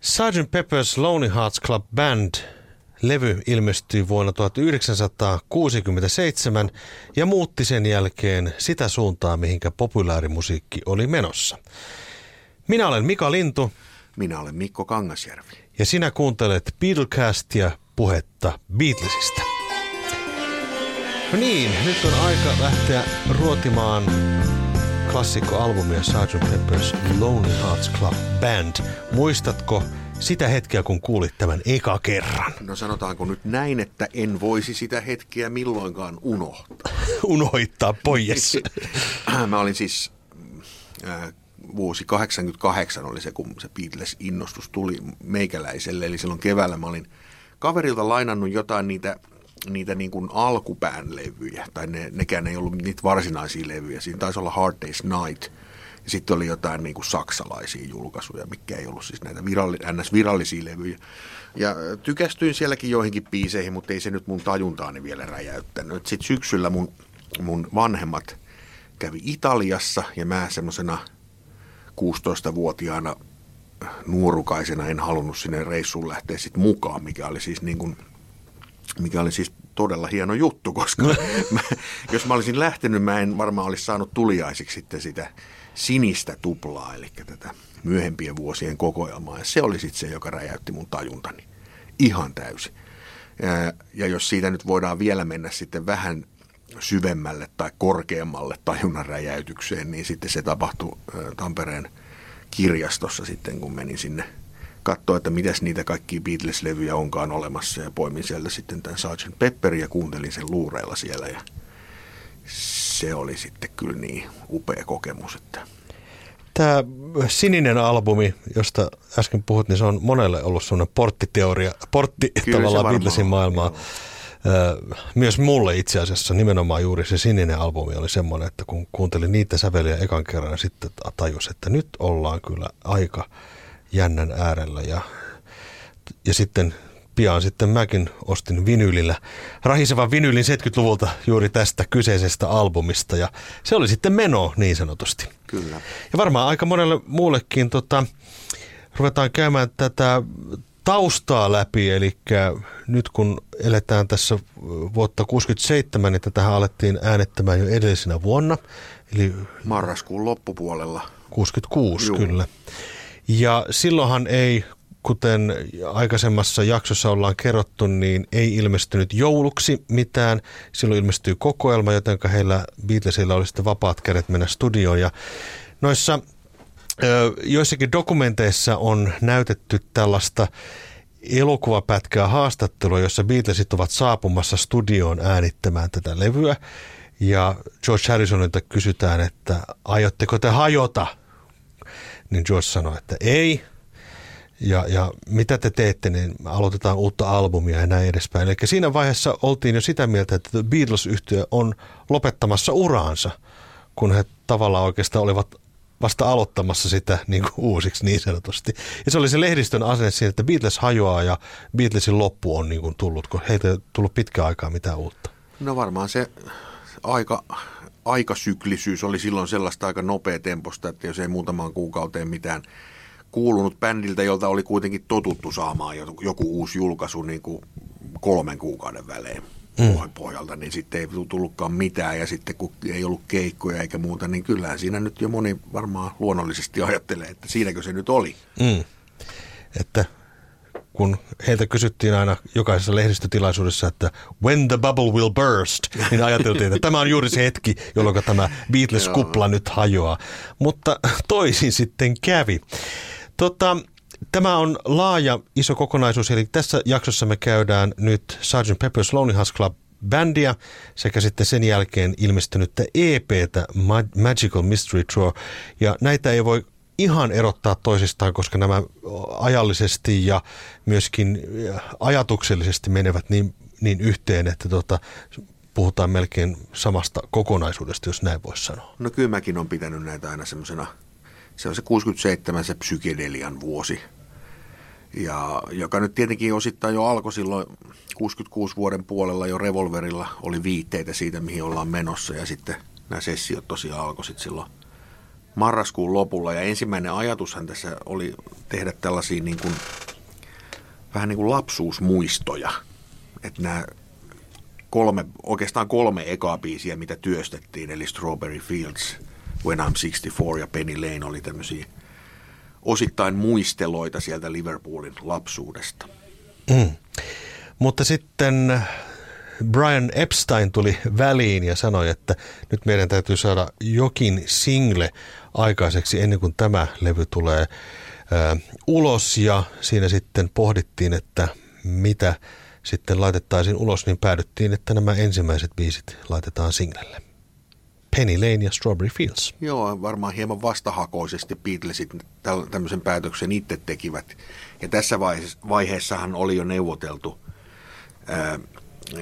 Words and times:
Sgt. 0.00 0.50
Pepper's 0.50 1.00
Lonely 1.00 1.34
Hearts 1.34 1.60
Club 1.60 1.84
Band 1.94 2.34
levy 3.02 3.42
ilmestyi 3.46 4.08
vuonna 4.08 4.32
1967 4.32 6.70
ja 7.16 7.26
muutti 7.26 7.64
sen 7.64 7.86
jälkeen 7.86 8.54
sitä 8.58 8.88
suuntaa, 8.88 9.36
mihinkä 9.36 9.70
populaarimusiikki 9.70 10.80
oli 10.86 11.06
menossa. 11.06 11.58
Minä 12.68 12.88
olen 12.88 13.04
Mika 13.04 13.32
Lintu. 13.32 13.72
Minä 14.16 14.40
olen 14.40 14.54
Mikko 14.54 14.84
Kangasjärvi. 14.84 15.52
Ja 15.78 15.86
sinä 15.86 16.10
kuuntelet 16.10 16.74
Beatlecastia 16.80 17.70
puhetta 17.96 18.58
Beatlesista. 18.76 19.42
No 21.32 21.38
niin, 21.38 21.70
nyt 21.84 22.04
on 22.04 22.14
aika 22.14 22.50
lähteä 22.60 23.04
ruotimaan 23.40 24.02
klassikkoalbumia 25.10 26.02
Sgt. 26.02 26.34
Pepper's 26.34 26.96
Lonely 27.18 27.54
Hearts 27.62 27.90
Club 27.90 28.14
Band. 28.40 28.76
Muistatko 29.12 29.82
sitä 30.20 30.48
hetkeä, 30.48 30.82
kun 30.82 31.00
kuulit 31.00 31.34
tämän 31.38 31.60
eka 31.66 31.98
kerran? 31.98 32.52
No 32.60 32.76
sanotaanko 32.76 33.24
nyt 33.24 33.44
näin, 33.44 33.80
että 33.80 34.08
en 34.14 34.40
voisi 34.40 34.74
sitä 34.74 35.00
hetkeä 35.00 35.50
milloinkaan 35.50 36.18
unohtaa. 36.22 36.92
Unohtaa 37.22 37.94
pois. 38.04 38.58
Mä 39.46 39.60
olin 39.60 39.74
siis, 39.74 40.12
äh, 41.08 41.32
vuosi 41.76 42.04
88 42.04 43.04
oli 43.04 43.20
se, 43.20 43.32
kun 43.32 43.54
se 43.58 43.68
Beatles-innostus 43.68 44.68
tuli 44.72 44.98
meikäläiselle. 45.24 46.06
Eli 46.06 46.18
silloin 46.18 46.40
keväällä 46.40 46.76
mä 46.76 46.86
olin 46.86 47.06
kaverilta 47.58 48.08
lainannut 48.08 48.50
jotain 48.50 48.88
niitä 48.88 49.16
niitä 49.68 49.94
niin 49.94 50.10
kuin 50.10 50.28
alkupään 50.32 51.16
levyjä, 51.16 51.66
tai 51.74 51.86
ne, 51.86 52.10
nekään 52.12 52.46
ei 52.46 52.56
ollut 52.56 52.82
niitä 52.82 53.02
varsinaisia 53.02 53.68
levyjä. 53.68 54.00
Siinä 54.00 54.18
taisi 54.18 54.38
olla 54.38 54.50
Hard 54.50 54.76
Day's 54.86 55.26
Night, 55.26 55.52
ja 56.04 56.10
sitten 56.10 56.36
oli 56.36 56.46
jotain 56.46 56.82
niin 56.82 56.94
kuin 56.94 57.04
saksalaisia 57.04 57.86
julkaisuja, 57.88 58.46
mikä 58.46 58.76
ei 58.76 58.86
ollut 58.86 59.04
siis 59.04 59.22
näitä 59.22 59.44
viralli, 59.44 59.76
NS-virallisia 59.76 60.64
levyjä. 60.64 60.98
Ja 61.56 61.74
tykästyin 62.02 62.54
sielläkin 62.54 62.90
joihinkin 62.90 63.24
biiseihin, 63.30 63.72
mutta 63.72 63.92
ei 63.92 64.00
se 64.00 64.10
nyt 64.10 64.26
mun 64.26 64.40
tajuntaani 64.40 65.02
vielä 65.02 65.26
räjäyttänyt. 65.26 66.06
Sitten 66.06 66.26
syksyllä 66.26 66.70
mun, 66.70 66.92
mun 67.40 67.68
vanhemmat 67.74 68.36
kävi 68.98 69.20
Italiassa, 69.24 70.02
ja 70.16 70.26
mä 70.26 70.46
semmoisena 70.50 70.98
16-vuotiaana 72.00 73.16
nuorukaisena 74.06 74.88
en 74.88 75.00
halunnut 75.00 75.38
sinne 75.38 75.64
reissuun 75.64 76.08
lähteä 76.08 76.38
sitten 76.38 76.62
mukaan, 76.62 77.04
mikä 77.04 77.26
oli 77.26 77.40
siis 77.40 77.62
niin 77.62 77.78
kuin– 77.78 77.96
mikä 78.98 79.20
oli 79.20 79.32
siis 79.32 79.52
todella 79.74 80.06
hieno 80.06 80.34
juttu, 80.34 80.72
koska 80.72 81.02
mä, 81.50 81.60
jos 82.12 82.26
mä 82.26 82.34
olisin 82.34 82.58
lähtenyt, 82.58 83.02
mä 83.02 83.20
en 83.20 83.38
varmaan 83.38 83.66
olisi 83.66 83.84
saanut 83.84 84.14
tuliaisiksi 84.14 84.74
sitten 84.74 85.00
sitä 85.00 85.30
sinistä 85.74 86.36
tuplaa, 86.42 86.94
eli 86.94 87.08
tätä 87.26 87.50
myöhempien 87.84 88.36
vuosien 88.36 88.76
kokoelmaa. 88.76 89.38
Ja 89.38 89.44
se 89.44 89.62
oli 89.62 89.78
sitten 89.78 89.98
se, 89.98 90.06
joka 90.06 90.30
räjäytti 90.30 90.72
mun 90.72 90.86
tajuntani 90.86 91.44
ihan 91.98 92.34
täysin. 92.34 92.74
Ja, 93.42 93.72
ja 93.94 94.06
jos 94.06 94.28
siitä 94.28 94.50
nyt 94.50 94.66
voidaan 94.66 94.98
vielä 94.98 95.24
mennä 95.24 95.50
sitten 95.50 95.86
vähän 95.86 96.24
syvemmälle 96.78 97.50
tai 97.56 97.70
korkeammalle 97.78 98.56
tajunnan 98.64 99.06
räjäytykseen, 99.06 99.90
niin 99.90 100.04
sitten 100.04 100.30
se 100.30 100.42
tapahtui 100.42 100.98
Tampereen 101.36 101.88
kirjastossa 102.50 103.24
sitten, 103.24 103.60
kun 103.60 103.74
menin 103.74 103.98
sinne– 103.98 104.24
katsoa, 104.82 105.16
että 105.16 105.30
mitäs 105.30 105.62
niitä 105.62 105.84
kaikki 105.84 106.20
Beatles-levyjä 106.20 106.94
onkaan 106.94 107.32
olemassa 107.32 107.80
ja 107.80 107.90
poimin 107.90 108.24
sieltä 108.24 108.50
sitten 108.50 108.82
tämän 108.82 108.98
Sgt. 108.98 109.38
Pepper 109.38 109.74
ja 109.74 109.88
kuuntelin 109.88 110.32
sen 110.32 110.50
luureilla 110.50 110.96
siellä 110.96 111.26
ja 111.26 111.40
se 113.00 113.14
oli 113.14 113.36
sitten 113.36 113.70
kyllä 113.76 113.98
niin 113.98 114.24
upea 114.50 114.84
kokemus, 114.84 115.34
että 115.34 115.60
Tämä 116.54 116.84
sininen 117.28 117.78
albumi, 117.78 118.34
josta 118.56 118.90
äsken 119.18 119.42
puhut, 119.42 119.68
niin 119.68 119.78
se 119.78 119.84
on 119.84 119.98
monelle 120.02 120.42
ollut 120.42 120.62
sellainen 120.62 120.92
porttiteoria, 120.94 121.72
portti 121.90 122.32
Kyllä 122.44 122.58
tavallaan 122.58 122.86
Beatlesin 122.86 123.26
maailmaa. 123.26 123.72
Myös 125.14 125.38
mulle 125.38 125.76
itse 125.76 126.00
asiassa 126.00 126.34
nimenomaan 126.34 126.82
juuri 126.82 127.04
se 127.04 127.18
sininen 127.18 127.58
albumi 127.58 127.94
oli 127.94 128.08
semmoinen, 128.08 128.48
että 128.48 128.64
kun 128.66 128.86
kuuntelin 128.92 129.32
niitä 129.32 129.58
säveliä 129.58 129.96
ekan 129.96 130.24
kerran, 130.24 130.50
niin 130.50 130.58
sitten 130.58 130.90
tajus, 131.16 131.46
että 131.46 131.70
nyt 131.70 131.88
ollaan 131.98 132.40
kyllä 132.40 132.68
aika 132.84 133.24
jännän 133.92 134.32
äärellä 134.32 134.82
ja, 134.82 135.00
ja 136.26 136.34
sitten 136.34 136.74
pian 137.14 137.42
sitten 137.42 137.68
mäkin 137.68 138.10
ostin 138.24 138.66
vinylillä, 138.66 139.14
rahisevan 139.62 140.10
vinylin 140.10 140.44
70-luvulta 140.44 141.08
juuri 141.26 141.48
tästä 141.48 141.84
kyseisestä 141.90 142.48
albumista 142.48 143.16
ja 143.16 143.28
se 143.62 143.76
oli 143.76 143.88
sitten 143.88 144.12
meno 144.12 144.52
niin 144.56 144.76
sanotusti. 144.76 145.28
Kyllä. 145.46 145.76
Ja 146.12 146.16
varmaan 146.16 146.48
aika 146.48 146.66
monelle 146.66 147.00
muullekin 147.06 147.70
tota, 147.70 148.06
ruvetaan 148.96 149.30
käymään 149.30 149.68
tätä 149.76 150.22
taustaa 150.84 151.52
läpi, 151.52 151.90
eli 151.90 152.16
nyt 152.86 153.08
kun 153.08 153.40
eletään 153.62 154.08
tässä 154.08 154.38
vuotta 154.94 155.24
67, 155.24 156.12
niin 156.12 156.22
tähän 156.34 156.52
alettiin 156.52 156.98
äänettämään 157.02 157.58
jo 157.58 157.68
edellisenä 157.68 158.22
vuonna. 158.22 158.56
Eli 159.14 159.34
Marraskuun 159.64 160.24
loppupuolella. 160.24 161.10
66, 161.30 162.06
Juu. 162.06 162.18
kyllä. 162.18 162.46
Ja 163.38 163.66
silloinhan 163.70 164.26
ei, 164.26 164.64
kuten 165.02 165.54
aikaisemmassa 165.92 166.64
jaksossa 166.64 167.10
ollaan 167.10 167.36
kerrottu, 167.36 167.86
niin 167.86 168.26
ei 168.32 168.56
ilmestynyt 168.56 169.12
jouluksi 169.12 169.84
mitään. 169.90 170.40
Silloin 170.72 170.98
ilmestyy 170.98 171.34
kokoelma, 171.34 171.92
joten 171.92 172.18
heillä 172.32 172.64
Beatlesilla 172.86 173.34
oli 173.34 173.46
sitten 173.46 173.64
vapaat 173.64 174.00
kädet 174.00 174.28
mennä 174.28 174.46
studioon. 174.46 175.00
Ja 175.00 175.10
noissa 175.80 176.18
joissakin 177.42 177.92
dokumenteissa 177.92 178.76
on 178.76 179.12
näytetty 179.20 179.80
tällaista 179.94 180.48
elokuvapätkää 181.22 182.28
haastattelua, 182.28 183.00
jossa 183.00 183.24
Beatlesit 183.24 183.72
ovat 183.72 183.90
saapumassa 183.90 184.56
studioon 184.56 185.20
äänittämään 185.20 185.90
tätä 185.90 186.18
levyä. 186.18 186.56
Ja 187.20 187.54
George 187.84 188.04
Harrisonilta 188.08 188.60
kysytään, 188.60 189.20
että 189.20 189.60
aiotteko 189.84 190.38
te 190.38 190.48
hajota 190.48 191.06
niin 192.30 192.44
George 192.46 192.62
sanoi, 192.62 192.98
että 192.98 193.16
ei. 193.20 193.64
Ja, 194.60 194.84
ja 194.88 195.10
mitä 195.28 195.58
te 195.58 195.70
teette, 195.70 196.10
niin 196.10 196.34
aloitetaan 196.44 196.96
uutta 196.96 197.30
albumia 197.30 197.80
ja 197.80 197.86
näin 197.86 198.08
edespäin. 198.08 198.48
Eli 198.48 198.56
siinä 198.64 198.92
vaiheessa 198.92 199.38
oltiin 199.42 199.74
jo 199.74 199.80
sitä 199.80 200.06
mieltä, 200.06 200.34
että 200.34 200.50
The 200.50 200.62
Beatles-yhtiö 200.62 201.46
on 201.50 201.74
lopettamassa 202.10 202.72
uraansa, 202.72 203.30
kun 203.96 204.12
he 204.12 204.24
tavallaan 204.46 204.84
oikeastaan 204.84 205.22
olivat 205.22 205.54
vasta 206.02 206.30
aloittamassa 206.30 206.88
sitä 206.88 207.18
niin 207.26 207.42
kuin 207.42 207.52
uusiksi 207.56 208.04
niin 208.04 208.20
sanotusti. 208.20 208.74
Ja 209.04 209.10
se 209.10 209.18
oli 209.18 209.28
se 209.28 209.40
lehdistön 209.40 209.82
asenne 209.82 210.10
siinä, 210.10 210.28
että 210.28 210.44
Beatles 210.44 210.78
hajoaa 210.78 211.22
ja 211.22 211.38
Beatlesin 211.76 212.18
loppu 212.18 212.56
on 212.56 212.68
niin 212.68 212.80
kuin 212.80 212.94
tullut, 212.94 213.26
kun 213.26 213.40
heitä 213.48 213.70
ei 213.70 213.78
tullut 213.92 214.14
pitkä 214.14 214.44
aikaa 214.44 214.70
mitään 214.70 214.98
uutta. 214.98 215.30
No 215.60 215.76
varmaan 215.76 216.08
se 216.08 216.30
aika 217.02 217.44
aikasyklisyys 218.04 219.04
oli 219.04 219.18
silloin 219.18 219.48
sellaista 219.48 219.86
aika 219.86 220.02
nopea 220.02 220.38
temposta, 220.38 220.88
että 220.88 221.06
jos 221.06 221.18
ei 221.18 221.28
muutamaan 221.28 221.72
kuukauteen 221.72 222.28
mitään 222.28 222.62
kuulunut 223.30 223.80
bändiltä, 223.80 224.22
jolta 224.22 224.48
oli 224.48 224.62
kuitenkin 224.62 225.04
totuttu 225.08 225.52
saamaan 225.52 225.96
joku 226.20 226.58
uusi 226.58 226.78
julkaisu 226.78 227.22
niin 227.22 227.42
kuin 227.42 227.62
kolmen 228.20 228.58
kuukauden 228.58 229.06
välein 229.06 229.42
mm. 229.78 230.10
pohjalta, 230.14 230.56
niin 230.56 230.72
sitten 230.72 231.00
ei 231.00 231.08
tullutkaan 231.28 231.72
mitään 231.72 232.18
ja 232.18 232.26
sitten 232.26 232.54
kun 232.54 232.72
ei 232.86 233.04
ollut 233.04 233.22
keikkoja 233.28 233.82
eikä 233.82 233.98
muuta, 233.98 234.28
niin 234.28 234.44
kyllähän 234.44 234.78
siinä 234.78 235.00
nyt 235.00 235.20
jo 235.20 235.28
moni 235.28 235.56
varmaan 235.72 236.10
luonnollisesti 236.18 236.82
ajattelee, 236.82 237.28
että 237.28 237.48
siinäkö 237.48 237.82
se 237.82 237.92
nyt 237.92 238.08
oli. 238.08 238.36
Mm. 238.60 238.84
Että 239.80 240.04
kun 241.00 241.16
heiltä 241.46 241.66
kysyttiin 241.66 242.14
aina 242.14 242.36
jokaisessa 242.54 242.94
lehdistötilaisuudessa, 242.94 243.86
että 243.86 244.10
when 244.44 244.68
the 244.68 244.78
bubble 244.78 245.12
will 245.12 245.30
burst, 245.30 245.82
niin 246.10 246.24
ajateltiin, 246.24 246.66
että 246.66 246.78
tämä 246.88 247.00
on 247.00 247.10
juuri 247.10 247.30
se 247.30 247.44
hetki, 247.44 247.74
jolloin 247.96 248.24
tämä 248.24 248.48
Beatles-kupla 248.72 249.48
nyt 249.48 249.68
hajoaa. 249.68 250.18
Mutta 250.58 251.00
toisin 251.28 251.72
sitten 251.72 252.14
kävi. 252.20 252.60
Tota, 253.36 253.76
Tämä 254.32 254.56
on 254.56 254.78
laaja, 254.84 255.38
iso 255.56 255.74
kokonaisuus, 255.74 256.30
eli 256.30 256.44
tässä 256.52 256.80
jaksossa 256.84 257.26
me 257.26 257.36
käydään 257.36 257.94
nyt 257.96 258.38
Sgt. 258.40 258.84
Pepper's 258.84 259.08
Lonely 259.12 259.34
Hearts 259.34 259.52
Club 259.52 259.76
bändiä 260.08 260.54
sekä 260.94 261.20
sitten 261.20 261.46
sen 261.46 261.64
jälkeen 261.64 262.14
ilmestynyttä 262.16 262.84
EPtä 262.94 263.66
Magical 264.16 264.62
Mystery 264.62 265.04
Tour. 265.14 265.32
Ja 265.80 265.96
näitä 266.00 266.32
ei 266.32 266.44
voi 266.44 266.64
ihan 267.00 267.32
erottaa 267.32 267.74
toisistaan, 267.74 268.34
koska 268.34 268.58
nämä 268.58 268.82
ajallisesti 269.38 270.26
ja 270.26 270.42
myöskin 270.86 271.40
ajatuksellisesti 272.00 272.90
menevät 272.90 273.30
niin, 273.30 273.54
niin 273.80 274.00
yhteen, 274.00 274.46
että 274.46 274.68
tota, 274.68 274.98
puhutaan 275.74 276.10
melkein 276.10 276.56
samasta 276.72 277.20
kokonaisuudesta, 277.30 278.08
jos 278.08 278.22
näin 278.22 278.42
voisi 278.42 278.64
sanoa. 278.64 278.94
No 278.98 279.10
kyllä 279.10 279.28
mäkin 279.28 279.58
on 279.58 279.68
pitänyt 279.68 280.02
näitä 280.02 280.30
aina 280.30 280.44
semmoisena, 280.44 280.86
se 281.56 281.68
on 281.68 281.74
se 281.74 281.82
67 281.82 282.64
se 282.64 282.74
psykedelian 282.74 283.60
vuosi, 283.60 284.00
ja 285.14 285.62
joka 285.70 286.00
nyt 286.00 286.14
tietenkin 286.14 286.54
osittain 286.54 286.94
jo 286.94 287.04
alkoi 287.04 287.32
silloin 287.32 287.66
66 288.14 288.76
vuoden 288.76 289.04
puolella 289.04 289.46
jo 289.46 289.58
revolverilla 289.58 290.28
oli 290.42 290.62
viitteitä 290.62 291.12
siitä, 291.12 291.40
mihin 291.40 291.62
ollaan 291.62 291.88
menossa 291.88 292.34
ja 292.34 292.46
sitten 292.46 292.76
nämä 293.10 293.20
sessiot 293.20 293.68
tosiaan 293.68 294.00
alkoi 294.00 294.24
sitten 294.24 294.42
silloin 294.42 294.70
marraskuun 295.54 296.14
lopulla. 296.14 296.52
Ja 296.52 296.60
ensimmäinen 296.60 297.12
ajatushan 297.12 297.66
tässä 297.66 297.96
oli 298.06 298.34
tehdä 298.68 298.92
tällaisia 299.00 299.42
niin 299.42 299.58
kuin, 299.62 299.74
vähän 301.14 301.28
niin 301.28 301.36
kuin 301.36 301.50
lapsuusmuistoja. 301.50 302.72
Että 303.42 303.62
nämä 303.62 303.84
kolme, 304.90 305.24
oikeastaan 305.42 305.88
kolme 305.88 306.32
ekaa 306.32 306.58
biisiä, 306.58 306.96
mitä 306.96 307.16
työstettiin, 307.16 307.90
eli 307.90 308.06
Strawberry 308.06 308.58
Fields, 308.58 309.16
When 309.66 309.78
I'm 309.78 309.92
64 309.92 310.62
ja 310.62 310.66
Penny 310.66 310.96
Lane 310.96 311.24
oli 311.24 311.40
tämmöisiä 311.40 311.86
osittain 312.82 313.34
muisteloita 313.34 314.20
sieltä 314.20 314.52
Liverpoolin 314.52 315.14
lapsuudesta. 315.22 316.08
Mm. 316.70 316.90
Mutta 317.78 318.04
sitten 318.04 318.82
Brian 319.64 320.10
Epstein 320.14 320.72
tuli 320.72 320.98
väliin 321.18 321.64
ja 321.64 321.76
sanoi, 321.76 322.08
että 322.08 322.36
nyt 322.70 322.86
meidän 322.86 323.08
täytyy 323.08 323.36
saada 323.36 323.68
jokin 323.80 324.42
single 324.46 325.10
aikaiseksi 325.54 326.20
ennen 326.20 326.40
kuin 326.40 326.54
tämä 326.56 326.86
levy 327.00 327.26
tulee 327.26 327.60
ö, 327.60 328.56
ulos 328.86 329.38
ja 329.38 329.62
siinä 329.80 330.08
sitten 330.08 330.48
pohdittiin, 330.54 331.12
että 331.12 331.48
mitä 331.84 332.34
sitten 332.82 333.20
laitettaisiin 333.20 333.76
ulos, 333.76 334.06
niin 334.06 334.18
päädyttiin, 334.18 334.72
että 334.72 334.94
nämä 334.94 335.14
ensimmäiset 335.14 335.70
biisit 335.76 336.16
laitetaan 336.28 336.72
singlelle. 336.72 337.22
Penny 338.16 338.36
Lane 338.36 338.64
ja 338.64 338.70
Strawberry 338.70 339.10
Fields. 339.16 339.54
Joo, 339.60 340.02
varmaan 340.02 340.34
hieman 340.34 340.62
vastahakoisesti 340.62 341.54
Beatlesit 341.56 342.10
tämmöisen 342.70 343.00
päätöksen 343.00 343.52
itse 343.52 343.76
tekivät. 343.76 344.36
Ja 344.82 344.88
tässä 344.88 345.20
vaiheessahan 345.68 346.34
oli 346.34 346.56
jo 346.56 346.64
neuvoteltu 346.64 347.38
ää, 348.26 348.58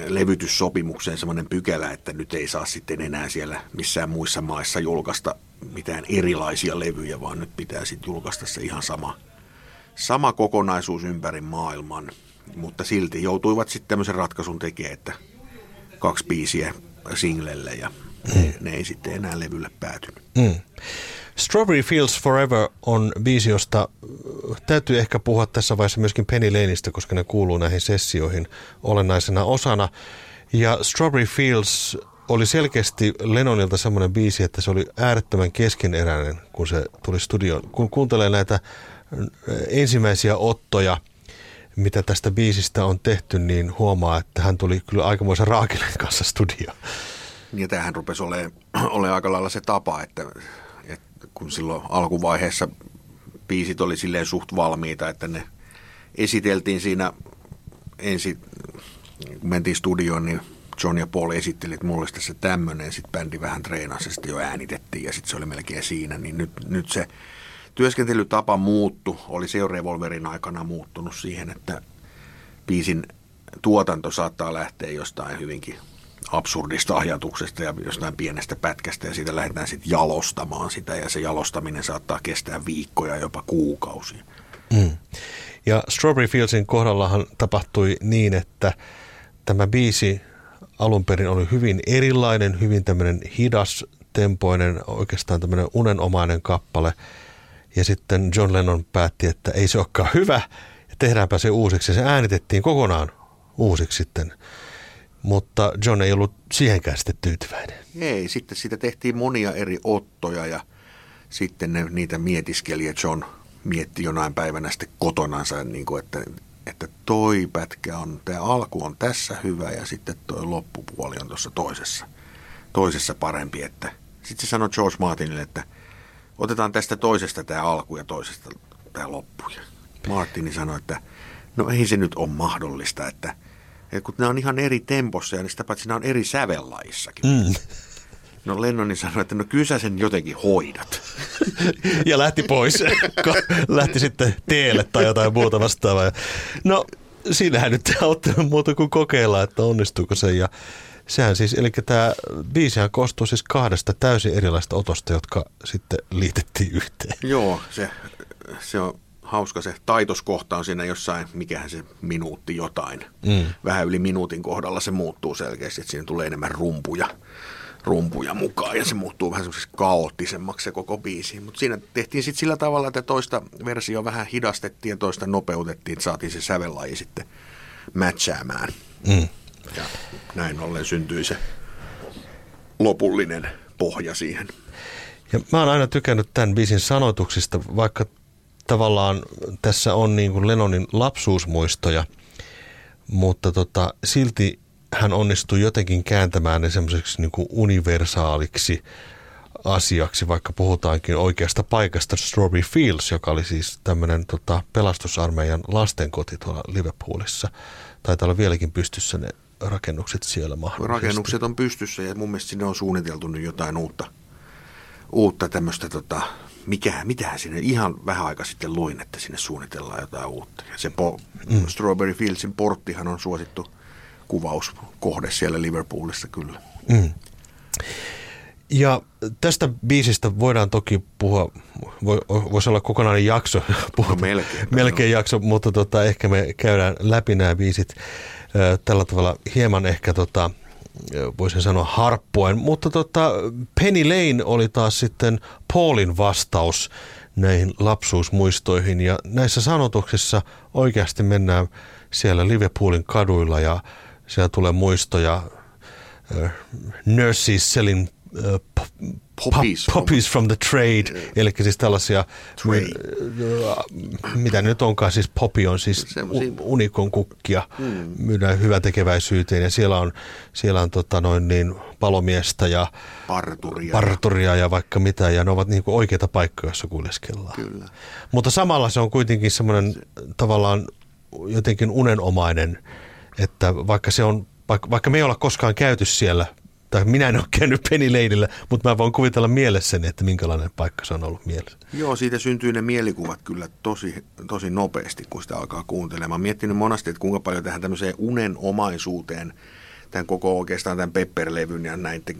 levytyssopimukseen 0.07 1.17
semmoinen 1.17 1.49
pykälä, 1.49 1.91
että 1.91 2.13
nyt 2.13 2.33
ei 2.33 2.47
saa 2.47 2.65
sitten 2.65 3.01
enää 3.01 3.29
siellä 3.29 3.61
missään 3.73 4.09
muissa 4.09 4.41
maissa 4.41 4.79
julkaista 4.79 5.35
mitään 5.73 6.03
erilaisia 6.09 6.79
levyjä, 6.79 7.21
vaan 7.21 7.39
nyt 7.39 7.55
pitää 7.55 7.85
sitten 7.85 8.07
julkaista 8.07 8.45
se 8.45 8.61
ihan 8.61 8.83
sama, 8.83 9.17
sama 9.95 10.33
kokonaisuus 10.33 11.03
ympäri 11.03 11.41
maailman. 11.41 12.11
Mutta 12.55 12.83
silti 12.83 13.23
joutuivat 13.23 13.69
sitten 13.69 13.87
tämmöisen 13.87 14.15
ratkaisun 14.15 14.59
tekemään, 14.59 14.93
että 14.93 15.13
kaksi 15.99 16.25
biisiä 16.25 16.73
singlelle 17.15 17.73
ja 17.73 17.91
ne, 18.35 18.55
ne 18.59 18.71
ei 18.71 18.85
sitten 18.85 19.13
enää 19.13 19.39
levylle 19.39 19.69
päätynyt. 19.79 20.23
Mm. 20.37 20.55
Strawberry 21.35 21.81
Fields 21.81 22.21
Forever 22.21 22.69
on 22.81 23.11
biisi, 23.23 23.49
josta 23.49 23.89
täytyy 24.67 24.99
ehkä 24.99 25.19
puhua 25.19 25.45
tässä 25.45 25.77
vaiheessa 25.77 25.99
myöskin 25.99 26.25
Penny 26.25 26.51
Laneista, 26.51 26.91
koska 26.91 27.15
ne 27.15 27.23
kuuluu 27.23 27.57
näihin 27.57 27.81
sessioihin 27.81 28.47
olennaisena 28.83 29.43
osana. 29.43 29.89
Ja 30.53 30.77
Strawberry 30.81 31.25
Fields 31.25 31.97
oli 32.29 32.45
selkeästi 32.45 33.13
Lennonilta 33.23 33.77
semmoinen 33.77 34.13
biisi, 34.13 34.43
että 34.43 34.61
se 34.61 34.71
oli 34.71 34.85
äärettömän 34.97 35.51
keskeneräinen, 35.51 36.41
kun 36.53 36.67
se 36.67 36.85
tuli 37.03 37.19
studioon. 37.19 37.61
Kun 37.71 37.89
kuuntelee 37.89 38.29
näitä 38.29 38.59
ensimmäisiä 39.69 40.37
ottoja, 40.37 40.97
mitä 41.75 42.03
tästä 42.03 42.31
biisistä 42.31 42.85
on 42.85 42.99
tehty, 42.99 43.39
niin 43.39 43.77
huomaa, 43.79 44.17
että 44.17 44.41
hän 44.41 44.57
tuli 44.57 44.81
kyllä 44.89 45.05
aikamoisen 45.05 45.47
raakilen 45.47 45.93
kanssa 45.99 46.23
studioon. 46.23 46.77
Ja 47.53 47.67
tämähän 47.67 47.95
rupesi 47.95 48.23
olemaan, 48.23 48.51
olemaan 48.95 49.15
aika 49.15 49.31
lailla 49.31 49.49
se 49.49 49.61
tapa, 49.61 50.01
että, 50.01 50.25
että 50.85 51.27
kun 51.33 51.51
silloin 51.51 51.81
alkuvaiheessa 51.89 52.67
biisit 53.47 53.81
oli 53.81 53.97
silleen 53.97 54.25
suht 54.25 54.55
valmiita, 54.55 55.09
että 55.09 55.27
ne 55.27 55.43
esiteltiin 56.15 56.81
siinä 56.81 57.13
ensin, 57.99 58.39
kun 59.39 59.49
mentiin 59.49 59.75
studioon, 59.75 60.25
niin 60.25 60.41
John 60.83 60.97
ja 60.97 61.07
Paul 61.07 61.31
esitteli, 61.31 61.73
että 61.73 61.85
mulla 61.85 61.99
olisi 61.99 62.13
tässä 62.13 62.33
tämmöinen, 62.33 62.93
sitten 62.93 63.11
bändi 63.11 63.41
vähän 63.41 63.63
treenasi 63.63 64.11
sitten 64.11 64.29
jo 64.29 64.37
äänitettiin 64.37 65.03
ja 65.03 65.13
sitten 65.13 65.29
se 65.29 65.37
oli 65.37 65.45
melkein 65.45 65.83
siinä, 65.83 66.17
niin 66.17 66.37
nyt, 66.37 66.51
nyt 66.67 66.89
se 66.89 67.07
työskentelytapa 67.75 68.57
muuttu, 68.57 69.19
oli 69.27 69.47
se 69.47 69.57
jo 69.57 69.67
Revolverin 69.67 70.25
aikana 70.25 70.63
muuttunut 70.63 71.15
siihen, 71.15 71.49
että 71.49 71.81
biisin 72.67 73.03
tuotanto 73.61 74.11
saattaa 74.11 74.53
lähteä 74.53 74.91
jostain 74.91 75.39
hyvinkin 75.39 75.75
absurdista 76.31 76.97
ajatuksesta 76.97 77.63
ja 77.63 77.73
jostain 77.85 78.15
pienestä 78.15 78.55
pätkästä 78.55 79.07
ja 79.07 79.13
siitä 79.13 79.35
lähdetään 79.35 79.67
sitten 79.67 79.89
jalostamaan 79.89 80.71
sitä 80.71 80.95
ja 80.95 81.09
se 81.09 81.19
jalostaminen 81.19 81.83
saattaa 81.83 82.19
kestää 82.23 82.65
viikkoja, 82.65 83.15
jopa 83.15 83.43
kuukausia. 83.47 84.23
Mm. 84.73 84.97
Ja 85.65 85.83
Strawberry 85.89 86.27
Fieldsin 86.27 86.65
kohdallahan 86.65 87.25
tapahtui 87.37 87.97
niin, 88.01 88.33
että 88.33 88.73
tämä 89.45 89.67
biisi 89.67 90.21
alun 90.79 91.05
perin 91.05 91.29
oli 91.29 91.47
hyvin 91.51 91.79
erilainen, 91.87 92.59
hyvin 92.61 92.83
tämmöinen 92.83 93.19
hidas, 93.37 93.85
tempoinen, 94.13 94.79
oikeastaan 94.87 95.39
tämmöinen 95.39 95.67
unenomainen 95.73 96.41
kappale. 96.41 96.93
Ja 97.75 97.83
sitten 97.83 98.31
John 98.35 98.53
Lennon 98.53 98.85
päätti, 98.85 99.27
että 99.27 99.51
ei 99.51 99.67
se 99.67 99.77
olekaan 99.77 100.09
hyvä, 100.13 100.41
ja 100.89 100.95
tehdäänpä 100.99 101.37
se 101.37 101.49
uusiksi. 101.49 101.91
Ja 101.91 101.95
se 101.95 102.03
äänitettiin 102.03 102.63
kokonaan 102.63 103.11
uusiksi 103.57 103.97
sitten 103.97 104.33
mutta 105.21 105.73
John 105.85 106.01
ei 106.01 106.11
ollut 106.11 106.33
siihenkään 106.51 106.97
sitten 106.97 107.17
tyytyväinen. 107.21 107.77
Ei, 107.99 108.27
sitten 108.27 108.57
siitä 108.57 108.77
tehtiin 108.77 109.17
monia 109.17 109.51
eri 109.51 109.77
ottoja 109.83 110.45
ja 110.45 110.59
sitten 111.29 111.73
ne, 111.73 111.85
niitä 111.89 112.17
mietiskeli 112.17 112.85
ja 112.85 112.93
John 113.03 113.23
mietti 113.63 114.03
jonain 114.03 114.33
päivänä 114.33 114.69
sitten 114.69 114.89
kotonansa, 114.99 115.63
niin 115.63 115.85
kuin, 115.85 116.03
että, 116.03 116.19
että 116.69 116.87
toi 117.05 117.49
pätkä 117.53 117.97
on, 117.97 118.21
tämä 118.25 118.41
alku 118.41 118.85
on 118.85 118.95
tässä 118.97 119.37
hyvä 119.43 119.71
ja 119.71 119.85
sitten 119.85 120.15
toi 120.27 120.45
loppupuoli 120.45 121.15
on 121.21 121.27
tuossa 121.27 121.51
toisessa, 121.51 122.07
toisessa 122.73 123.15
parempi. 123.15 123.63
Että, 123.63 123.91
sitten 124.23 124.45
se 124.45 124.49
sanoi 124.49 124.69
George 124.69 124.97
Martinille, 124.99 125.41
että 125.41 125.63
otetaan 126.37 126.71
tästä 126.71 126.95
toisesta 126.95 127.43
tämä 127.43 127.63
alku 127.63 127.97
ja 127.97 128.03
toisesta 128.03 128.49
tämä 128.93 129.11
loppu. 129.11 129.43
Ja 129.55 129.61
Martini 130.07 130.53
sanoi, 130.53 130.77
että 130.77 131.01
no 131.55 131.69
ei 131.69 131.87
se 131.87 131.97
nyt 131.97 132.15
ole 132.15 132.29
mahdollista, 132.29 133.07
että– 133.07 133.35
et 133.91 134.03
kun 134.03 134.15
ne 134.17 134.27
on 134.27 134.37
ihan 134.37 134.59
eri 134.59 134.79
tempossa 134.79 135.35
ja 135.35 135.49
sitä 135.49 135.63
paitsi 135.63 135.87
ne 135.87 135.93
on 135.93 136.03
eri 136.03 136.23
sävellaissakin. 136.23 137.25
Mm. 137.25 137.53
No 138.45 138.61
Lennoni 138.61 138.95
sanoi, 138.95 139.21
että 139.21 139.35
no 139.35 139.43
kyllä 139.43 139.65
sä 139.65 139.79
sen 139.79 139.99
jotenkin 139.99 140.35
hoidat. 140.35 141.01
ja 142.05 142.17
lähti 142.17 142.43
pois. 142.43 142.83
lähti 143.67 143.99
sitten 143.99 144.35
teelle 144.49 144.83
tai 144.83 145.05
jotain 145.05 145.33
muuta 145.33 145.59
vastaavaa. 145.59 146.11
No 146.63 146.85
siinähän 147.31 147.71
nyt 147.71 147.89
ei 147.89 148.43
muuta 148.43 148.75
kuin 148.75 148.89
kokeilla, 148.89 149.43
että 149.43 149.63
onnistuuko 149.63 150.15
se. 150.15 150.31
Ja 150.31 150.49
sehän 151.07 151.35
siis, 151.35 151.53
eli 151.53 151.71
tämä 151.85 152.13
biisihän 152.53 152.91
koostuu 152.91 153.27
siis 153.27 153.43
kahdesta 153.43 153.93
täysin 153.99 154.33
erilaista 154.33 154.75
otosta, 154.75 155.13
jotka 155.13 155.45
sitten 155.65 155.99
liitettiin 156.11 156.71
yhteen. 156.71 157.17
Joo, 157.23 157.61
se, 157.71 157.89
se 158.59 158.79
on 158.79 158.99
hauska 159.29 159.61
se 159.61 159.75
taitoskohta 159.85 160.57
on 160.57 160.65
siinä 160.65 160.85
jossain, 160.85 161.27
mikähän 161.33 161.69
se 161.69 161.83
minuutti 162.01 162.55
jotain. 162.55 163.05
Mm. 163.25 163.45
Vähän 163.65 163.87
yli 163.87 163.99
minuutin 163.99 164.43
kohdalla 164.43 164.79
se 164.79 164.91
muuttuu 164.91 165.35
selkeästi, 165.35 165.81
että 165.81 165.91
siinä 165.91 166.05
tulee 166.05 166.27
enemmän 166.27 166.51
rumpuja, 166.51 167.09
rumpuja 167.83 168.33
mukaan 168.33 168.77
ja 168.77 168.85
se 168.85 168.95
muuttuu 168.95 169.31
vähän 169.31 169.43
semmoiseksi 169.43 169.69
kaoottisemmaksi 169.77 170.63
se 170.63 170.71
koko 170.71 170.97
biisi. 170.97 171.39
Mutta 171.39 171.59
siinä 171.59 171.77
tehtiin 171.93 172.23
sitten 172.23 172.39
sillä 172.39 172.57
tavalla, 172.57 172.87
että 172.87 173.01
toista 173.01 173.41
versio 173.65 174.03
vähän 174.03 174.27
hidastettiin 174.27 174.89
ja 174.89 174.97
toista 174.97 175.27
nopeutettiin, 175.27 175.93
että 175.93 176.03
saatiin 176.03 176.31
se 176.31 176.41
sävellaji 176.41 176.95
sitten 176.95 177.25
matchaamaan. 177.93 178.69
Mm. 179.07 179.27
Ja 179.75 179.83
näin 180.35 180.59
ollen 180.59 180.85
syntyi 180.85 181.23
se 181.23 181.37
lopullinen 182.79 183.47
pohja 183.77 184.15
siihen. 184.15 184.47
Ja 185.33 185.39
mä 185.51 185.59
oon 185.59 185.69
aina 185.69 185.87
tykännyt 185.87 186.29
tämän 186.33 186.55
biisin 186.55 186.79
sanoituksista, 186.79 187.59
vaikka 187.75 188.05
tavallaan 188.67 189.21
tässä 189.61 189.93
on 189.93 190.15
niin 190.15 190.31
kuin 190.31 190.47
Lennonin 190.47 190.87
lapsuusmuistoja, 190.93 192.05
mutta 193.07 193.51
tota, 193.51 193.93
silti 194.03 194.59
hän 194.93 195.13
onnistui 195.13 195.61
jotenkin 195.61 196.03
kääntämään 196.03 196.61
ne 196.61 196.69
semmoiseksi 196.69 197.21
niin 197.21 197.31
universaaliksi 197.49 198.83
asiaksi, 199.65 200.27
vaikka 200.27 200.53
puhutaankin 200.53 201.17
oikeasta 201.17 201.63
paikasta 201.63 202.15
Strawberry 202.17 202.61
Fields, 202.61 203.11
joka 203.11 203.31
oli 203.31 203.43
siis 203.43 203.79
tämmöinen 203.83 204.25
tota, 204.25 204.63
pelastusarmeijan 204.73 205.61
lastenkoti 205.67 206.37
tuolla 206.37 206.63
Liverpoolissa. 206.67 207.49
Taitaa 208.03 208.25
olla 208.25 208.37
vieläkin 208.37 208.71
pystyssä 208.71 209.17
ne 209.17 209.29
rakennukset 209.61 210.23
siellä 210.23 210.55
mahdollisesti. 210.55 210.93
Rakennukset 210.93 211.43
on 211.43 211.55
pystyssä 211.55 212.01
ja 212.01 212.15
mun 212.15 212.29
mielestä 212.29 212.49
sinne 212.49 212.65
on 212.65 212.75
suunniteltu 212.75 213.27
nyt 213.27 213.43
jotain 213.43 213.77
uutta, 213.77 214.11
uutta 215.11 215.49
tämmöistä 215.49 215.89
tota, 215.89 216.21
mikä, 216.65 217.01
mitähän 217.05 217.39
sinne, 217.39 217.59
ihan 217.59 218.05
vähän 218.05 218.25
aika 218.25 218.43
sitten 218.43 218.73
luin, 218.73 219.01
että 219.01 219.19
sinne 219.19 219.37
suunnitellaan 219.37 220.01
jotain 220.01 220.25
uutta. 220.25 220.63
Ja 220.71 220.77
se 220.77 220.89
po, 220.89 221.19
mm. 221.49 221.67
Strawberry 221.67 222.13
Fieldsin 222.13 222.53
porttihan 222.53 223.07
on 223.07 223.19
suosittu 223.19 223.67
kuvauskohde 224.29 225.31
siellä 225.31 225.61
Liverpoolissa 225.61 226.27
kyllä. 226.27 226.61
Mm. 226.89 227.13
Ja 228.69 229.01
tästä 229.41 229.69
biisistä 229.87 230.39
voidaan 230.39 230.69
toki 230.69 231.03
puhua, 231.17 231.51
voi, 232.03 232.17
voisi 232.29 232.69
olla 232.69 232.81
kokonainen 232.81 233.25
jakso, 233.25 233.61
puhua, 233.95 234.15
no 234.15 234.21
melkein, 234.21 234.67
melkein 234.71 235.11
jakso, 235.11 235.39
mutta 235.39 235.71
tota, 235.71 236.03
ehkä 236.03 236.27
me 236.27 236.53
käydään 236.57 236.95
läpi 236.99 237.35
nämä 237.35 237.55
biisit 237.55 237.95
tällä 238.85 239.05
tavalla 239.05 239.35
hieman 239.55 239.85
ehkä 239.85 240.13
tota, 240.13 240.49
voisin 241.37 241.61
sanoa 241.61 241.83
harppuen. 241.83 242.57
Mutta 242.57 242.89
tota, 242.89 243.31
Penny 243.81 244.03
Lane 244.03 244.43
oli 244.43 244.69
taas 244.69 244.99
sitten 244.99 245.39
Paulin 245.73 246.17
vastaus 246.17 246.89
näihin 247.35 247.73
lapsuusmuistoihin. 247.79 249.01
Ja 249.01 249.19
näissä 249.23 249.61
sanotuksissa 249.61 250.41
oikeasti 250.73 251.23
mennään 251.23 251.67
siellä 252.11 252.47
Liverpoolin 252.47 253.03
kaduilla 253.03 253.59
ja 253.59 253.79
siellä 254.29 254.49
tulee 254.49 254.71
muistoja 254.71 255.43
uh, 256.35 256.49
nurses 257.05 257.73
selling 257.73 258.07
uh, 258.37 258.61
poppies, 259.43 259.87
poppies 259.93 260.29
from, 260.29 260.47
from 260.47 260.47
the 260.47 260.55
trade, 260.69 261.19
yeah. 261.19 261.31
eli 261.35 261.51
siis 261.61 261.77
tällaisia, 261.77 262.25
trade. 262.63 262.87
mitä 264.35 264.61
nyt 264.61 264.81
onkaan, 264.81 265.11
siis 265.11 265.31
popi 265.39 265.67
on 265.67 265.79
siis 265.79 266.05
unikon 266.59 267.11
kukkia, 267.11 267.67
mm. 267.79 267.85
myydään 268.17 268.59
hyvän 268.59 268.81
tekeväisyyteen 268.81 269.63
ja 269.63 269.69
siellä 269.69 269.99
on, 269.99 270.11
siellä 270.53 270.81
on 270.81 270.91
tota 270.91 271.21
noin 271.21 271.47
niin, 271.47 271.75
palomiestä 271.99 272.67
ja 272.67 272.87
parturia. 273.27 273.91
parturia 273.91 274.55
ja 274.55 274.71
vaikka 274.71 274.99
mitä, 274.99 275.29
ja 275.29 275.43
ne 275.43 275.51
ovat 275.51 275.67
niin 275.67 275.83
kuin 275.83 275.95
oikeita 275.95 276.27
paikkoja, 276.27 276.69
joissa 276.69 276.87
kuljeskellaan. 276.87 277.55
Kyllä. 277.55 277.85
Mutta 278.31 278.51
samalla 278.51 278.89
se 278.89 278.99
on 278.99 279.11
kuitenkin 279.11 279.51
semmoinen 279.51 279.93
se. 279.93 280.01
tavallaan 280.37 280.87
jotenkin 281.47 281.89
unenomainen, 281.89 282.83
että 283.39 283.75
vaikka 283.75 284.11
se 284.11 284.23
on, 284.23 284.47
vaikka, 284.69 284.89
vaikka 284.89 285.09
me 285.09 285.17
ei 285.17 285.23
olla 285.23 285.35
koskaan 285.35 285.75
käyty 285.75 286.05
siellä 286.05 286.45
tai 286.89 287.05
minä 287.05 287.29
en 287.29 287.35
ole 287.35 287.45
käynyt 287.59 287.81
Penny 287.89 288.07
mutta 288.69 288.89
mä 288.89 288.97
voin 288.97 289.11
kuvitella 289.11 289.47
mielessäni, 289.47 290.07
että 290.07 290.23
minkälainen 290.23 290.69
paikka 290.75 291.05
se 291.05 291.13
on 291.13 291.23
ollut 291.23 291.45
mielessä. 291.45 291.77
Joo, 291.93 292.15
siitä 292.15 292.39
syntyy 292.39 292.73
ne 292.73 292.81
mielikuvat 292.81 293.39
kyllä 293.43 293.67
tosi, 293.83 294.23
tosi 294.47 294.69
nopeasti, 294.69 295.23
kun 295.29 295.41
sitä 295.41 295.57
alkaa 295.57 295.83
kuuntelemaan. 295.87 296.29
Mä 296.29 296.33
oon 296.33 296.41
miettinyt 296.41 296.77
monasti, 296.77 297.09
että 297.09 297.19
kuinka 297.19 297.39
paljon 297.39 297.63
tähän 297.63 297.81
tämmöiseen 297.81 298.13
unenomaisuuteen, 298.17 299.53
tämän 300.11 300.25
koko 300.25 300.59
oikeastaan 300.59 300.97
tämän 300.97 301.11
Pepper-levyn 301.11 301.85
ja 301.85 301.97
näiden 301.97 302.35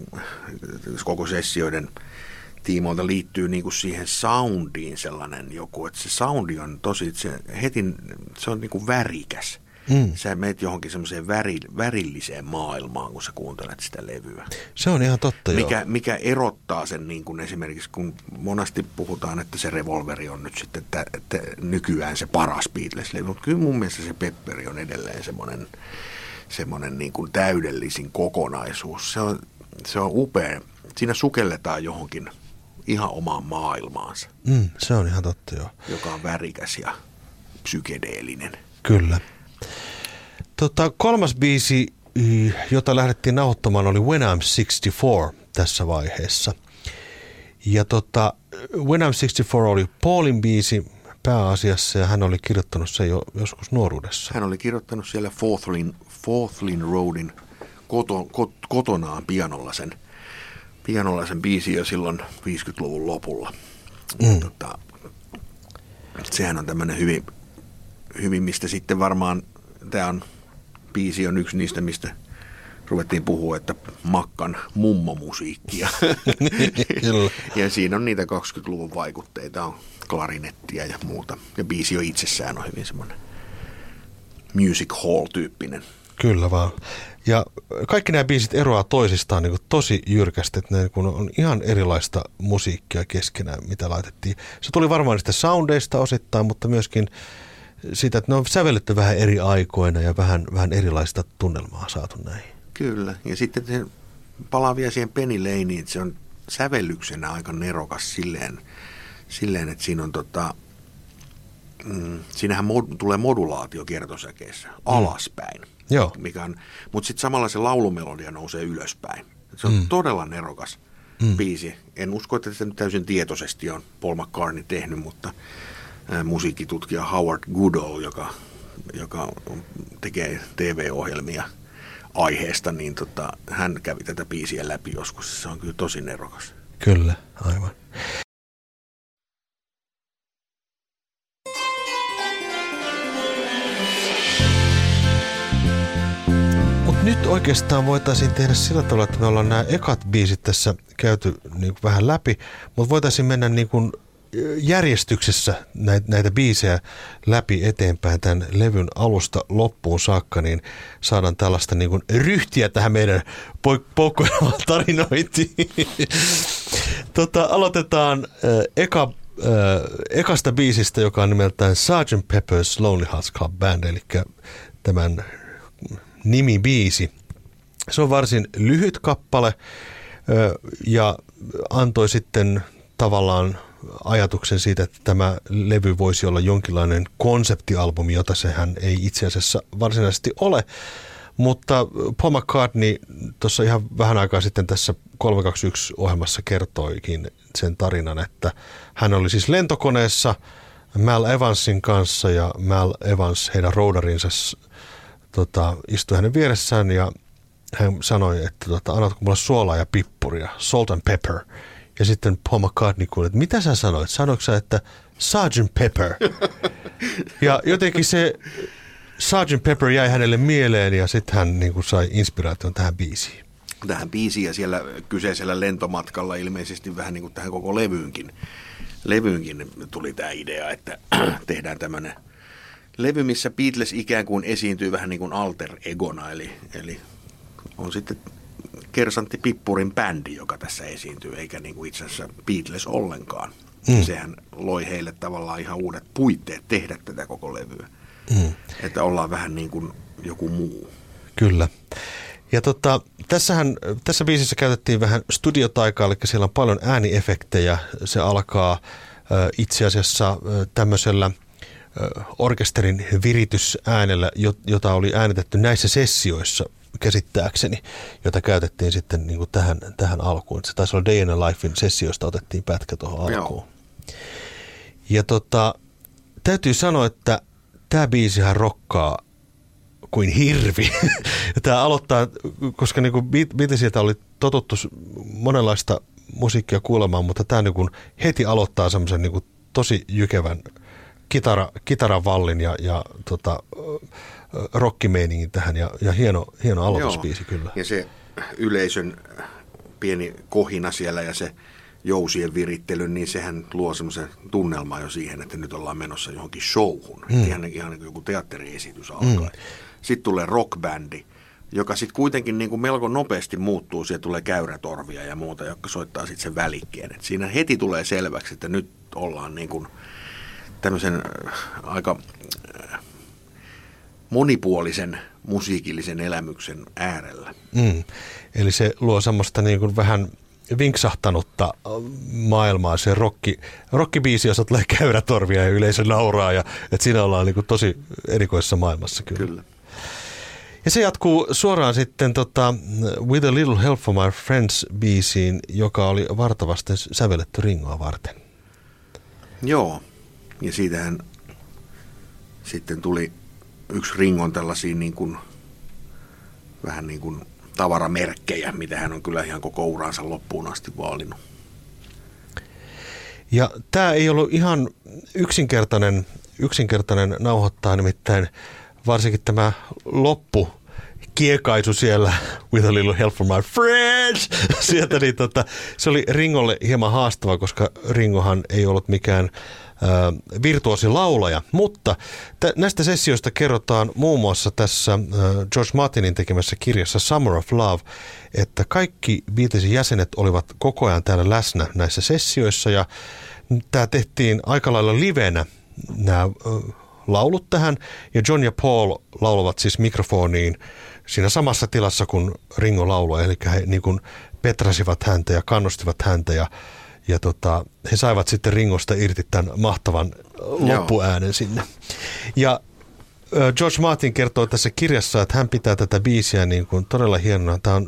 koko 1.05 1.25
sessioiden 1.25 1.89
tiimoilta 2.63 3.07
liittyy 3.07 3.47
niin 3.47 3.63
kuin 3.63 3.73
siihen 3.73 4.07
soundiin 4.07 4.97
sellainen 4.97 5.51
joku, 5.51 5.87
että 5.87 5.99
se 5.99 6.09
soundi 6.09 6.59
on 6.59 6.79
tosi, 6.81 7.11
se 7.15 7.31
heti, 7.61 7.85
se 8.37 8.51
on 8.51 8.61
niin 8.61 8.69
kuin 8.69 8.87
värikäs. 8.87 9.59
Mm. 9.89 10.11
Sä 10.15 10.35
meet 10.35 10.61
johonkin 10.61 10.91
semmoiseen 10.91 11.27
väri, 11.27 11.57
värilliseen 11.77 12.45
maailmaan, 12.45 13.11
kun 13.11 13.23
sä 13.23 13.31
kuuntelet 13.35 13.79
sitä 13.79 14.05
levyä. 14.05 14.45
Se 14.75 14.89
on 14.89 15.01
ihan 15.01 15.19
totta, 15.19 15.51
mikä, 15.51 15.75
joo. 15.75 15.85
Mikä 15.85 16.15
erottaa 16.15 16.85
sen 16.85 17.07
niin 17.07 17.23
kuin 17.23 17.39
esimerkiksi, 17.39 17.89
kun 17.89 18.13
monasti 18.37 18.83
puhutaan, 18.95 19.39
että 19.39 19.57
se 19.57 19.69
revolveri 19.69 20.29
on 20.29 20.43
nyt 20.43 20.57
sitten 20.57 20.83
että, 20.83 21.05
että 21.13 21.37
nykyään 21.61 22.17
se 22.17 22.25
paras 22.25 22.69
Beatles-levy, 22.73 23.23
mutta 23.23 23.43
kyllä 23.43 23.57
mun 23.57 23.79
mielestä 23.79 24.03
se 24.03 24.13
Pepperi 24.13 24.67
on 24.67 24.77
edelleen 24.77 25.23
semmoinen, 25.23 25.67
semmoinen 26.49 26.97
niin 26.97 27.11
kuin 27.11 27.31
täydellisin 27.31 28.11
kokonaisuus. 28.11 29.13
Se 29.13 29.19
on, 29.19 29.39
se 29.87 29.99
on 29.99 30.11
upea. 30.13 30.61
Siinä 30.97 31.13
sukelletaan 31.13 31.83
johonkin 31.83 32.29
ihan 32.87 33.09
omaan 33.09 33.43
maailmaansa. 33.43 34.29
Mm, 34.47 34.69
se 34.77 34.93
on 34.93 35.07
ihan 35.07 35.23
totta, 35.23 35.55
joo. 35.55 35.69
Joka 35.89 36.13
on 36.13 36.23
värikäs 36.23 36.77
ja 36.77 36.95
psykedeellinen. 37.63 38.51
Kyllä. 38.83 39.19
Tota, 40.59 40.91
kolmas 40.97 41.35
biisi, 41.35 41.87
jota 42.71 42.95
lähdettiin 42.95 43.35
nauhoittamaan, 43.35 43.87
oli 43.87 43.99
When 43.99 44.21
I'm 44.21 44.39
64 44.65 45.47
tässä 45.53 45.87
vaiheessa. 45.87 46.53
Ja 47.65 47.85
tota, 47.85 48.33
When 48.75 49.01
I'm 49.01 49.13
64 49.19 49.71
oli 49.71 49.85
Paulin 50.03 50.41
biisi 50.41 50.91
pääasiassa 51.23 51.99
ja 51.99 52.07
hän 52.07 52.23
oli 52.23 52.37
kirjoittanut 52.47 52.89
sen 52.89 53.09
jo 53.09 53.21
joskus 53.35 53.71
nuoruudessa. 53.71 54.31
Hän 54.33 54.43
oli 54.43 54.57
kirjoittanut 54.57 55.07
siellä 55.07 55.29
Forthlin, 55.29 55.95
Forthlin 56.25 56.81
Roadin 56.81 57.31
koto, 57.87 58.27
kot, 58.31 58.53
kotonaan 58.69 59.25
pianolla 59.25 59.73
sen, 59.73 59.91
pianolla 60.83 61.25
sen 61.25 61.41
biisi 61.41 61.73
jo 61.73 61.85
silloin 61.85 62.19
50-luvun 62.19 63.07
lopulla. 63.07 63.53
Mm. 64.23 64.39
Tota, 64.39 64.77
sehän 66.31 66.57
on 66.57 66.65
tämmöinen 66.65 66.97
hyvin, 66.97 67.25
hyvin, 68.21 68.43
mistä 68.43 68.67
sitten 68.67 68.99
varmaan 68.99 69.43
tämä 69.89 70.07
on, 70.07 70.23
biisi 70.99 71.27
on 71.27 71.37
yksi 71.37 71.57
niistä, 71.57 71.81
mistä 71.81 72.11
ruvettiin 72.87 73.23
puhua, 73.23 73.57
että 73.57 73.75
makkan 74.03 74.57
mummomusiikkia. 74.75 75.89
ja 77.55 77.69
siinä 77.69 77.95
on 77.95 78.05
niitä 78.05 78.23
20-luvun 78.23 78.93
vaikutteita, 78.95 79.63
on 79.63 79.75
klarinettia 80.09 80.85
ja 80.85 80.97
muuta. 81.05 81.37
Ja 81.57 81.63
biisi 81.63 81.95
jo 81.95 82.01
itsessään 82.01 82.57
on 82.57 82.65
hyvin 82.71 82.85
semmoinen 82.85 83.17
music 84.53 84.93
hall-tyyppinen. 85.03 85.83
Kyllä 86.21 86.51
vaan. 86.51 86.71
Ja 87.25 87.45
kaikki 87.87 88.11
nämä 88.11 88.23
biisit 88.23 88.53
eroaa 88.53 88.83
toisistaan 88.83 89.43
niin 89.43 89.57
tosi 89.69 90.01
jyrkästi, 90.07 90.59
että 90.59 90.77
ne 90.77 90.89
kun 90.89 91.07
on 91.07 91.29
ihan 91.37 91.61
erilaista 91.61 92.21
musiikkia 92.37 93.05
keskenään, 93.05 93.59
mitä 93.69 93.89
laitettiin. 93.89 94.35
Se 94.61 94.69
tuli 94.73 94.89
varmaan 94.89 95.15
niistä 95.15 95.31
soundeista 95.31 95.99
osittain, 95.99 96.45
mutta 96.45 96.67
myöskin 96.67 97.07
siitä, 97.93 98.17
että 98.17 98.31
ne 98.31 98.35
on 98.35 98.45
sävelletty 98.45 98.95
vähän 98.95 99.17
eri 99.17 99.39
aikoina 99.39 100.01
ja 100.01 100.17
vähän, 100.17 100.45
vähän 100.53 100.73
erilaista 100.73 101.23
tunnelmaa 101.37 101.89
saatu 101.89 102.15
näihin. 102.23 102.51
Kyllä, 102.73 103.15
ja 103.25 103.35
sitten 103.35 103.65
se 103.65 103.85
palaa 104.49 104.75
vielä 104.75 104.91
siihen 104.91 105.09
Penny 105.09 105.37
Laneen, 105.37 105.79
että 105.79 105.91
se 105.91 106.01
on 106.01 106.15
sävellyksenä 106.49 107.31
aika 107.31 107.53
nerokas 107.53 108.13
silleen, 108.15 108.59
silleen 109.29 109.69
että 109.69 109.83
siinä 109.83 110.03
on 110.03 110.11
tota, 110.11 110.53
mm, 111.83 112.19
siinähän 112.29 112.65
mod, 112.65 112.85
tulee 112.97 113.17
modulaatio 113.17 113.85
kertosäkeessä 113.85 114.67
mm. 114.67 114.73
alaspäin. 114.85 115.61
Joo. 115.89 116.11
Mikä 116.17 116.43
on, 116.43 116.55
mutta 116.91 117.07
sitten 117.07 117.21
samalla 117.21 117.49
se 117.49 117.59
laulumelodia 117.59 118.31
nousee 118.31 118.63
ylöspäin. 118.63 119.25
Se 119.55 119.67
on 119.67 119.73
mm. 119.73 119.87
todella 119.87 120.25
nerokas 120.25 120.79
mm. 121.21 121.37
biisi. 121.37 121.73
En 121.95 122.13
usko, 122.13 122.35
että 122.35 122.51
sitä 122.51 122.65
nyt 122.65 122.75
täysin 122.75 123.05
tietoisesti 123.05 123.69
on 123.69 123.83
Paul 124.01 124.15
McCartney 124.15 124.63
tehnyt, 124.67 124.99
mutta 124.99 125.33
musiikkitutkija 126.23 127.05
Howard 127.05 127.43
Goodall, 127.53 128.01
joka, 128.01 128.33
joka 128.93 129.31
tekee 130.01 130.39
TV-ohjelmia 130.55 131.43
aiheesta, 132.13 132.71
niin 132.71 132.95
tota, 132.95 133.33
hän 133.49 133.79
kävi 133.83 134.03
tätä 134.03 134.25
biisiä 134.25 134.67
läpi 134.67 134.91
joskus. 134.95 135.41
Se 135.41 135.49
on 135.49 135.59
kyllä 135.59 135.73
tosi 135.73 136.01
nerokas. 136.01 136.53
Kyllä, 136.79 137.13
aivan. 137.41 137.71
Nyt 147.03 147.25
oikeastaan 147.25 147.85
voitaisiin 147.85 148.31
tehdä 148.31 148.53
sillä 148.53 148.83
tavalla, 148.83 149.03
että 149.03 149.19
me 149.19 149.25
ollaan 149.25 149.49
nämä 149.49 149.65
ekat 149.67 150.05
biisit 150.09 150.41
tässä 150.41 150.75
käyty 150.97 151.35
niin 151.53 151.73
vähän 151.83 152.07
läpi, 152.07 152.37
mutta 152.75 152.89
voitaisiin 152.89 153.25
mennä 153.25 153.49
niin 153.49 153.69
kuin 153.69 153.91
järjestyksessä 154.57 155.65
näitä, 156.07 156.31
biisejä 156.31 156.79
läpi 157.25 157.65
eteenpäin 157.65 158.21
tämän 158.21 158.45
levyn 158.51 158.87
alusta 158.95 159.39
loppuun 159.49 159.99
saakka, 159.99 160.41
niin 160.41 160.61
saadaan 161.01 161.35
tällaista 161.35 161.75
niin 161.75 161.89
kuin 161.89 162.01
ryhtiä 162.09 162.69
tähän 162.69 162.91
meidän 162.91 163.21
poukkoilevaan 163.95 164.53
tarinointiin. 164.67 165.55
tota, 167.13 167.43
aloitetaan 167.43 168.27
äh, 168.29 168.49
eka, 168.77 169.13
äh, 169.39 169.49
ekasta 170.09 170.51
biisistä, 170.51 171.01
joka 171.01 171.23
on 171.23 171.29
nimeltään 171.29 171.75
Sgt. 171.75 172.33
Pepper's 172.33 172.79
Lonely 172.81 173.07
Hearts 173.11 173.33
Club 173.33 173.53
Band, 173.59 173.83
eli 173.83 174.01
tämän 174.83 175.25
nimibiisi. 176.23 177.11
Se 177.91 178.01
on 178.01 178.09
varsin 178.09 178.47
lyhyt 178.57 178.99
kappale 178.99 179.47
äh, 179.47 179.55
ja 180.87 181.17
antoi 181.69 182.09
sitten 182.09 182.63
tavallaan 182.97 183.57
ajatuksen 184.03 184.59
siitä, 184.59 184.83
että 184.83 184.99
tämä 185.03 185.37
levy 185.49 185.97
voisi 185.97 186.25
olla 186.25 186.39
jonkinlainen 186.39 187.05
konseptialbumi, 187.17 188.13
jota 188.13 188.35
sehän 188.35 188.75
ei 188.81 188.97
itse 189.01 189.25
asiassa 189.25 189.61
varsinaisesti 189.79 190.31
ole. 190.39 190.63
Mutta 191.37 191.87
Paul 192.21 192.39
McCartney 192.39 192.95
tuossa 193.39 193.63
ihan 193.63 193.97
vähän 193.97 194.17
aikaa 194.17 194.41
sitten 194.41 194.67
tässä 194.67 194.93
321-ohjelmassa 195.23 196.41
kertoikin 196.45 197.31
sen 197.55 197.77
tarinan, 197.77 198.19
että 198.19 198.51
hän 198.93 199.13
oli 199.13 199.29
siis 199.29 199.49
lentokoneessa 199.49 200.35
Mal 200.97 201.25
Evansin 201.25 201.81
kanssa 201.81 202.29
ja 202.29 202.51
Mal 202.57 202.93
Evans, 203.05 203.51
heidän 203.53 203.73
roudarinsa, 203.73 204.27
tota, 205.31 205.77
istui 205.87 206.15
hänen 206.15 206.33
vieressään 206.33 206.91
ja 206.91 207.11
hän 207.75 207.97
sanoi, 208.01 208.45
että 208.45 208.69
tota, 208.69 208.91
annatko 208.91 209.17
mulle 209.21 209.35
suolaa 209.35 209.77
ja 209.77 209.85
pippuria, 209.91 210.49
salt 210.57 210.91
and 210.91 211.01
pepper– 211.05 211.39
ja 211.99 212.05
sitten 212.05 212.37
Paul 212.49 212.59
McCartney 212.59 213.07
kuuli, 213.07 213.27
että 213.27 213.37
mitä 213.37 213.61
sä 213.61 213.75
sanoit? 213.75 214.09
Sanoitko 214.09 214.41
sä, 214.41 214.55
että 214.55 214.81
Sgt. 215.17 215.73
Pepper? 215.73 216.13
ja 217.41 217.61
jotenkin 217.65 218.05
se 218.05 218.33
Sgt. 219.17 219.63
Pepper 219.63 219.89
jäi 219.89 220.09
hänelle 220.09 220.37
mieleen 220.37 220.93
ja 220.93 221.07
sitten 221.07 221.35
hän 221.35 221.59
niin 221.59 221.73
kuin 221.73 221.83
sai 221.83 222.07
inspiraation 222.11 222.73
tähän 222.73 222.95
biisiin. 222.95 223.45
Tähän 223.87 224.09
biisiin 224.09 224.45
ja 224.45 224.53
siellä 224.53 224.81
kyseisellä 225.09 225.59
lentomatkalla 225.59 226.35
ilmeisesti 226.35 226.95
vähän 226.95 227.13
niin 227.13 227.21
kuin 227.21 227.33
tähän 227.33 227.51
koko 227.51 227.75
levyynkin, 227.75 228.31
levyynkin 229.03 229.71
tuli 229.91 230.13
tämä 230.13 230.31
idea, 230.31 230.69
että 230.69 230.97
tehdään 231.47 231.79
tämmöinen 231.79 232.13
levy, 232.97 233.23
missä 233.23 233.49
Beatles 233.49 233.93
ikään 233.93 234.25
kuin 234.25 234.43
esiintyy 234.43 234.91
vähän 234.91 235.09
niin 235.09 235.19
kuin 235.19 235.33
alter 235.33 235.75
egona, 235.85 236.31
eli, 236.31 236.49
eli 236.73 236.99
on 237.77 237.91
sitten 237.91 238.17
Kersantti 238.91 239.37
Pippurin 239.37 239.93
bändi, 239.93 240.35
joka 240.35 240.57
tässä 240.57 240.85
esiintyy, 240.85 241.35
eikä 241.35 241.59
niin 241.59 241.75
kuin 241.75 241.87
itse 241.87 242.05
asiassa 242.05 242.29
Beatles 242.45 242.87
ollenkaan. 242.87 243.53
Mm. 243.87 244.03
Sehän 244.03 244.35
loi 244.55 244.85
heille 244.85 245.13
tavallaan 245.19 245.59
ihan 245.59 245.83
uudet 245.83 246.03
puitteet 246.13 246.67
tehdä 246.67 246.97
tätä 247.05 247.27
koko 247.27 247.53
levyä. 247.53 247.87
Mm. 248.29 248.53
Että 248.83 249.03
ollaan 249.03 249.29
vähän 249.29 249.55
niin 249.55 249.69
kuin 249.69 249.93
joku 250.23 250.49
muu. 250.49 250.89
Kyllä. 251.35 251.67
Ja 252.51 252.61
tota, 252.61 253.01
tässähän, 253.27 253.77
tässä 254.03 254.25
biisissä 254.25 254.55
käytettiin 254.55 254.99
vähän 254.99 255.21
studiotaikaa, 255.31 256.07
eli 256.07 256.15
siellä 256.25 256.43
on 256.43 256.49
paljon 256.49 256.79
ääniefektejä. 256.81 257.77
Se 258.05 258.19
alkaa 258.19 258.71
äh, 258.71 258.79
itse 259.57 259.85
asiassa 259.85 260.29
äh, 260.29 260.37
tämmöisellä 260.73 261.25
äh, 261.25 262.25
orkesterin 262.39 263.05
viritysäänellä, 263.23 264.31
jota 264.67 264.93
oli 264.93 265.11
äänitetty 265.15 265.57
näissä 265.57 265.87
sessioissa 265.87 266.65
käsittääkseni, 266.99 267.83
jota 268.25 268.41
käytettiin 268.41 268.91
sitten 268.91 269.27
niin 269.27 269.37
kuin 269.37 269.49
tähän, 269.51 269.77
tähän 269.97 270.21
alkuun. 270.21 270.61
Se 270.65 270.73
taisi 270.73 270.95
olla 270.95 271.05
Day 271.05 271.17
in 271.17 271.39
Lifein 271.39 271.75
sessioista 271.75 272.27
otettiin 272.27 272.63
pätkä 272.63 272.97
tuohon 272.97 273.35
alkuun. 273.35 273.63
Ja 275.09 275.23
tota, 275.23 275.75
täytyy 276.43 276.73
sanoa, 276.73 277.05
että 277.05 277.41
tämä 277.89 278.07
biisihän 278.07 278.55
rokkaa 278.55 279.17
kuin 280.11 280.29
hirvi. 280.29 280.91
Tämä 281.63 281.81
aloittaa, 281.81 282.27
koska 282.75 283.01
niin 283.01 283.13
Beatlesilta 283.57 284.01
oli 284.01 284.13
totuttu 284.39 284.75
monenlaista 285.25 286.01
musiikkia 286.33 286.79
kuulemaan, 286.79 287.25
mutta 287.25 287.43
tämä 287.43 287.61
niin 287.61 287.89
heti 288.23 288.45
aloittaa 288.45 288.89
semmoisen 288.89 289.21
niin 289.21 289.43
tosi 289.73 290.05
jykevän 290.07 290.61
kitara, 291.29 291.71
kitaravallin 291.85 292.61
ja, 292.61 292.75
ja 292.79 293.05
tota, 293.29 293.63
rockimeiningin 294.73 295.51
tähän 295.51 295.77
ja, 295.77 295.91
ja 296.01 296.11
hieno, 296.11 296.45
hieno 296.63 296.85
aloituspiisi 296.85 297.43
kyllä. 297.43 297.71
Ja 297.75 297.85
se 297.85 298.07
yleisön 298.57 299.17
pieni 299.99 300.33
kohina 300.49 300.91
siellä 300.91 301.21
ja 301.21 301.33
se 301.33 301.51
jousien 302.03 302.53
virittely, 302.53 303.07
niin 303.07 303.27
sehän 303.27 303.65
luo 303.73 303.93
semmoisen 303.93 304.27
tunnelman 304.51 305.01
jo 305.01 305.09
siihen, 305.09 305.41
että 305.41 305.57
nyt 305.57 305.73
ollaan 305.73 305.97
menossa 305.97 306.31
johonkin 306.31 306.61
showhun. 306.61 307.25
Mm. 307.29 307.43
Ihan, 307.43 307.65
ihan 307.65 307.89
niin 307.89 307.99
kuin 307.99 308.07
joku 308.07 308.21
teatteriesitys 308.21 309.11
alkaa. 309.11 309.49
Mm. 309.53 309.59
Sitten 310.01 310.23
tulee 310.23 310.45
rockbändi, 310.45 311.25
joka 311.71 311.95
sitten 311.95 312.15
kuitenkin 312.15 312.57
niin 312.57 312.69
kuin 312.69 312.81
melko 312.81 313.07
nopeasti 313.07 313.57
muuttuu. 313.57 314.03
Siellä 314.03 314.21
tulee 314.21 314.41
käyrätorvia 314.41 315.23
ja 315.23 315.35
muuta, 315.35 315.65
jotka 315.65 315.89
soittaa 315.89 316.25
sitten 316.25 316.43
sen 316.43 316.55
välikkeen. 316.55 317.15
Et 317.15 317.21
siinä 317.21 317.47
heti 317.47 317.77
tulee 317.77 318.05
selväksi, 318.05 318.53
että 318.53 318.69
nyt 318.69 318.89
ollaan 319.15 319.55
niin 319.55 319.69
kuin 319.69 319.87
tämmöisen 320.81 321.15
äh, 321.47 321.53
aika 321.83 322.19
äh, 322.83 322.99
monipuolisen 324.29 325.17
musiikillisen 325.47 326.19
elämyksen 326.19 326.85
äärellä. 326.95 327.53
Mm. 327.75 328.03
Eli 328.55 328.71
se 328.71 328.93
luo 328.99 329.21
semmoista 329.21 329.61
niin 329.61 329.79
kuin 329.79 329.95
vähän 329.95 330.27
vinksahtanutta 330.77 331.73
maailmaa, 332.31 332.97
se 332.97 333.13
rokki, 333.13 333.59
rokkibiisi, 333.91 334.47
jossa 334.47 334.65
tulee 334.65 334.83
käyrätorvia 334.97 335.63
ja 335.63 335.69
yleisö 335.69 336.03
nauraa, 336.03 336.53
ja 336.53 336.63
että 336.91 337.03
siinä 337.03 337.23
ollaan 337.23 337.45
niin 337.45 337.53
kuin 337.53 337.65
tosi 337.65 337.97
erikoisessa 338.27 338.75
maailmassa 338.75 339.23
kyllä. 339.23 339.45
kyllä. 339.45 339.63
Ja 340.85 340.91
se 340.91 341.01
jatkuu 341.01 341.47
suoraan 341.51 341.93
sitten 341.93 342.33
tota, 342.33 342.73
With 343.25 343.47
a 343.47 343.53
Little 343.53 343.83
Help 343.83 343.99
from 343.99 344.15
My 344.15 344.31
Friends 344.31 344.85
biisiin, 344.99 345.59
joka 345.69 346.09
oli 346.09 346.25
vartavasti 346.37 346.93
sävelletty 346.95 347.61
Ringoa 347.61 347.99
varten. 347.99 348.35
Joo, 349.61 350.01
ja 350.61 350.73
siitähän 350.73 351.19
sitten 352.63 353.01
tuli 353.01 353.31
yksi 353.93 354.13
Ringon 354.17 354.51
tällaisia 354.51 354.95
niin 354.95 355.13
kuin, 355.13 355.37
vähän 356.85 357.07
niin 357.07 357.19
kuin 357.19 357.45
tavaramerkkejä, 357.77 358.71
mitä 358.71 358.99
hän 358.99 359.13
on 359.13 359.21
kyllä 359.21 359.43
ihan 359.43 359.61
koko 359.61 359.85
uransa 359.85 360.29
loppuun 360.29 360.67
asti 360.67 360.91
vaalinut. 360.97 361.39
Ja 363.51 363.71
tämä 363.91 364.13
ei 364.13 364.29
ollut 364.29 364.53
ihan 364.53 364.89
yksinkertainen, 365.35 366.25
yksinkertainen 366.59 367.35
nauhoittaa, 367.39 367.95
nimittäin 367.95 368.47
varsinkin 369.07 369.41
tämä 369.45 369.71
loppu 370.05 370.67
kiekaisu 371.35 371.93
siellä 371.93 372.33
with 372.73 372.87
a 372.87 372.93
little 372.93 373.17
help 373.19 373.33
from 373.33 373.47
my 373.47 373.61
friends 373.61 374.49
sieltä, 374.79 375.19
niin 375.19 375.35
tota, 375.35 375.65
se 375.97 376.09
oli 376.09 376.23
Ringolle 376.29 376.77
hieman 376.87 377.11
haastava, 377.11 377.57
koska 377.57 377.89
Ringohan 378.09 378.63
ei 378.69 378.85
ollut 378.85 379.07
mikään 379.07 379.49
virtuosi 380.63 381.07
laulaja. 381.07 381.61
Mutta 381.71 382.15
t- 382.59 382.75
näistä 382.75 383.03
sessioista 383.03 383.51
kerrotaan 383.51 384.11
muun 384.15 384.39
muassa 384.39 384.71
tässä 384.71 385.19
George 385.73 385.91
Martinin 385.93 386.35
tekemässä 386.35 386.75
kirjassa 386.79 387.19
Summer 387.19 387.53
of 387.53 387.71
Love, 387.71 388.03
että 388.53 388.85
kaikki 388.87 389.43
Beatlesin 389.53 389.91
jäsenet 389.91 390.29
olivat 390.37 390.65
koko 390.79 391.05
ajan 391.05 391.23
täällä 391.23 391.49
läsnä 391.49 391.87
näissä 391.95 392.21
sessioissa 392.21 392.89
ja 392.89 393.05
tämä 393.91 394.07
tehtiin 394.07 394.59
aika 394.65 394.93
lailla 394.93 395.19
livenä 395.19 395.65
nämä 396.15 396.49
laulut 397.27 397.69
tähän 397.69 397.97
ja 398.33 398.41
John 398.47 398.63
ja 398.63 398.71
Paul 398.81 399.15
laulavat 399.41 399.79
siis 399.79 399.99
mikrofoniin 399.99 400.77
siinä 401.27 401.49
samassa 401.49 401.87
tilassa 401.87 402.25
kuin 402.25 402.51
Ringo 402.77 403.07
lauloi, 403.07 403.43
eli 403.43 403.55
he 403.65 403.83
niin 403.85 404.01
kuin 404.01 404.19
petrasivat 404.61 405.23
häntä 405.23 405.53
ja 405.53 405.61
kannustivat 405.65 406.21
häntä 406.21 406.53
ja, 406.53 406.67
ja 407.29 407.39
tota, 407.39 407.85
he 408.11 408.17
saivat 408.17 408.47
sitten 408.47 408.73
Ringosta 408.73 409.13
irti 409.13 409.47
tämän 409.51 409.71
mahtavan 409.77 410.31
loppuäänen 410.59 411.47
Joo. 411.47 411.53
sinne. 411.53 411.83
Ja 412.55 412.79
George 413.75 414.01
Martin 414.01 414.33
kertoo 414.33 414.65
tässä 414.65 414.89
kirjassa, 414.89 415.41
että 415.41 415.57
hän 415.57 415.69
pitää 415.69 415.95
tätä 415.95 416.19
biisiä 416.19 416.65
niin 416.65 416.87
kuin 416.87 417.05
todella 417.05 417.37
hienona. 417.37 417.79
Tämä 417.83 417.95
on 417.95 418.07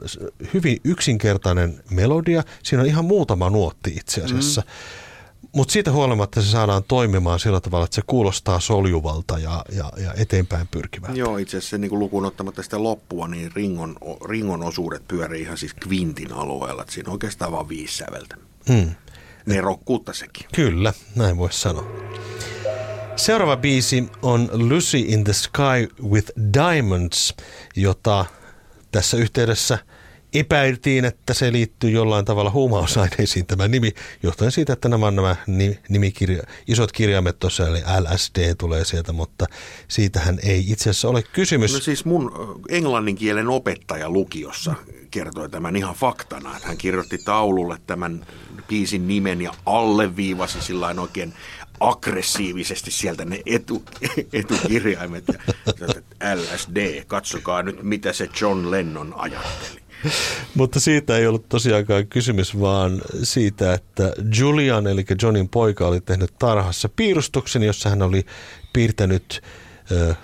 hyvin 0.54 0.78
yksinkertainen 0.84 1.84
melodia. 1.90 2.44
Siinä 2.64 2.82
on 2.82 2.88
ihan 2.88 3.06
muutama 3.06 3.50
nuotti 3.50 3.90
itse 3.90 4.24
asiassa. 4.24 4.62
Mm. 4.62 4.68
Mutta 5.52 5.72
siitä 5.72 5.92
huolimatta 5.92 6.42
se 6.42 6.48
saadaan 6.48 6.84
toimimaan 6.84 7.40
sillä 7.40 7.60
tavalla, 7.60 7.86
että 7.86 7.96
se 7.96 8.02
kuulostaa 8.08 8.60
soljuvalta 8.60 9.40
ja, 9.40 9.66
ja, 9.72 9.92
ja 9.98 10.14
eteenpäin 10.14 10.68
pyrkivältä. 10.68 11.18
Joo, 11.18 11.38
itse 11.38 11.58
asiassa 11.58 11.78
niin 11.78 12.00
lukuun 12.00 12.26
ottamatta 12.26 12.64
sitä 12.64 12.84
loppua, 12.84 13.28
niin 13.28 13.52
ringon, 13.56 13.96
ringon 14.30 14.64
osuudet 14.64 15.08
pyörii 15.08 15.42
ihan 15.42 15.58
siis 15.58 15.74
kvintin 15.74 16.34
alueella. 16.34 16.82
Että 16.82 16.94
siinä 16.94 17.10
on 17.10 17.14
oikeastaan 17.14 17.52
vain 17.52 17.70
viisi 17.70 17.98
säveltä. 17.98 18.38
Hmm. 18.68 18.92
Ne 19.46 19.62
rokkuutta 19.62 20.14
sekin. 20.14 20.48
Kyllä, 20.56 20.94
näin 21.16 21.38
voisi 21.38 21.62
sanoa. 21.62 21.88
Seuraava 23.16 23.58
biisi 23.58 24.10
on 24.22 24.50
Lucy 24.54 24.98
in 24.98 25.24
the 25.24 25.34
Sky 25.34 26.04
with 26.10 26.32
Diamonds, 26.54 27.34
jota 27.76 28.26
tässä 28.92 29.18
yhteydessä– 29.18 29.78
epäiltiin, 30.34 31.06
että 31.06 31.34
se 31.34 31.52
liittyy 31.52 31.90
jollain 31.90 32.26
tavalla 32.26 32.52
huumausaineisiin 32.52 33.46
tämä 33.46 33.68
nimi, 33.68 33.92
johtuen 34.24 34.52
siitä, 34.52 34.74
että 34.74 34.90
nämä, 34.90 35.12
nämä 35.12 35.36
nimikirja, 35.90 36.44
isot 36.68 36.92
kirjaimet 36.92 37.40
tuossa, 37.40 37.68
eli 37.68 37.80
LSD 37.80 38.56
tulee 38.56 38.86
sieltä, 38.86 39.14
mutta 39.14 39.46
siitähän 39.88 40.40
ei 40.44 40.72
itse 40.72 40.90
asiassa 40.90 41.10
ole 41.10 41.24
kysymys. 41.24 41.74
No 41.74 41.80
siis 41.80 42.06
mun 42.06 42.32
englannin 42.70 43.16
kielen 43.16 43.48
opettaja 43.48 44.10
lukiossa 44.10 44.76
kertoi 45.12 45.50
tämän 45.50 45.76
ihan 45.76 45.96
faktana, 45.96 46.56
että 46.56 46.68
hän 46.68 46.78
kirjoitti 46.78 47.18
taululle 47.18 47.78
tämän 47.88 48.26
biisin 48.68 49.08
nimen 49.08 49.42
ja 49.42 49.54
alleviivasi 49.66 50.62
sillä 50.62 50.96
oikein 51.00 51.34
aggressiivisesti 51.80 52.92
sieltä 52.92 53.26
ne 53.26 53.42
etu, 53.46 53.84
etukirjaimet 54.34 55.24
ja 55.28 55.40
LSD, 56.36 57.04
katsokaa 57.08 57.64
nyt 57.64 57.84
mitä 57.84 58.14
se 58.14 58.30
John 58.42 58.72
Lennon 58.72 59.14
ajatteli. 59.18 59.82
Mutta 60.56 60.80
siitä 60.80 61.18
ei 61.18 61.28
ollut 61.28 61.50
tosiaankaan 61.50 62.08
kysymys, 62.08 62.60
vaan 62.60 63.02
siitä, 63.24 63.74
että 63.74 64.14
Julian, 64.40 64.88
eli 64.88 65.06
Johnin 65.22 65.50
poika, 65.50 65.88
oli 65.88 66.02
tehnyt 66.02 66.34
tarhassa 66.40 66.90
piirustuksen, 66.96 67.64
jossa 67.64 67.90
hän 67.90 68.02
oli 68.02 68.26
piirtänyt 68.74 69.42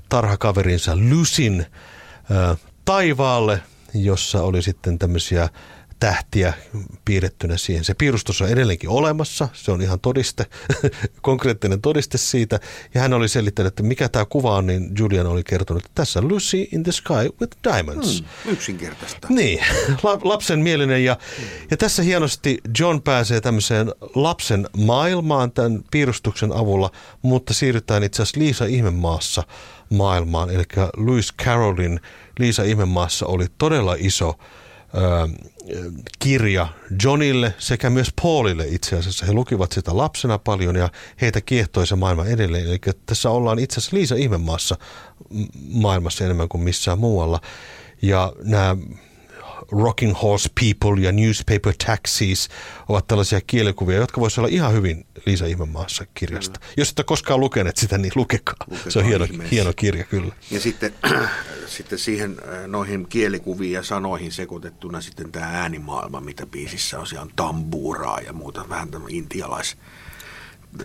tarhakaverinsa 0.10 0.92
äh, 0.92 2.58
taivaalle, 2.86 3.62
jossa 3.94 4.42
oli 4.44 4.62
sitten 4.62 5.00
tämmöisiä 5.00 5.50
tähtiä 6.00 6.54
piirrettynä 7.06 7.58
siihen. 7.58 7.84
Se 7.84 7.94
piirustus 7.94 8.42
on 8.42 8.50
edelleenkin 8.50 8.90
olemassa, 8.90 9.48
se 9.54 9.72
on 9.72 9.82
ihan 9.82 10.00
todiste, 10.00 10.46
konkreettinen 11.22 11.82
todiste 11.82 12.18
siitä. 12.18 12.60
Ja 12.94 13.02
hän 13.02 13.14
oli 13.14 13.28
selittänyt, 13.28 13.68
että 13.68 13.84
mikä 13.84 14.10
tämä 14.10 14.26
kuva 14.26 14.56
on, 14.56 14.68
niin 14.68 14.92
Julian 15.00 15.28
oli 15.28 15.44
kertonut, 15.44 15.86
että 15.86 15.96
tässä 15.96 16.20
on 16.20 16.28
Lucy 16.28 16.68
in 16.72 16.84
the 16.84 16.92
Sky 16.92 17.30
with 17.42 17.58
Diamonds. 17.64 18.24
Hmm, 18.44 18.54
yksinkertaista. 18.54 19.28
Niin, 19.30 19.60
lapsen 20.24 20.60
mielinen. 20.60 21.04
Ja, 21.04 21.18
ja 21.72 21.78
tässä 21.78 22.04
hienosti 22.04 22.58
John 22.80 23.02
pääsee 23.02 23.42
tämmöiseen 23.42 23.92
lapsen 24.16 24.68
maailmaan 24.78 25.52
tämän 25.52 25.84
piirustuksen 25.92 26.52
avulla, 26.54 26.92
mutta 27.22 27.54
siirrytään 27.54 28.04
itse 28.04 28.22
asiassa 28.22 28.40
Liisa 28.40 28.66
Ihmemaassa 28.66 29.44
maailmaan. 29.90 30.50
Eli 30.50 30.64
Louis 30.98 31.34
Carrollin 31.44 32.00
Liisa 32.40 32.64
Ihmemaassa 32.64 33.26
oli 33.26 33.46
todella 33.58 33.96
iso 34.00 34.40
kirja 36.20 36.68
Johnille 37.04 37.54
sekä 37.58 37.90
myös 37.90 38.08
Paulille 38.22 38.68
itse 38.68 38.98
asiassa. 38.98 39.26
He 39.26 39.34
lukivat 39.34 39.72
sitä 39.72 39.98
lapsena 39.98 40.38
paljon 40.38 40.76
ja 40.76 40.90
heitä 41.22 41.42
kiehtoi 41.42 41.88
se 41.88 41.96
maailma 41.96 42.26
edelleen. 42.26 42.68
Eli 42.68 42.80
tässä 43.06 43.30
ollaan 43.30 43.60
itse 43.60 43.80
asiassa 43.80 43.98
Liisa 43.98 44.16
Ihmemaassa 44.16 44.78
maailmassa 45.70 46.26
enemmän 46.26 46.50
kuin 46.50 46.64
missään 46.64 47.00
muualla. 47.00 47.42
Ja 48.02 48.34
nämä 48.44 48.76
Rocking 49.72 50.22
Horse 50.22 50.50
People 50.60 51.02
ja 51.02 51.12
Newspaper 51.12 51.74
Taxis 51.86 52.50
ovat 52.90 53.08
tällaisia 53.08 53.42
kielikuvia, 53.48 53.98
jotka 53.98 54.22
voisivat 54.22 54.40
olla 54.40 54.56
ihan 54.56 54.74
hyvin 54.74 55.06
Liisa 55.26 55.46
Ihmemaassa 55.46 56.06
kirjasta. 56.14 56.60
Kyllä. 56.60 56.74
Jos 56.78 56.90
ette 56.90 57.04
koskaan 57.04 57.40
lukeneet 57.40 57.78
sitä, 57.78 57.98
niin 57.98 58.12
lukekaa. 58.16 58.56
lukekaa 58.70 58.92
Se 58.92 59.00
on 59.00 59.06
hieno, 59.06 59.26
hieno 59.52 59.74
kirja 59.76 60.04
kyllä. 60.04 60.36
Ja 60.52 60.60
sitten, 60.60 60.94
sitten 61.78 62.00
siihen 62.00 62.38
äh, 62.48 62.68
noihin 62.68 63.08
kielikuviin 63.08 63.72
ja 63.72 63.84
sanoihin 63.84 64.32
sekoitettuna 64.32 65.02
sitten 65.02 65.32
tämä 65.32 65.46
äänimaailma, 65.46 66.22
mitä 66.22 66.46
biisissä 66.46 67.00
on. 67.00 67.08
Siellä 67.08 67.24
on 67.24 67.32
tambuuraa 67.36 68.20
ja 68.20 68.34
muuta, 68.34 68.70
vähän 68.70 68.90
intialais 69.10 69.78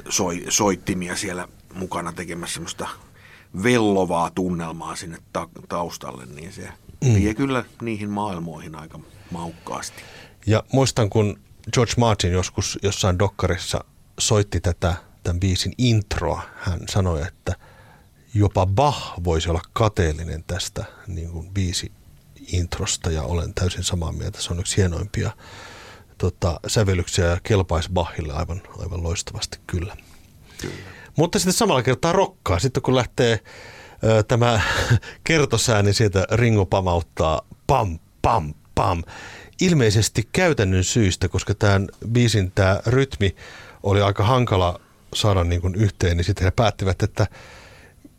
soi, 0.09 0.45
soittimia 0.49 1.17
siellä 1.17 1.49
mukana 1.75 2.13
tekemässä 2.13 2.55
semmoista 2.55 2.89
vellovaa 3.63 4.31
tunnelmaa 4.31 4.97
sinne 4.97 5.19
ta- 5.33 5.49
taustalle, 5.69 6.27
niin 6.27 6.53
se 6.53 6.69
mm. 7.03 7.15
vie 7.15 7.35
kyllä 7.35 7.65
niihin 7.83 8.11
maailmoihin 8.11 8.75
aika 8.75 9.01
maukkaasti. 9.31 10.03
Ja 10.47 10.62
muistan, 10.73 11.11
kun 11.11 11.41
George 11.73 11.93
Martin 11.97 12.33
joskus 12.33 12.79
jossain 12.83 13.19
dokkarissa 13.19 13.85
soitti 14.21 14.61
tätä 14.61 14.95
tämän 15.23 15.41
biisin 15.41 15.73
introa, 15.79 16.43
hän 16.57 16.81
sanoi, 16.88 17.23
että 17.23 17.57
jopa 18.35 18.67
Bach 18.67 18.99
voisi 19.25 19.49
olla 19.49 19.62
kateellinen 19.73 20.45
tästä 20.47 20.85
niin 21.07 21.31
kuin 21.31 21.51
biisi 21.51 21.93
introsta 22.53 23.11
ja 23.11 23.23
olen 23.23 23.55
täysin 23.55 23.85
samaa 23.85 24.12
mieltä. 24.12 24.43
Se 24.43 24.53
on 24.53 24.61
yksi 24.61 24.77
hienoimpia 24.77 25.31
tota, 26.19 26.61
sävellyksiä 26.67 27.27
ja 27.27 27.41
kelpaisi 27.43 27.91
Bachille 27.93 28.33
aivan, 28.33 28.62
aivan 28.79 29.03
loistavasti 29.03 29.59
kyllä. 29.67 29.97
kyllä. 30.59 30.75
Mutta 31.17 31.38
sitten 31.38 31.53
samalla 31.53 31.83
kertaa 31.83 32.12
rokkaa. 32.12 32.59
Sitten 32.59 32.83
kun 32.83 32.95
lähtee 32.95 33.41
tämä 34.29 34.61
kertosääni 35.25 35.93
sieltä 35.93 36.27
Ringo 36.33 36.67
pamauttaa 36.67 37.43
pam, 37.67 37.99
pam, 38.23 38.55
pam. 38.75 39.03
Ilmeisesti 39.61 40.29
käytännön 40.33 40.85
syistä, 40.85 41.29
koska 41.29 41.55
tämän 41.55 41.88
biisin 42.12 42.53
tämä 42.55 42.81
rytmi 42.87 43.37
oli 43.83 44.03
aika 44.03 44.25
hankala 44.25 44.81
saada 45.15 45.45
niin 45.45 45.61
kuin 45.61 45.75
yhteen, 45.75 46.17
niin 46.17 46.25
sitten 46.25 46.45
he 46.45 46.51
päättivät, 46.51 47.03
että 47.03 47.27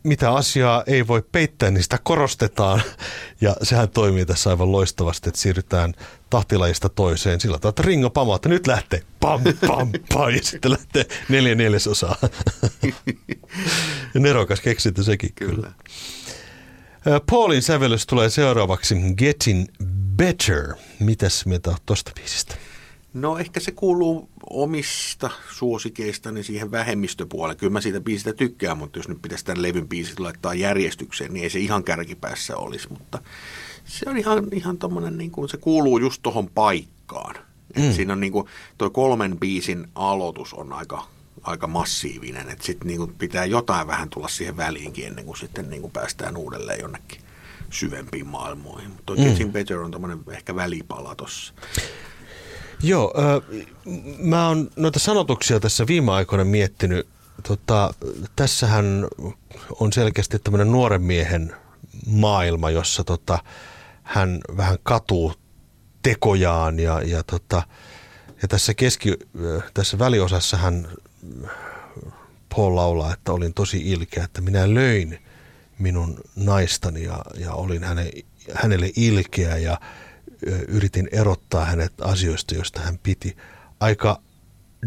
mitä 0.04 0.32
asiaa 0.32 0.82
ei 0.86 1.06
voi 1.06 1.22
peittää, 1.32 1.70
niin 1.70 1.82
sitä 1.82 1.98
korostetaan. 2.02 2.82
Ja 3.40 3.56
sehän 3.62 3.88
toimii 3.88 4.26
tässä 4.26 4.50
aivan 4.50 4.72
loistavasti, 4.72 5.28
että 5.28 5.40
siirrytään 5.40 5.94
tahtilajista 6.30 6.88
toiseen 6.88 7.40
sillä 7.40 7.58
tavalla, 7.58 7.70
että 7.70 7.82
Ringo 7.82 8.10
pamautta, 8.10 8.48
nyt 8.48 8.66
lähtee 8.66 9.02
pam, 9.20 9.42
pam, 9.66 9.92
pam, 10.14 10.30
ja 10.30 10.42
sitten 10.42 10.70
lähtee 10.70 11.06
neljä 11.28 11.54
neljäsosaa. 11.54 12.16
Nerokas 14.14 14.60
keksintö 14.60 15.02
sekin 15.02 15.32
kyllä. 15.34 15.72
Paulin 17.30 17.62
sävellys 17.62 18.06
tulee 18.06 18.30
seuraavaksi 18.30 18.94
Getting 19.16 19.66
Better. 20.16 20.74
Mitäs 21.00 21.46
mieltä 21.46 21.74
tuosta 21.86 22.12
biisistä? 22.14 22.54
No 23.14 23.38
ehkä 23.38 23.60
se 23.60 23.72
kuuluu 23.72 24.28
omista 24.50 25.30
suosikeistani 25.52 26.42
siihen 26.42 26.70
vähemmistöpuolelle. 26.70 27.58
Kyllä 27.58 27.72
mä 27.72 27.80
siitä 27.80 28.00
biisistä 28.00 28.32
tykkään, 28.32 28.78
mutta 28.78 28.98
jos 28.98 29.08
nyt 29.08 29.22
pitäisi 29.22 29.44
tämän 29.44 29.62
levyn 29.62 29.88
biisit 29.88 30.20
laittaa 30.20 30.54
järjestykseen, 30.54 31.32
niin 31.32 31.42
ei 31.44 31.50
se 31.50 31.58
ihan 31.58 31.84
kärkipäässä 31.84 32.56
olisi. 32.56 32.88
Mutta 32.88 33.18
se 33.84 34.10
on 34.10 34.16
ihan, 34.16 34.48
ihan 34.52 34.78
tommonen, 34.78 35.18
niin 35.18 35.30
kuin, 35.30 35.48
se 35.48 35.56
kuuluu 35.56 35.98
just 35.98 36.22
tuohon 36.22 36.50
paikkaan. 36.54 37.34
Mm. 37.76 37.92
siinä 37.92 38.12
on 38.12 38.20
niin 38.20 38.32
kuin, 38.32 38.46
toi 38.78 38.90
kolmen 38.90 39.38
biisin 39.38 39.88
aloitus 39.94 40.54
on 40.54 40.72
aika, 40.72 41.06
aika 41.42 41.66
massiivinen, 41.66 42.50
että 42.50 42.64
sitten 42.64 42.88
niin 42.88 43.14
pitää 43.18 43.44
jotain 43.44 43.86
vähän 43.86 44.10
tulla 44.10 44.28
siihen 44.28 44.56
väliinkin 44.56 45.06
ennen 45.06 45.24
kuin 45.24 45.36
sitten 45.36 45.70
niin 45.70 45.80
kuin 45.82 45.92
päästään 45.92 46.36
uudelleen 46.36 46.80
jonnekin 46.80 47.20
syvempiin 47.70 48.26
maailmoihin. 48.26 48.90
Mutta 48.90 49.14
mm. 49.14 49.22
Getting 49.22 49.52
Better 49.52 49.78
on 49.78 49.90
tommonen 49.90 50.18
ehkä 50.30 50.56
välipala 50.56 51.14
tossa. 51.14 51.54
Joo, 52.84 53.14
äh, 53.18 53.64
mä 54.18 54.48
oon 54.48 54.70
noita 54.76 54.98
sanotuksia 54.98 55.60
tässä 55.60 55.86
viime 55.86 56.12
aikoina 56.12 56.44
miettinyt. 56.44 57.06
Tota, 57.48 57.94
tässähän 58.36 59.06
on 59.80 59.92
selkeästi 59.92 60.38
tämmöinen 60.38 60.72
nuoren 60.72 61.02
miehen 61.02 61.54
maailma, 62.06 62.70
jossa 62.70 63.04
tota, 63.04 63.38
hän 64.02 64.40
vähän 64.56 64.78
katuu 64.82 65.32
tekojaan 66.02 66.78
ja, 66.78 67.02
ja, 67.02 67.22
tota, 67.22 67.62
ja 68.42 68.48
tässä, 68.48 68.74
keski, 68.74 69.18
tässä 69.74 69.98
väliosassa 69.98 70.56
hän 70.56 70.88
Paul 72.56 72.76
laulaa, 72.76 73.12
että 73.12 73.32
olin 73.32 73.54
tosi 73.54 73.90
ilkeä, 73.90 74.24
että 74.24 74.40
minä 74.40 74.74
löin 74.74 75.18
minun 75.78 76.20
naistani 76.36 77.02
ja, 77.02 77.24
ja 77.34 77.52
olin 77.52 77.84
häne, 77.84 78.10
hänelle 78.54 78.90
ilkeä 78.96 79.56
ja 79.56 79.80
yritin 80.68 81.08
erottaa 81.12 81.64
hänet 81.64 81.92
asioista, 82.00 82.54
joista 82.54 82.80
hän 82.80 82.98
piti. 83.02 83.36
Aika 83.80 84.20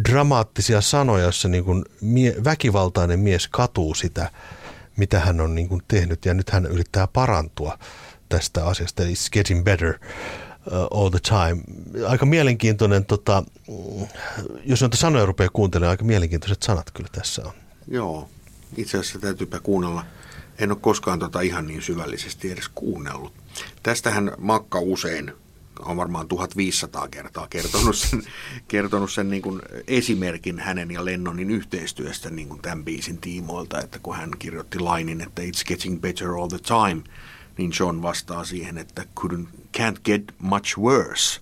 dramaattisia 0.09 0.81
sanoja, 0.81 1.25
jossa 1.25 1.47
niin 1.47 1.63
kuin 1.63 1.85
mie, 2.01 2.35
väkivaltainen 2.43 3.19
mies 3.19 3.47
katuu 3.47 3.95
sitä, 3.95 4.31
mitä 4.97 5.19
hän 5.19 5.41
on 5.41 5.55
niin 5.55 5.69
kuin 5.69 5.81
tehnyt 5.87 6.25
ja 6.25 6.33
nyt 6.33 6.49
hän 6.49 6.65
yrittää 6.65 7.07
parantua 7.07 7.79
tästä 8.29 8.65
asiasta. 8.65 9.03
It's 9.03 9.29
getting 9.31 9.63
better 9.63 9.99
uh, 10.67 10.99
all 10.99 11.09
the 11.09 11.19
time. 11.19 11.63
Aika 12.07 12.25
mielenkiintoinen, 12.25 13.05
tota, 13.05 13.43
jos 14.65 14.81
noita 14.81 14.97
sanoja 14.97 15.25
rupeaa 15.25 15.49
kuuntelemaan, 15.53 15.91
aika 15.91 16.03
mielenkiintoiset 16.03 16.63
sanat 16.63 16.91
kyllä 16.91 17.09
tässä 17.11 17.41
on. 17.45 17.51
Joo, 17.87 18.29
itse 18.77 18.97
asiassa 18.97 19.19
täytyypä 19.19 19.59
kuunnella. 19.59 20.05
En 20.59 20.71
ole 20.71 20.79
koskaan 20.81 21.19
tota 21.19 21.41
ihan 21.41 21.67
niin 21.67 21.81
syvällisesti 21.81 22.51
edes 22.51 22.69
kuunnellut. 22.75 23.33
Tästähän 23.83 24.31
Makka 24.37 24.79
usein 24.79 25.31
on 25.79 25.97
varmaan 25.97 26.27
1500 26.27 27.07
kertaa 27.07 27.47
kertonut 27.47 27.95
sen, 27.95 28.23
kertonut 28.67 29.11
sen 29.11 29.29
niin 29.29 29.41
kuin 29.41 29.61
esimerkin 29.87 30.59
hänen 30.59 30.91
ja 30.91 31.05
Lennonin 31.05 31.51
yhteistyöstä 31.51 32.29
niin 32.29 32.47
kuin 32.47 32.61
tämän 32.61 32.85
biisin 32.85 33.17
tiimoilta, 33.17 33.81
että 33.81 33.99
kun 33.99 34.15
hän 34.15 34.31
kirjoitti 34.39 34.79
lainin, 34.79 35.21
että 35.21 35.41
it's 35.41 35.65
getting 35.67 36.01
better 36.01 36.29
all 36.29 36.47
the 36.47 36.59
time, 36.59 37.03
niin 37.57 37.71
John 37.79 38.01
vastaa 38.01 38.43
siihen, 38.43 38.77
että 38.77 39.05
couldn't, 39.19 39.47
can't 39.77 39.99
get 40.03 40.33
much 40.39 40.79
worse. 40.79 41.41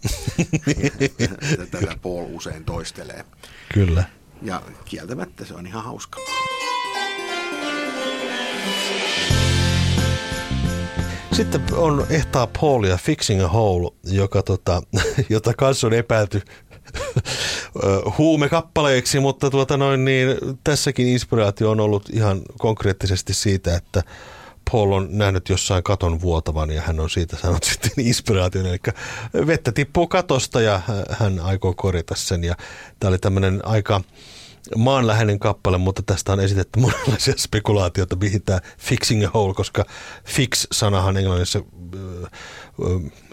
Tätä 1.72 1.98
Paul 2.02 2.26
usein 2.30 2.66
toistelee. 2.66 3.26
Kyllä. 3.74 4.04
Ja 4.42 4.62
kieltämättä 4.86 5.46
se 5.46 5.54
on 5.54 5.68
ihan 5.68 5.84
hauska. 5.84 6.20
Sitten 11.36 11.62
on 11.74 12.06
ehtaa 12.10 12.48
Paulia 12.48 12.98
Fixing 12.98 13.44
a 13.44 13.48
Hole, 13.48 13.92
joka 14.04 14.44
tota, 14.44 14.82
jota 15.30 15.54
kanssa 15.54 15.88
on 15.88 15.94
epäilty 15.94 16.42
huumekappaleeksi, 18.18 19.20
mutta 19.20 19.50
tuota 19.50 19.78
noin, 19.78 20.06
niin 20.06 20.28
tässäkin 20.64 21.08
inspiraatio 21.08 21.72
on 21.72 21.80
ollut 21.80 22.10
ihan 22.10 22.42
konkreettisesti 22.60 23.34
siitä, 23.34 23.76
että 23.76 24.04
Paul 24.72 24.92
on 24.92 25.08
nähnyt 25.12 25.50
jossain 25.50 25.84
katon 25.84 26.22
vuotavan 26.22 26.72
ja 26.72 26.82
hän 26.82 27.00
on 27.00 27.10
siitä 27.10 27.38
saanut 27.38 27.64
sitten 27.70 27.92
inspiraation. 27.98 28.66
Eli 28.66 28.80
vettä 29.48 29.72
tippuu 29.72 30.08
katosta 30.08 30.62
ja 30.62 30.82
hän 31.10 31.40
aikoo 31.40 31.74
korjata 31.74 32.16
sen. 32.16 32.44
Ja 32.44 32.56
tämä 33.00 33.10
oli 33.10 33.18
tämmöinen 33.18 33.66
aika 33.66 34.02
maanläheinen 34.76 35.40
kappale, 35.40 35.78
mutta 35.78 36.02
tästä 36.06 36.34
on 36.34 36.40
esitetty 36.40 36.80
monenlaisia 36.80 37.34
spekulaatioita, 37.38 38.16
mihin 38.16 38.42
tämä 38.42 38.60
fixing 38.78 39.26
a 39.26 39.30
hole, 39.34 39.54
koska 39.54 39.86
fix-sanahan 40.26 41.18
englannissa 41.18 41.62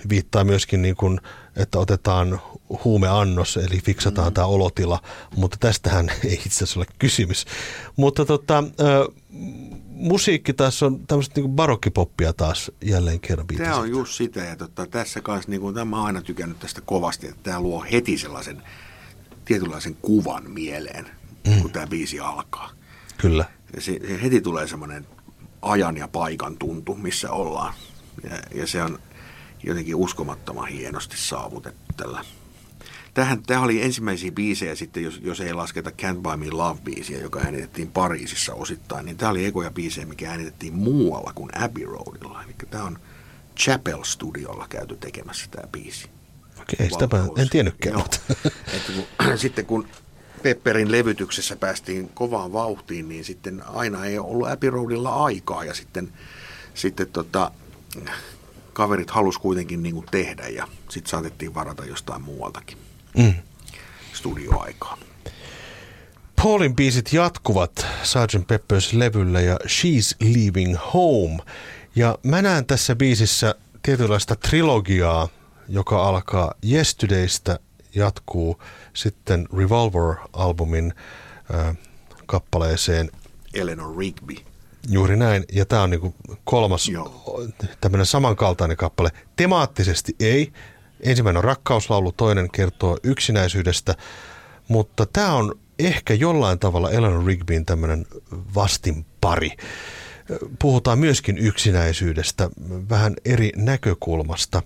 viittaa 0.09 0.45
myöskin 0.45 0.83
niin 0.83 0.97
kuin, 0.97 1.21
että 1.57 1.79
otetaan 1.79 2.41
huumeannos, 2.85 3.57
eli 3.57 3.81
fiksataan 3.81 4.29
mm. 4.29 4.35
tämä 4.35 4.47
olotila, 4.47 5.01
mutta 5.37 5.57
tästähän 5.61 6.09
ei 6.25 6.35
itse 6.35 6.65
asiassa 6.65 6.81
ole 6.81 6.87
kysymys. 6.99 7.45
Mutta 7.97 8.25
tota, 8.25 8.65
musiikki 9.89 10.53
taas 10.53 10.83
on 10.83 11.07
tämmöistä 11.07 11.41
niin 11.41 11.51
barokkipoppia 11.51 12.33
taas 12.33 12.71
jälleen 12.85 13.21
kerran. 13.21 13.47
Tämä 13.47 13.77
on 13.77 13.91
just 13.91 14.13
sitä, 14.13 14.41
ja 14.41 14.57
tota, 14.57 14.87
tässä 14.87 15.21
kanssa, 15.21 15.51
niin 15.51 15.61
kuin, 15.61 15.75
tämä 15.75 16.05
aina 16.05 16.23
tykännyt 16.23 16.59
tästä 16.59 16.81
kovasti, 16.81 17.29
että 17.29 17.43
tämä 17.43 17.61
luo 17.61 17.85
heti 17.93 18.19
sellaisen 18.19 18.63
tietynlaisen 19.45 19.97
kuvan 20.03 20.51
mieleen 20.51 21.22
mm. 21.47 21.63
kun 21.63 21.73
tämä 21.73 21.87
biisi 21.87 22.21
alkaa. 22.21 22.71
Kyllä. 23.19 23.45
Ja 23.75 23.81
se, 23.81 23.99
se 24.09 24.23
heti 24.23 24.41
tulee 24.41 24.67
semmoinen 24.67 25.07
ajan 25.63 25.97
ja 25.97 26.09
paikan 26.09 26.57
tuntu, 26.59 26.95
missä 26.95 27.31
ollaan. 27.31 27.75
Ja, 28.31 28.39
ja 28.55 28.67
se 28.67 28.83
on 28.83 28.99
jotenkin 29.63 29.95
uskomattoman 29.95 30.69
hienosti 30.69 31.17
saavutettu 31.17 31.93
tällä. 31.97 32.25
Tähän, 33.15 33.43
tämä 33.43 33.61
oli 33.61 33.83
ensimmäisiä 33.83 34.33
biisejä 34.33 34.75
sitten, 34.75 35.03
jos, 35.03 35.21
jos 35.23 35.41
ei 35.41 35.53
lasketa 35.53 35.91
Can't 35.91 36.21
Buy 36.23 36.37
Me 36.37 36.51
Love-biisiä, 36.51 37.23
joka 37.23 37.41
äänitettiin 37.41 37.91
Pariisissa 37.91 38.55
osittain, 38.55 39.07
niin 39.07 39.17
tämä 39.17 39.31
oli 39.31 39.45
ekoja 39.45 39.71
biisejä, 39.71 40.07
mikä 40.07 40.31
äänitettiin 40.31 40.75
muualla 40.75 41.33
kuin 41.35 41.63
Abbey 41.63 41.85
Roadilla. 41.85 42.43
Eli 42.43 42.55
tämä 42.71 42.85
on 42.85 42.99
Chapel 43.57 44.05
Studiolla 44.05 44.67
käyty 44.69 44.97
tekemässä 44.97 45.47
tämä 45.51 45.69
biisi. 45.73 46.09
Okei, 46.61 46.91
sitä 46.91 47.09
en 47.37 47.49
tiennytkään. 47.51 47.95
Joo. 47.95 48.07
Että 48.77 48.93
kun, 48.93 49.39
sitten 49.39 49.67
kun 49.67 49.89
Pepperin 50.43 50.93
levytyksessä 50.93 51.57
päästiin 51.57 52.09
kovaan 52.15 52.53
vauhtiin, 52.53 53.09
niin 53.09 53.25
sitten 53.25 53.63
aina 53.69 54.05
ei 54.07 54.19
ollut 54.19 54.49
Abbey 54.49 54.71
Roadilla 54.71 55.25
aikaa 55.25 55.65
ja 55.65 55.75
sitten, 55.75 56.13
sitten 56.75 57.07
tota, 57.07 57.51
kaverit 58.73 59.11
halus 59.11 59.39
kuitenkin 59.39 59.83
niin 59.83 59.95
kuin 59.95 60.07
tehdä 60.11 60.49
ja 60.49 60.69
sitten 60.89 61.11
saatettiin 61.11 61.55
varata 61.55 61.85
jostain 61.85 62.23
muualtakin 62.23 62.79
Mm. 63.19 63.35
studioaikaa. 64.13 64.99
Paulin 66.43 66.77
biisit 66.77 67.13
jatkuvat 67.13 67.87
Sgt. 68.03 68.47
Peppers 68.47 68.93
levyllä 68.93 69.41
ja 69.41 69.59
She's 69.67 70.17
Leaving 70.21 70.77
Home. 70.95 71.39
Ja 71.97 72.19
mä 72.23 72.43
näen 72.43 72.67
tässä 72.67 72.97
biisissä 72.97 73.55
tietynlaista 73.83 74.37
trilogiaa, 74.37 75.29
joka 75.69 76.05
alkaa 76.09 76.55
Yesterdaystä, 76.73 77.59
jatkuu 77.95 78.63
sitten 78.95 79.49
Revolver-albumin 79.57 80.93
äh, 81.55 81.77
kappaleeseen 82.27 83.11
Eleanor 83.55 83.99
Rigby. 83.99 84.35
Juuri 84.89 85.17
näin, 85.17 85.45
ja 85.53 85.67
tämä 85.67 85.83
on 85.83 85.91
niinku 85.91 86.15
kolmas 86.45 86.89
Joo. 86.89 87.49
tämmöinen 87.81 88.07
samankaltainen 88.07 88.77
kappale. 88.77 89.11
Temaattisesti 89.37 90.17
ei. 90.21 90.53
Ensimmäinen 91.01 91.39
on 91.39 91.45
rakkauslaulu, 91.45 92.13
toinen 92.13 92.51
kertoo 92.51 92.99
yksinäisyydestä, 93.03 93.95
mutta 94.69 95.07
tämä 95.07 95.35
on 95.35 95.59
ehkä 95.79 96.15
jollain 96.15 96.59
tavalla 96.59 96.91
Eleanor 96.91 97.27
Rigbyin 97.27 97.67
tämmöinen 97.67 98.07
vastinpari. 98.55 99.51
Puhutaan 100.59 100.99
myöskin 100.99 101.39
yksinäisyydestä 101.39 102.51
vähän 102.91 103.15
eri 103.25 103.53
näkökulmasta. 103.57 104.63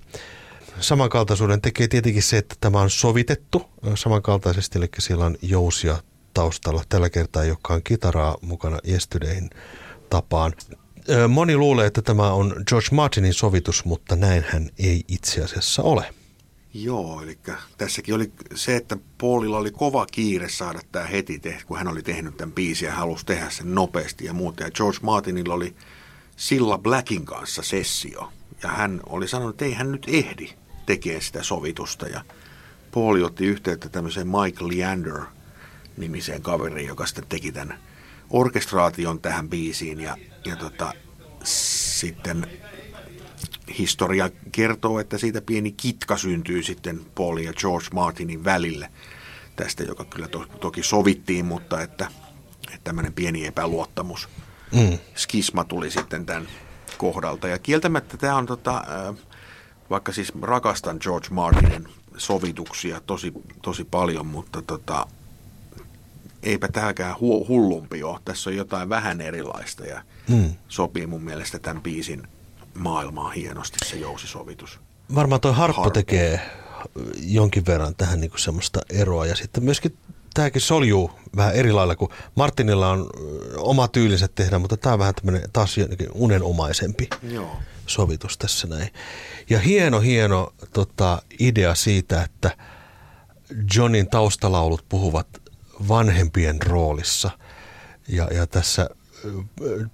Samankaltaisuuden 0.81 1.61
tekee 1.61 1.89
tietenkin 1.89 2.23
se, 2.23 2.39
että 2.39 2.55
tämä 2.61 2.81
on 2.81 2.91
sovitettu 2.91 3.65
samankaltaisesti, 3.95 4.79
eli 4.79 4.89
siellä 4.99 5.25
on 5.27 5.37
jousia 5.43 5.99
taustalla. 6.35 6.83
Tällä 6.89 7.11
kertaa 7.11 7.43
ei 7.43 7.51
olekaan 7.51 7.83
kitaraa 7.83 8.37
mukana 8.41 8.79
Yesterdayn 8.89 9.51
tapaan. 10.11 10.53
Moni 11.29 11.57
luulee, 11.57 11.87
että 11.87 12.03
tämä 12.03 12.33
on 12.33 12.55
George 12.69 12.89
Martinin 12.93 13.35
sovitus, 13.35 13.85
mutta 13.85 14.17
näin 14.17 14.45
hän 14.49 14.71
ei 14.79 15.05
itse 15.09 15.45
asiassa 15.45 15.83
ole. 15.83 16.15
Joo, 16.75 17.23
eli 17.23 17.39
tässäkin 17.79 18.15
oli 18.15 18.33
se, 18.55 18.77
että 18.77 18.97
Paulilla 19.21 19.59
oli 19.59 19.71
kova 19.71 20.07
kiire 20.07 20.49
saada 20.49 20.81
tämä 20.93 21.05
heti 21.05 21.39
tehty, 21.39 21.65
kun 21.67 21.79
hän 21.79 21.89
oli 21.89 22.03
tehnyt 22.03 22.37
tämän 22.37 22.53
biisin 22.53 22.87
ja 22.87 22.95
halusi 22.95 23.27
tehdä 23.27 23.51
sen 23.51 23.75
nopeasti 23.75 24.25
ja 24.25 24.33
muuta. 24.33 24.63
Ja 24.63 24.71
George 24.71 24.99
Martinilla 25.03 25.55
oli 25.55 25.77
Silla 26.37 26.79
Blackin 26.79 27.25
kanssa 27.25 27.63
sessio. 27.63 28.33
Ja 28.63 28.69
hän 28.69 29.01
oli 29.07 29.29
sanonut, 29.29 29.55
että 29.55 29.65
ei 29.65 29.75
hän 29.75 29.93
nyt 29.93 30.07
ehdi 30.09 30.51
tekemään 30.87 31.23
sitä 31.23 31.43
sovitusta. 31.43 32.07
Ja 32.07 32.25
Pauli 32.95 33.23
otti 33.23 33.47
yhteyttä 33.47 33.89
tämmöiseen 33.89 34.29
Mike 34.29 34.65
Leander 34.65 35.21
nimiseen 35.97 36.43
kaveriin, 36.43 36.89
joka 36.89 37.07
sitten 37.07 37.27
teki 37.29 37.53
tämän 37.53 37.79
orkestraation 38.31 39.21
tähän 39.21 39.49
biisiin. 39.49 40.01
Ja, 40.01 40.17
ja 40.45 40.57
tota, 40.57 40.93
sitten 41.45 42.47
historia 43.79 44.31
kertoo, 44.53 45.01
että 45.01 45.19
siitä 45.19 45.41
pieni 45.41 45.73
kitka 45.73 46.17
syntyy 46.17 46.63
sitten 46.63 47.01
Paul 47.15 47.37
ja 47.37 47.53
George 47.53 47.87
Martinin 47.95 48.45
välille 48.45 48.91
tästä, 49.57 49.83
joka 49.83 50.05
kyllä 50.05 50.29
to, 50.29 50.47
toki 50.61 50.83
sovittiin, 50.83 51.45
mutta 51.45 51.83
että, 51.83 52.09
että 52.69 52.85
tämmöinen 52.85 53.13
pieni 53.13 53.47
epäluottamus. 53.47 54.29
Mm. 54.73 54.99
Skisma 55.15 55.65
tuli 55.65 55.91
sitten 55.91 56.27
tämän 56.27 56.49
kohdalta. 56.99 57.49
Ja 57.49 57.59
kieltämättä 57.59 58.17
tämä 58.17 58.37
on, 58.37 58.47
tota, 58.47 58.77
äh, 58.77 59.17
vaikka 59.91 60.13
siis 60.13 60.33
rakastan 60.43 60.97
George 61.01 61.29
Martinin 61.31 61.89
sovituksia 62.17 63.01
tosi, 63.07 63.33
tosi 63.63 63.85
paljon, 63.85 64.27
mutta 64.27 64.63
tota, 64.63 65.07
eipä 66.43 66.69
tämäkään 66.69 67.15
hu- 67.15 67.49
hullumpi 67.49 68.03
ole. 68.03 68.21
Tässä 68.25 68.51
on 68.51 68.57
jotain 68.57 68.89
vähän 68.89 69.21
erilaista 69.21 69.85
ja 69.87 70.03
Mm. 70.29 70.55
sopii 70.69 71.07
mun 71.07 71.23
mielestä 71.23 71.59
tämän 71.59 71.83
biisin 71.83 72.23
maailmaa 72.75 73.31
hienosti 73.31 73.77
se 73.87 73.97
jousisovitus. 73.97 74.81
Varmaan 75.15 75.41
toi 75.41 75.53
harppo, 75.55 75.83
Harppo. 75.83 75.95
tekee 75.95 76.41
jonkin 77.21 77.67
verran 77.67 77.95
tähän 77.95 78.21
niinku 78.21 78.39
semmoista 78.39 78.81
eroa. 78.91 79.27
Ja 79.27 79.37
sitten 79.37 79.65
myöskin 79.65 79.97
tämäkin 80.35 80.63
soljuu 80.63 81.11
vähän 81.37 81.55
eri 81.55 81.73
lailla, 81.73 81.97
kun 81.97 82.09
Martinilla 82.35 82.91
on 82.91 83.11
oma 83.57 83.89
tyylinsä 83.89 84.29
tehdä, 84.35 84.59
mutta 84.59 84.77
tämä 84.77 84.93
on 84.93 84.99
vähän 84.99 85.15
tämmöinen 85.15 85.51
taas 85.53 85.77
unenomaisempi 86.15 87.09
Joo. 87.23 87.57
Sovitus 87.87 88.39
tässä 88.39 88.67
näin. 88.67 88.89
Ja 89.51 89.59
hieno, 89.59 90.01
hieno 90.01 90.53
tota, 90.73 91.23
idea 91.39 91.75
siitä, 91.75 92.23
että 92.23 92.57
Johnin 93.77 94.11
taustalaulut 94.11 94.85
puhuvat 94.89 95.27
vanhempien 95.89 96.63
roolissa. 96.63 97.31
Ja, 98.09 98.29
ja 98.35 98.47
tässä 98.47 98.91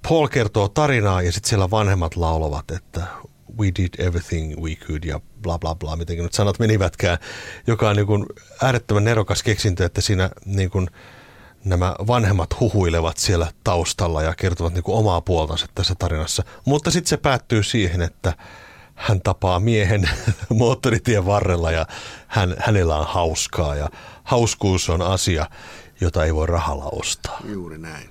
Paul 0.09 0.29
kertoo 0.29 0.69
tarinaa 0.69 1.23
ja 1.23 1.33
sitten 1.33 1.49
siellä 1.49 1.71
vanhemmat 1.71 2.17
laulavat, 2.17 2.71
että 2.71 3.07
we 3.59 3.67
did 3.67 3.95
everything 3.99 4.61
we 4.61 4.75
could 4.75 5.05
ja 5.05 5.21
bla 5.43 5.59
bla 5.59 5.75
bla, 5.75 5.97
miten 5.97 6.19
nyt 6.19 6.33
sanat 6.33 6.59
menivätkään, 6.59 7.19
joka 7.67 7.91
on 7.91 7.97
niin 7.97 8.07
kuin 8.07 8.27
äärettömän 8.63 9.05
nerokas 9.05 9.43
keksintö, 9.43 9.85
että 9.85 10.01
siinä 10.01 10.31
niin 10.45 10.71
kuin 10.71 10.89
nämä 11.65 11.95
vanhemmat 12.07 12.61
huhuilevat 12.61 13.17
siellä 13.17 13.53
taustalla 13.65 14.23
ja 14.23 14.35
kertovat 14.35 14.75
niin 14.75 14.83
kuin 14.83 14.99
omaa 14.99 15.21
puoltansa 15.21 15.67
tässä 15.75 15.95
tarinassa. 15.99 16.43
Mutta 16.65 16.91
sitten 16.91 17.09
se 17.09 17.17
päättyy 17.17 17.63
siihen, 17.63 18.03
että 18.03 18.33
hän 18.95 19.21
tapaa 19.21 19.61
miehen 19.61 20.11
moottoritien 20.59 21.27
varrella 21.27 21.71
ja 21.71 21.87
hän, 22.29 22.57
hänellä 22.59 22.97
on 22.97 23.07
hauskaa 23.07 23.77
ja 23.77 23.89
hauskuus 24.23 24.91
on 24.91 25.03
asia, 25.03 25.47
jota 26.01 26.25
ei 26.25 26.35
voi 26.35 26.47
rahalla 26.47 26.89
ostaa. 26.93 27.41
Juuri 27.45 27.79
näin. 27.79 28.11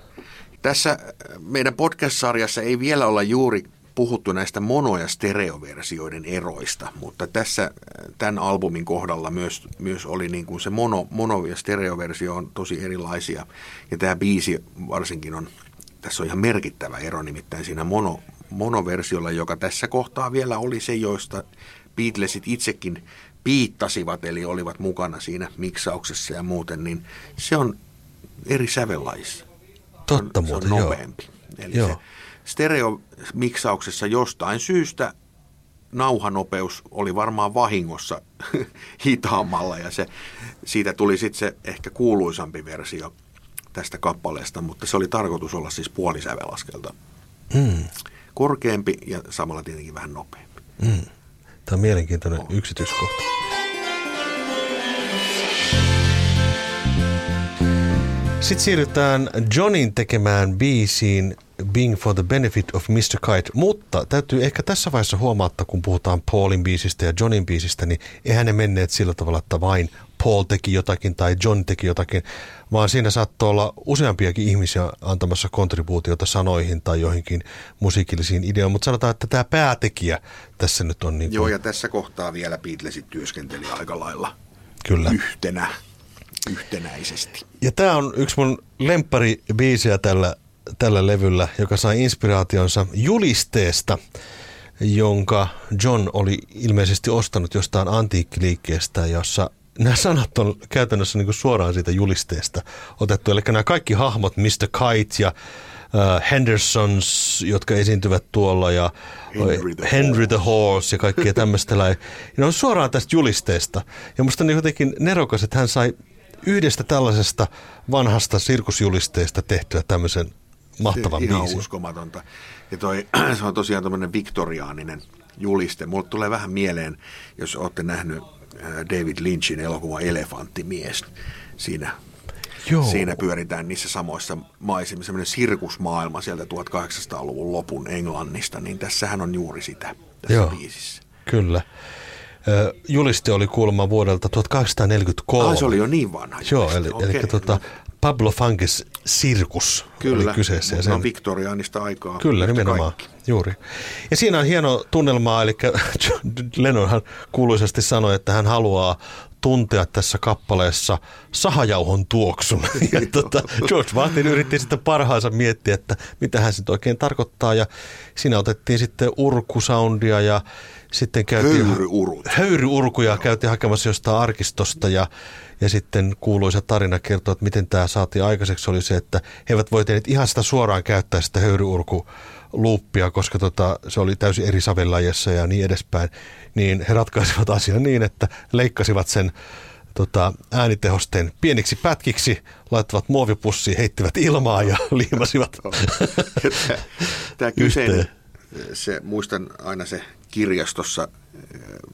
Tässä 0.62 0.98
meidän 1.38 1.74
podcast-sarjassa 1.74 2.62
ei 2.62 2.78
vielä 2.78 3.06
olla 3.06 3.22
juuri 3.22 3.64
puhuttu 3.94 4.32
näistä 4.32 4.60
mono- 4.60 4.98
ja 4.98 5.08
stereoversioiden 5.08 6.24
eroista, 6.24 6.92
mutta 7.00 7.26
tässä 7.26 7.62
äh, 7.62 7.70
tämän 8.18 8.38
albumin 8.38 8.84
kohdalla 8.84 9.30
myös, 9.30 9.68
myös 9.78 10.06
oli 10.06 10.28
niin 10.28 10.46
kuin 10.46 10.60
se 10.60 10.70
mono, 10.70 11.06
mono- 11.10 11.46
ja 11.46 11.56
stereoversio 11.56 12.36
on 12.36 12.50
tosi 12.54 12.84
erilaisia. 12.84 13.46
Ja 13.90 13.98
tämä 13.98 14.16
biisi 14.16 14.64
varsinkin 14.88 15.34
on, 15.34 15.48
tässä 16.00 16.22
on 16.22 16.26
ihan 16.26 16.38
merkittävä 16.38 16.98
ero 16.98 17.22
nimittäin 17.22 17.64
siinä 17.64 17.84
mono, 17.84 18.20
monoversiolla, 18.50 19.30
joka 19.30 19.56
tässä 19.56 19.88
kohtaa 19.88 20.32
vielä 20.32 20.58
oli 20.58 20.80
se, 20.80 20.94
joista 20.94 21.44
Beatlesit 21.96 22.42
itsekin 22.46 23.04
piittasivat, 23.44 24.24
eli 24.24 24.44
olivat 24.44 24.78
mukana 24.78 25.20
siinä 25.20 25.48
miksauksessa 25.56 26.34
ja 26.34 26.42
muuten, 26.42 26.84
niin 26.84 27.04
se 27.36 27.56
on 27.56 27.76
eri 28.46 28.68
sävellajissa. 28.68 29.44
Totta 30.06 30.40
on, 30.40 30.46
muuten, 30.46 30.68
se 30.68 30.74
on 30.74 30.80
joo. 30.80 30.90
nopeampi. 30.90 31.28
Eli 31.58 31.76
Joo. 31.76 31.88
se 31.88 31.94
stereomiksauksessa 32.44 34.06
jostain 34.06 34.60
syystä 34.60 35.14
nauhanopeus 35.92 36.82
oli 36.90 37.14
varmaan 37.14 37.54
vahingossa 37.54 38.22
hitaammalla 39.06 39.78
ja 39.78 39.90
se, 39.90 40.06
siitä 40.64 40.92
tuli 40.92 41.18
sitten 41.18 41.38
se 41.38 41.56
ehkä 41.64 41.90
kuuluisampi 41.90 42.64
versio 42.64 43.12
tästä 43.72 43.98
kappaleesta, 43.98 44.60
mutta 44.60 44.86
se 44.86 44.96
oli 44.96 45.08
tarkoitus 45.08 45.54
olla 45.54 45.70
siis 45.70 45.88
puolisävelaskelta 45.88 46.94
Mm, 47.54 47.84
korkeampi 48.34 48.98
ja 49.06 49.22
samalla 49.30 49.62
tietenkin 49.62 49.94
vähän 49.94 50.12
nopeampi. 50.12 50.62
mm. 50.82 51.00
Tämä 51.64 51.74
on 51.76 51.80
mielenkiintoinen 51.80 52.40
yksityiskohta. 52.50 53.22
Sitten 58.40 58.64
siirrytään 58.64 59.30
Johnin 59.56 59.94
tekemään 59.94 60.58
biisiin 60.58 61.36
Being 61.72 61.96
for 61.96 62.14
the 62.14 62.22
Benefit 62.22 62.74
of 62.74 62.88
Mr. 62.88 63.18
Kite, 63.26 63.50
mutta 63.54 64.06
täytyy 64.06 64.44
ehkä 64.44 64.62
tässä 64.62 64.92
vaiheessa 64.92 65.16
huomauttaa, 65.16 65.66
kun 65.66 65.82
puhutaan 65.82 66.22
Paulin 66.30 66.62
biisistä 66.62 67.04
ja 67.04 67.12
Johnin 67.20 67.46
biisistä, 67.46 67.86
niin 67.86 68.00
eihän 68.24 68.46
ne 68.46 68.52
menneet 68.52 68.90
sillä 68.90 69.14
tavalla, 69.14 69.38
että 69.38 69.60
vain 69.60 69.90
Paul 70.24 70.42
teki 70.42 70.72
jotakin 70.72 71.14
tai 71.14 71.36
John 71.44 71.64
teki 71.64 71.86
jotakin, 71.86 72.22
vaan 72.72 72.88
siinä 72.88 73.10
saattoi 73.10 73.50
olla 73.50 73.72
useampiakin 73.86 74.48
ihmisiä 74.48 74.92
antamassa 75.00 75.48
kontribuutiota 75.48 76.26
sanoihin 76.26 76.82
tai 76.82 77.00
joihinkin 77.00 77.44
musiikillisiin 77.80 78.44
ideoihin, 78.44 78.72
mutta 78.72 78.84
sanotaan, 78.84 79.10
että 79.10 79.26
tämä 79.26 79.44
päätekijä 79.44 80.20
tässä 80.58 80.84
nyt 80.84 81.04
on 81.04 81.18
niin 81.18 81.30
kuin, 81.30 81.36
Joo, 81.36 81.48
ja 81.48 81.58
tässä 81.58 81.88
kohtaa 81.88 82.32
vielä 82.32 82.58
Beatlesit 82.58 83.10
työskenteli 83.10 83.66
aika 83.66 84.00
lailla 84.00 84.36
kyllä. 84.84 85.10
yhtenä, 85.10 85.68
yhtenäisesti. 86.50 87.46
Ja 87.62 87.72
tämä 87.72 87.96
on 87.96 88.12
yksi 88.16 88.34
mun 88.38 88.58
lempparibiisejä 88.78 89.98
tällä, 89.98 90.36
tällä 90.78 91.06
levyllä, 91.06 91.48
joka 91.58 91.76
sai 91.76 92.02
inspiraationsa 92.02 92.86
julisteesta, 92.94 93.98
jonka 94.80 95.48
John 95.84 96.10
oli 96.12 96.38
ilmeisesti 96.54 97.10
ostanut 97.10 97.54
jostain 97.54 97.88
antiikkiliikkeestä, 97.88 99.06
jossa 99.06 99.50
nämä 99.78 99.96
sanat 99.96 100.38
on 100.38 100.54
käytännössä 100.68 101.18
niin 101.18 101.34
suoraan 101.34 101.74
siitä 101.74 101.90
julisteesta 101.90 102.62
otettu. 103.00 103.30
Eli 103.30 103.40
nämä 103.46 103.64
kaikki 103.64 103.94
hahmot, 103.94 104.36
Mr. 104.36 104.68
Kite 104.78 105.22
ja 105.22 105.28
uh, 105.94 106.30
Hendersons, 106.30 107.42
jotka 107.46 107.74
esiintyvät 107.74 108.24
tuolla 108.32 108.72
ja 108.72 108.90
Henry 109.34 109.74
the 109.74 109.88
Henry 109.92 110.26
the 110.26 110.36
Horse 110.36 110.96
ja 110.96 110.98
kaikkea 110.98 111.34
tämmöistä. 111.34 111.96
ne 112.36 112.44
on 112.44 112.52
suoraan 112.52 112.90
tästä 112.90 113.16
julisteesta. 113.16 113.82
Ja 114.18 114.24
musta 114.24 114.44
on 114.44 114.46
niin 114.46 114.56
jotenkin 114.56 114.94
nerokas, 115.00 115.42
että 115.42 115.58
hän 115.58 115.68
sai 115.68 115.92
yhdestä 116.46 116.84
tällaisesta 116.84 117.46
vanhasta 117.90 118.38
sirkusjulisteesta 118.38 119.42
tehtyä 119.42 119.82
tämmöisen 119.88 120.30
mahtava 120.78 121.16
se, 121.16 121.26
biisi. 121.26 121.34
Ihan 121.34 121.58
uskomatonta. 121.58 122.22
Ja 122.70 122.76
toi, 122.78 123.06
se 123.38 123.44
on 123.44 123.54
tosiaan 123.54 123.82
tämmöinen 123.82 124.12
viktoriaaninen 124.12 125.02
juliste. 125.38 125.86
Mulle 125.86 126.08
tulee 126.08 126.30
vähän 126.30 126.50
mieleen, 126.50 126.98
jos 127.38 127.56
olette 127.56 127.82
nähnyt 127.82 128.22
äh, 128.62 128.70
David 128.70 129.16
Lynchin 129.20 129.60
elokuva 129.60 130.00
Elefanttimies. 130.00 131.04
Siinä 131.56 131.90
Joo. 132.70 132.82
Siinä 132.82 133.16
pyöritään 133.16 133.68
niissä 133.68 133.88
samoissa 133.88 134.38
maisemissa, 134.60 135.06
semmoinen 135.06 135.26
sirkusmaailma 135.26 136.20
sieltä 136.20 136.44
1800-luvun 136.44 137.52
lopun 137.52 137.88
Englannista, 137.88 138.60
niin 138.60 138.78
tässähän 138.78 139.20
on 139.20 139.34
juuri 139.34 139.62
sitä 139.62 139.94
tässä 140.22 140.34
Joo, 140.34 140.46
biisissä. 140.46 141.02
Kyllä. 141.24 141.62
Juliste 142.88 143.32
oli 143.32 143.46
kuulemma 143.46 143.90
vuodelta 143.90 144.28
1843. 144.28 145.50
Ah, 145.50 145.58
se 145.58 145.64
oli 145.64 145.76
jo 145.76 145.86
niin 145.86 146.12
vanha. 146.12 146.40
Joo, 146.50 146.70
eli, 146.70 146.88
okay. 146.88 147.10
eli 147.10 147.20
tuota, 147.20 147.60
Pablo 148.00 148.30
Funkis 148.30 148.84
Sirkus 149.06 149.86
Kyllä, 149.98 150.24
oli 150.24 150.34
kyseessä. 150.34 150.76
Kyllä, 150.76 150.82
sen... 150.82 151.02
viktoriaanista 151.02 151.82
aikaa. 151.82 152.18
Kyllä, 152.18 152.46
nimenomaan. 152.46 152.92
Kaikki. 152.92 153.08
Juuri. 153.26 153.52
Ja 154.10 154.16
siinä 154.16 154.38
on 154.38 154.44
hieno 154.44 154.84
tunnelma, 154.90 155.42
eli 155.42 155.56
Lennonhan 156.56 157.02
kuuluisesti 157.32 157.82
sanoi, 157.82 158.14
että 158.14 158.32
hän 158.32 158.46
haluaa 158.46 158.98
tuntea 159.42 159.86
tässä 159.86 160.18
kappaleessa 160.18 160.98
sahajauhon 161.32 162.06
tuoksun. 162.06 162.62
Ja 162.92 163.00
tuota, 163.12 163.42
George 163.68 163.90
Martin 163.94 164.26
yritti 164.26 164.58
sitten 164.58 164.78
parhaansa 164.78 165.30
miettiä, 165.30 165.74
että 165.74 165.96
mitä 166.20 166.40
hän 166.40 166.52
sitten 166.52 166.72
oikein 166.72 166.98
tarkoittaa. 166.98 167.54
Ja 167.54 167.66
siinä 168.14 168.38
otettiin 168.38 168.78
sitten 168.78 169.10
urkusoundia 169.16 170.20
ja 170.20 170.40
sitten 170.92 171.26
käytiin... 171.26 171.66
Höyryurut. 171.66 172.26
Höyryurkuja 172.28 173.18
käytiin 173.18 173.50
hakemassa 173.50 173.88
jostain 173.88 174.16
arkistosta 174.16 174.88
ja, 174.88 175.06
ja 175.60 175.68
sitten 175.68 176.16
kuuluisa 176.20 176.60
tarina 176.60 176.98
kertoo, 176.98 177.32
että 177.32 177.44
miten 177.44 177.66
tämä 177.66 177.86
saatiin 177.86 178.24
aikaiseksi 178.24 178.70
oli 178.70 178.82
se, 178.82 178.96
että 178.96 179.20
he 179.24 179.54
eivät 179.54 179.72
voineet 179.72 180.08
ihan 180.08 180.28
sitä 180.28 180.42
suoraan 180.42 180.84
käyttää 180.84 181.20
sitä 181.20 181.40
höyryurku 181.40 182.06
luuppia, 182.52 183.10
koska 183.10 183.38
tota, 183.38 183.78
se 183.88 184.00
oli 184.00 184.16
täysin 184.16 184.44
eri 184.44 184.60
savellajassa 184.60 185.30
ja 185.30 185.46
niin 185.46 185.64
edespäin, 185.64 186.08
niin 186.54 186.84
he 186.88 186.94
ratkaisivat 186.94 187.50
asian 187.50 187.82
niin, 187.82 188.02
että 188.02 188.28
leikkasivat 188.52 189.08
sen 189.08 189.32
tota, 189.94 190.32
äänitehosten 190.52 191.32
pieniksi 191.40 191.76
pätkiksi, 191.76 192.38
laittavat 192.70 193.08
muovipussiin, 193.08 193.78
heittivät 193.78 194.16
ilmaa 194.16 194.62
ja 194.62 194.76
liimasivat. 194.90 195.58
Tämä 197.38 197.52
kyseinen, 197.52 198.08
se, 198.72 199.00
muistan 199.04 199.50
aina 199.58 199.86
se 199.86 200.04
kirjastossa 200.30 201.08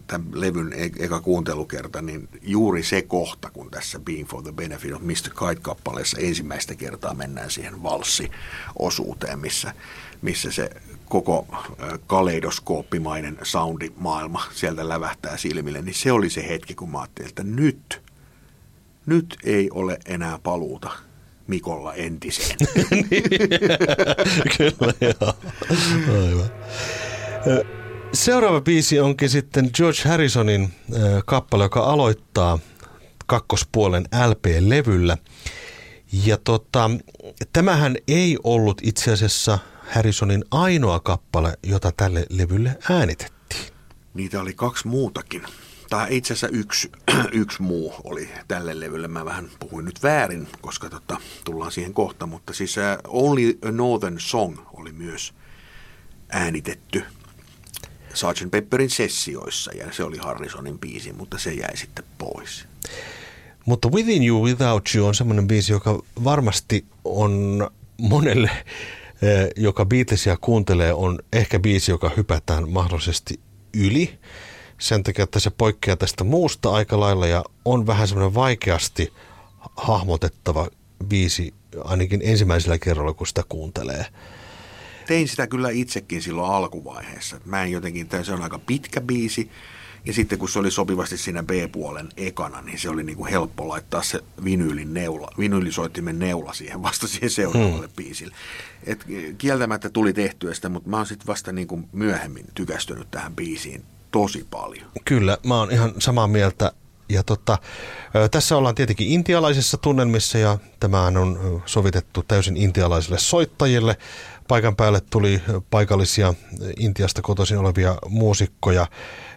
tämän 0.07 0.29
levyn 0.33 0.73
e-, 0.73 1.05
eka 1.05 1.21
kuuntelukerta, 1.21 2.03
niin 2.03 2.29
juuri 2.43 2.83
se 2.83 3.03
kohta, 3.03 3.51
kun 3.51 3.71
tässä 3.71 3.99
Being 4.01 4.29
for 4.29 4.43
the 4.43 4.53
Benefit 4.53 4.93
of 4.95 5.03
Mr. 5.03 5.31
Kite-kappaleessa 5.31 6.19
ensimmäistä 6.21 6.75
kertaa 6.75 7.15
mennään 7.15 7.51
siihen 7.51 7.83
valssiosuuteen, 7.83 9.39
missä 9.39 9.75
missä 10.23 10.51
se 10.51 10.71
koko 11.09 11.47
kaleidoskooppimainen 12.07 13.39
soundimaailma 13.43 14.47
sieltä 14.55 14.89
lävähtää 14.89 15.37
silmille, 15.37 15.83
niin 15.83 15.95
se 15.95 16.13
oli 16.13 16.31
se 16.31 16.49
hetki, 16.49 16.75
kun 16.75 16.91
mä 16.91 16.99
ajattelin, 16.99 17.29
että 17.29 17.43
nyt, 17.43 18.03
nyt 19.07 19.37
ei 19.45 19.71
ole 19.71 19.99
enää 20.07 20.39
paluuta 20.43 20.91
Mikolla 21.47 21.95
entiseen. 21.95 22.57
Kyllä, 24.57 24.93
joo. 25.01 25.35
Aivan. 26.29 26.51
Seuraava 28.13 28.61
biisi 28.61 29.01
onkin 29.01 29.31
sitten 29.31 29.71
George 29.75 29.99
Harrisonin 30.09 30.73
kappale, 31.27 31.65
joka 31.65 31.81
aloittaa 31.81 32.59
kakkospuolen 33.27 34.05
LP-levyllä. 34.27 35.17
Ja 36.13 36.39
tota, 36.45 36.91
tämähän 37.53 37.97
ei 38.09 38.39
ollut 38.45 38.81
itse 38.83 39.13
asiassa 39.13 39.59
Harrisonin 39.95 40.45
ainoa 40.51 41.01
kappale, 41.01 41.59
jota 41.63 41.93
tälle 41.97 42.27
levylle 42.31 42.79
äänitettiin. 42.91 43.73
Niitä 44.15 44.41
oli 44.41 44.55
kaksi 44.55 44.89
muutakin. 44.89 45.43
Tai 45.91 46.07
itse 46.11 46.33
asiassa 46.33 46.57
yksi, 46.57 46.93
yksi 47.33 47.63
muu 47.63 47.95
oli 48.05 48.29
tälle 48.49 48.81
levylle. 48.81 49.09
Mä 49.09 49.25
vähän 49.25 49.51
puhuin 49.61 49.85
nyt 49.85 50.03
väärin, 50.03 50.49
koska 50.61 50.91
tota, 50.91 51.21
tullaan 51.45 51.73
siihen 51.73 51.95
kohta. 51.95 52.27
Mutta 52.27 52.53
siis 52.53 52.77
uh, 52.77 53.27
Only 53.27 53.59
a 53.69 53.71
Northern 53.71 54.21
Song 54.21 54.59
oli 54.73 54.93
myös 54.93 55.35
äänitetty 56.29 57.05
Sgt. 58.15 58.51
Pepperin 58.51 58.91
sessioissa. 58.91 59.73
Ja 59.73 59.93
se 59.93 60.05
oli 60.05 60.19
Harrisonin 60.19 60.79
biisi, 60.79 61.13
mutta 61.13 61.39
se 61.39 61.53
jäi 61.53 61.77
sitten 61.77 62.05
pois. 62.19 62.65
Mutta 63.67 63.89
Within 63.89 64.27
You, 64.27 64.45
Without 64.45 64.89
You 64.95 65.07
on 65.07 65.15
semmoinen 65.15 65.49
biisi, 65.49 65.73
joka 65.73 66.03
varmasti 66.25 66.85
on 67.05 67.69
monelle 67.97 68.51
joka 69.57 69.85
Beatlesia 69.85 70.37
kuuntelee, 70.41 70.93
on 70.93 71.19
ehkä 71.33 71.59
biisi, 71.59 71.91
joka 71.91 72.11
hypätään 72.17 72.69
mahdollisesti 72.69 73.41
yli. 73.75 74.19
Sen 74.79 75.03
takia, 75.03 75.23
että 75.23 75.41
se 75.41 75.51
poikkeaa 75.51 75.97
tästä 75.97 76.25
muusta 76.25 76.71
aika 76.71 77.01
lailla 77.01 77.27
ja 77.27 77.45
on 77.65 77.87
vähän 77.87 78.09
semmoinen 78.09 78.35
vaikeasti 78.35 79.13
hahmotettava 79.77 80.69
biisi, 81.05 81.55
ainakin 81.85 82.21
ensimmäisellä 82.25 82.79
kerralla, 82.79 83.15
kun 83.15 83.27
sitä 83.27 83.43
kuuntelee. 83.49 84.07
Tein 85.07 85.29
sitä 85.29 85.47
kyllä 85.47 85.71
itsekin 85.71 86.23
silloin 86.23 86.53
alkuvaiheessa. 86.53 87.41
Mä 87.45 87.63
en 87.63 87.71
jotenkin, 87.71 88.09
se 88.23 88.33
on 88.33 88.43
aika 88.43 88.59
pitkä 88.59 89.01
biisi, 89.01 89.51
ja 90.05 90.13
sitten 90.13 90.39
kun 90.39 90.49
se 90.49 90.59
oli 90.59 90.71
sopivasti 90.71 91.17
siinä 91.17 91.43
B-puolen 91.43 92.09
ekana, 92.17 92.63
niin 92.63 92.79
se 92.79 92.91
oli 92.91 93.05
niin 93.05 93.17
kuin 93.17 93.31
helppo 93.31 93.69
laittaa 93.69 94.03
se 94.03 94.21
vinyylin 94.45 94.95
neula, 94.95 95.31
vinyylisoittimen 95.39 96.19
neula 96.19 96.53
siihen 96.53 96.83
vasta 96.89 97.09
siihen 97.09 97.31
seuraavalle 97.31 97.87
hmm. 97.87 97.97
biisille. 97.97 98.35
Et 98.87 99.05
kieltämättä 99.39 99.91
tuli 99.91 100.13
tehtyä 100.13 100.55
sitä, 100.55 100.69
mutta 100.69 100.91
mä 100.91 100.97
oon 100.97 101.07
sitten 101.07 101.27
vasta 101.27 101.53
niin 101.53 101.69
kuin 101.69 101.89
myöhemmin 101.93 102.47
tykästynyt 102.55 103.11
tähän 103.11 103.37
biisiin 103.37 103.85
tosi 104.11 104.47
paljon. 104.51 104.91
Kyllä, 105.05 105.39
mä 105.47 105.59
oon 105.59 105.71
ihan 105.71 105.93
samaa 105.99 106.27
mieltä. 106.27 106.73
Ja 107.11 107.23
tota, 107.23 107.59
tässä 108.31 108.57
ollaan 108.57 108.75
tietenkin 108.75 109.09
intialaisissa 109.09 109.77
tunnelmissa 109.77 110.39
ja 110.39 110.59
tämä 110.81 111.07
on 111.07 111.63
sovitettu 111.67 112.25
täysin 112.29 112.57
intialaisille 112.57 113.19
soittajille. 113.19 113.97
Paikan 114.49 114.77
päälle 114.77 115.01
tuli 115.11 115.43
paikallisia 115.71 116.35
Intiasta 116.79 117.23
kotoisin 117.23 117.59
olevia 117.59 117.97
muusikkoja 118.09 118.87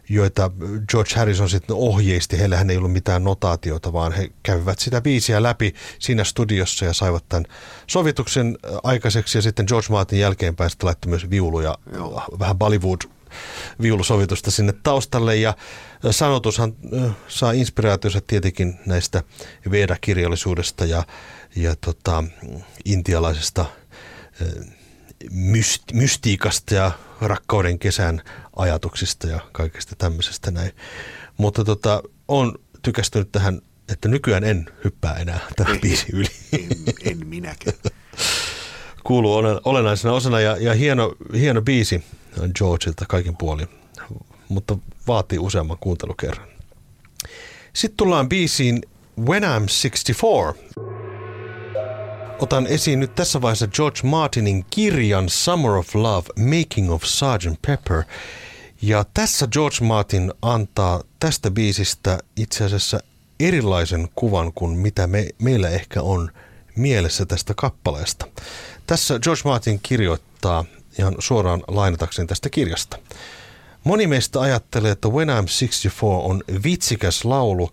joita 0.10 0.52
George 0.90 1.16
Harrison 1.16 1.50
sitten 1.50 1.76
ohjeisti. 1.76 2.40
Heillähän 2.40 2.70
ei 2.70 2.78
ollut 2.78 2.92
mitään 2.92 3.24
notaatiota, 3.24 3.94
vaan 3.94 4.12
he 4.12 4.30
kävivät 4.44 4.80
sitä 4.80 5.02
biisiä 5.02 5.44
läpi 5.44 5.74
siinä 6.00 6.24
studiossa 6.24 6.86
ja 6.86 6.94
saivat 6.94 7.26
tämän 7.30 7.46
sovituksen 7.88 8.58
aikaiseksi. 8.84 9.38
Ja 9.38 9.42
sitten 9.42 9.66
George 9.68 9.88
Martin 9.90 10.20
jälkeenpäin 10.20 10.70
sitten 10.70 10.88
laittoi 10.88 11.10
myös 11.10 11.30
viuluja, 11.30 11.78
Joo. 11.94 12.24
vähän 12.40 12.58
Bollywood 12.58 13.02
viulusovitusta 13.82 14.52
sinne 14.52 14.74
taustalle 14.84 15.36
ja 15.36 15.54
sanotushan 16.12 16.74
saa 17.28 17.52
inspiraationsa 17.52 18.22
tietenkin 18.28 18.80
näistä 18.86 19.24
Veda-kirjallisuudesta 19.72 20.86
ja, 20.86 21.04
ja 21.56 21.76
tota, 21.76 22.24
intialaisesta 22.86 23.66
myst- 25.32 25.94
mystiikasta 25.94 26.76
ja 26.76 26.92
rakkauden 27.22 27.80
kesän 27.80 28.22
ajatuksista 28.56 29.28
ja 29.28 29.40
kaikesta 29.52 29.96
tämmöisestä 29.98 30.52
näin. 30.52 30.72
Mutta 31.38 31.64
tota, 31.64 32.04
on 32.28 32.56
tykästynyt 32.82 33.32
tähän, 33.32 33.62
että 33.90 34.08
nykyään 34.08 34.44
en 34.44 34.66
hyppää 34.84 35.14
enää 35.14 35.40
tähän 35.56 35.80
biisi 35.80 36.06
yli. 36.14 36.28
En, 36.54 36.70
en 37.04 37.28
minäkään. 37.28 37.78
Kuuluu 39.04 39.34
olennaisena 39.66 40.14
osana 40.14 40.40
ja, 40.40 40.58
ja 40.58 40.74
hieno, 40.74 41.16
hieno 41.34 41.62
biisi 41.62 42.04
Georgeilta 42.58 43.06
kaikin 43.08 43.38
puolin, 43.38 43.68
mutta 44.50 44.78
vaatii 45.08 45.40
useamman 45.40 45.78
kuuntelukerran. 45.80 46.48
Sitten 47.74 47.98
tullaan 47.98 48.30
biisiin 48.30 48.82
When 49.20 49.44
I'm 49.44 49.68
64. 49.92 51.01
Otan 52.42 52.68
esiin 52.68 53.00
nyt 53.00 53.16
tässä 53.16 53.42
vaiheessa 53.42 53.68
George 53.68 54.00
Martinin 54.04 54.66
kirjan 54.70 55.30
Summer 55.30 55.72
of 55.72 55.96
Love, 55.96 56.28
Making 56.36 56.92
of 56.92 57.04
Sgt. 57.04 57.62
Pepper. 57.68 58.04
Ja 58.82 59.06
tässä 59.14 59.48
George 59.48 59.78
Martin 59.82 60.34
antaa 60.42 61.04
tästä 61.20 61.52
biisistä 61.52 62.20
itse 62.36 62.64
asiassa 62.64 63.00
erilaisen 63.40 64.10
kuvan 64.16 64.54
kuin 64.54 64.78
mitä 64.78 65.08
me, 65.08 65.28
meillä 65.42 65.70
ehkä 65.70 66.02
on 66.02 66.32
mielessä 66.76 67.26
tästä 67.26 67.54
kappaleesta. 67.58 68.28
Tässä 68.88 69.20
George 69.20 69.42
Martin 69.46 69.80
kirjoittaa 69.84 70.66
ihan 71.00 71.16
suoraan 71.20 71.64
lainatakseni 71.68 72.28
tästä 72.28 72.50
kirjasta. 72.50 72.98
Moni 73.84 74.08
meistä 74.08 74.42
ajattelee, 74.42 74.92
että 74.92 75.08
When 75.08 75.30
I'm 75.30 75.48
64 75.48 76.18
on 76.26 76.44
vitsikäs 76.64 77.26
laulu, 77.26 77.72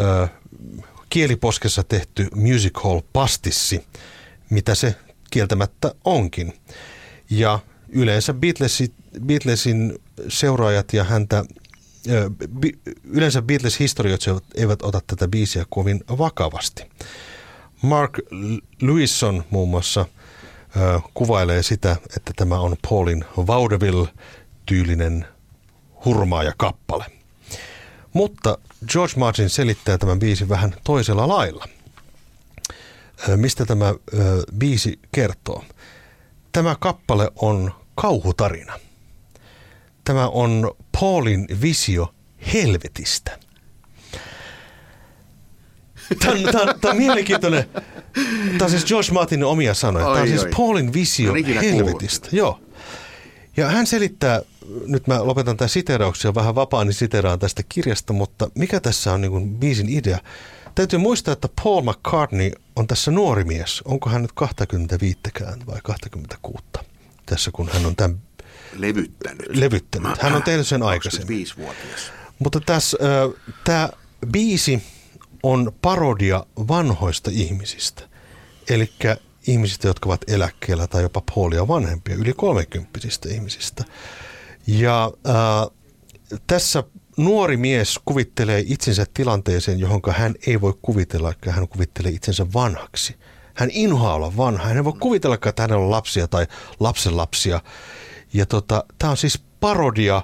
äh, 0.00 0.30
kieliposkessa 1.10 1.82
tehty 1.82 2.28
music 2.34 2.82
hall 2.84 3.00
pastissi, 3.12 3.84
mitä 4.50 4.74
se 4.74 4.94
kieltämättä 5.30 5.94
onkin. 6.04 6.52
Ja 7.30 7.58
yleensä 7.88 8.34
Beatlesin, 8.34 8.94
Beatlesin 9.26 9.98
seuraajat 10.28 10.92
ja 10.92 11.04
häntä, 11.04 11.44
yleensä 13.04 13.42
Beatles-historioitsijat 13.42 14.44
eivät 14.54 14.82
ota 14.82 15.00
tätä 15.06 15.28
biisiä 15.28 15.64
kovin 15.68 16.00
vakavasti. 16.18 16.82
Mark 17.82 18.18
Lewison 18.82 19.44
muun 19.50 19.68
muassa 19.68 20.06
kuvailee 21.14 21.62
sitä, 21.62 21.96
että 22.16 22.32
tämä 22.36 22.60
on 22.60 22.76
Paulin 22.88 23.24
Vaudeville-tyylinen 23.36 25.26
hurmaaja 26.04 26.52
kappale. 26.56 27.04
Mutta 28.12 28.58
George 28.92 29.14
Martin 29.16 29.50
selittää 29.50 29.98
tämän 29.98 30.18
biisin 30.18 30.48
vähän 30.48 30.74
toisella 30.84 31.28
lailla. 31.28 31.68
Mistä 33.36 33.66
tämä 33.66 33.94
biisi 34.58 34.98
kertoo? 35.12 35.64
Tämä 36.52 36.76
kappale 36.80 37.30
on 37.36 37.72
kauhutarina. 37.94 38.80
Tämä 40.04 40.28
on 40.28 40.70
Paulin 41.00 41.46
visio 41.62 42.14
helvetistä. 42.52 43.38
Tämä 46.18 46.32
on, 46.32 46.42
tämä, 46.52 46.62
on, 46.62 46.80
tämä 46.80 46.92
on 46.92 46.96
mielenkiintoinen. 46.96 47.64
Tämä 48.58 48.64
on 48.64 48.70
siis 48.70 48.84
George 48.84 49.12
Martinin 49.12 49.44
omia 49.44 49.74
sanoja. 49.74 50.04
Tämä 50.04 50.20
on 50.20 50.28
siis 50.28 50.46
Paulin 50.56 50.92
visio 50.92 51.34
helvetistä. 51.62 52.28
Joo. 52.32 52.60
Ja 53.56 53.68
hän 53.68 53.86
selittää, 53.86 54.42
nyt 54.86 55.06
mä 55.06 55.26
lopetan 55.26 55.56
tämän 55.56 55.68
siterauksen 55.68 56.34
vähän 56.34 56.54
vapaan, 56.54 56.86
niin 56.86 56.94
siteraan 56.94 57.38
tästä 57.38 57.62
kirjasta, 57.68 58.12
mutta 58.12 58.50
mikä 58.54 58.80
tässä 58.80 59.12
on 59.12 59.20
niin 59.20 59.30
kuin 59.30 59.58
biisin 59.58 59.88
idea? 59.88 60.18
Täytyy 60.74 60.98
muistaa, 60.98 61.32
että 61.32 61.48
Paul 61.62 61.82
McCartney 61.82 62.50
on 62.76 62.86
tässä 62.86 63.10
nuori 63.10 63.44
mies. 63.44 63.82
Onko 63.84 64.10
hän 64.10 64.22
nyt 64.22 64.32
25 64.32 65.20
vai 65.66 65.80
26 65.82 66.64
tässä, 67.26 67.50
kun 67.50 67.68
hän 67.72 67.86
on 67.86 67.96
tämän 67.96 68.18
levyttänyt. 68.76 69.56
levyttänyt. 69.56 70.22
Hän 70.22 70.34
on 70.34 70.42
tehnyt 70.42 70.66
sen 70.66 70.82
aikaisemmin. 70.82 71.46
vuotias 71.56 72.12
Mutta 72.38 72.60
tässä, 72.60 72.98
äh, 73.02 73.54
tämä 73.64 73.88
biisi 74.32 74.82
on 75.42 75.72
parodia 75.82 76.46
vanhoista 76.56 77.30
ihmisistä. 77.32 78.02
Eli 78.70 78.92
ihmisistä, 79.46 79.88
jotka 79.88 80.08
ovat 80.08 80.24
eläkkeellä 80.28 80.86
tai 80.86 81.02
jopa 81.02 81.22
puolia 81.34 81.68
vanhempia, 81.68 82.14
yli 82.14 82.32
30 82.32 82.98
ihmisistä. 83.28 83.84
Ja 84.66 85.12
äh, 85.28 85.76
tässä 86.46 86.84
nuori 87.24 87.56
mies 87.56 88.00
kuvittelee 88.04 88.64
itsensä 88.66 89.06
tilanteeseen, 89.14 89.78
johon 89.78 90.00
hän 90.10 90.34
ei 90.46 90.60
voi 90.60 90.74
kuvitella, 90.82 91.30
että 91.30 91.52
hän 91.52 91.68
kuvittelee 91.68 92.12
itsensä 92.12 92.46
vanhaksi. 92.54 93.16
Hän 93.54 93.70
inhoaa 93.72 94.14
olla 94.14 94.36
vanha. 94.36 94.68
Hän 94.68 94.76
ei 94.76 94.84
voi 94.84 94.92
kuvitella, 95.00 95.38
että 95.46 95.62
hänellä 95.62 95.84
on 95.84 95.90
lapsia 95.90 96.28
tai 96.28 96.46
lapsenlapsia. 96.80 97.60
Ja 98.32 98.46
tota, 98.46 98.84
tämä 98.98 99.10
on 99.10 99.16
siis 99.16 99.44
parodia 99.60 100.22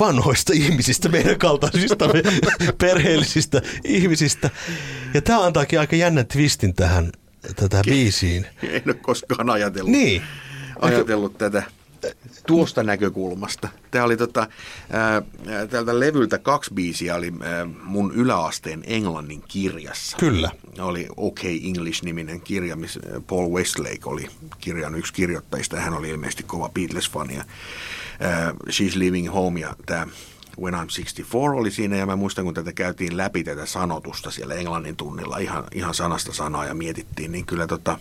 vanhoista 0.00 0.52
ihmisistä, 0.52 1.08
meidän 1.08 1.38
kaltaisista 1.38 2.08
perheellisistä 2.80 3.62
ihmisistä. 3.84 4.50
Ja 5.14 5.22
tämä 5.22 5.44
antaakin 5.44 5.80
aika 5.80 5.96
jännän 5.96 6.26
twistin 6.26 6.74
tähän 6.74 7.12
tätä 7.56 7.82
biisiin. 7.84 8.46
En 8.62 8.82
ole 8.86 8.94
koskaan 8.94 9.50
ajatellut, 9.50 9.90
niin. 9.90 10.22
ajatellut 10.80 11.38
tätä 11.38 11.62
tuosta 12.46 12.82
näkökulmasta. 12.82 13.68
Tämä 13.90 14.04
oli 14.04 14.16
tota, 14.16 14.46
ää, 14.90 15.22
tältä 15.70 16.00
levyltä 16.00 16.38
kaksi 16.38 16.74
biisiä 16.74 17.14
oli 17.14 17.32
ää, 17.40 17.64
mun 17.84 18.12
yläasteen 18.14 18.82
englannin 18.86 19.42
kirjassa. 19.48 20.16
Kyllä. 20.16 20.50
Oli 20.78 21.08
OK 21.16 21.44
English-niminen 21.44 22.40
kirja, 22.40 22.76
missä 22.76 23.00
Paul 23.26 23.50
Westlake 23.50 24.00
oli 24.04 24.28
kirjan 24.60 24.94
yksi 24.94 25.12
kirjoittajista. 25.12 25.80
Hän 25.80 25.94
oli 25.94 26.08
ilmeisesti 26.08 26.42
kova 26.42 26.68
Beatles-fani. 26.68 27.34
Ja, 27.34 27.44
ää, 28.20 28.50
She's 28.50 28.98
Living 28.98 29.32
Home 29.34 29.60
ja 29.60 29.76
tämä 29.86 30.06
When 30.60 30.74
I'm 30.74 30.86
64 30.86 31.60
oli 31.60 31.70
siinä 31.70 31.96
ja 31.96 32.06
mä 32.06 32.16
muistan, 32.16 32.44
kun 32.44 32.54
tätä 32.54 32.72
käytiin 32.72 33.16
läpi 33.16 33.44
tätä 33.44 33.66
sanotusta 33.66 34.30
siellä 34.30 34.54
englannin 34.54 34.96
tunnilla 34.96 35.38
ihan, 35.38 35.64
ihan 35.74 35.94
sanasta 35.94 36.32
sanaa 36.32 36.64
ja 36.64 36.74
mietittiin, 36.74 37.32
niin 37.32 37.46
kyllä 37.46 37.66
tota, 37.66 37.98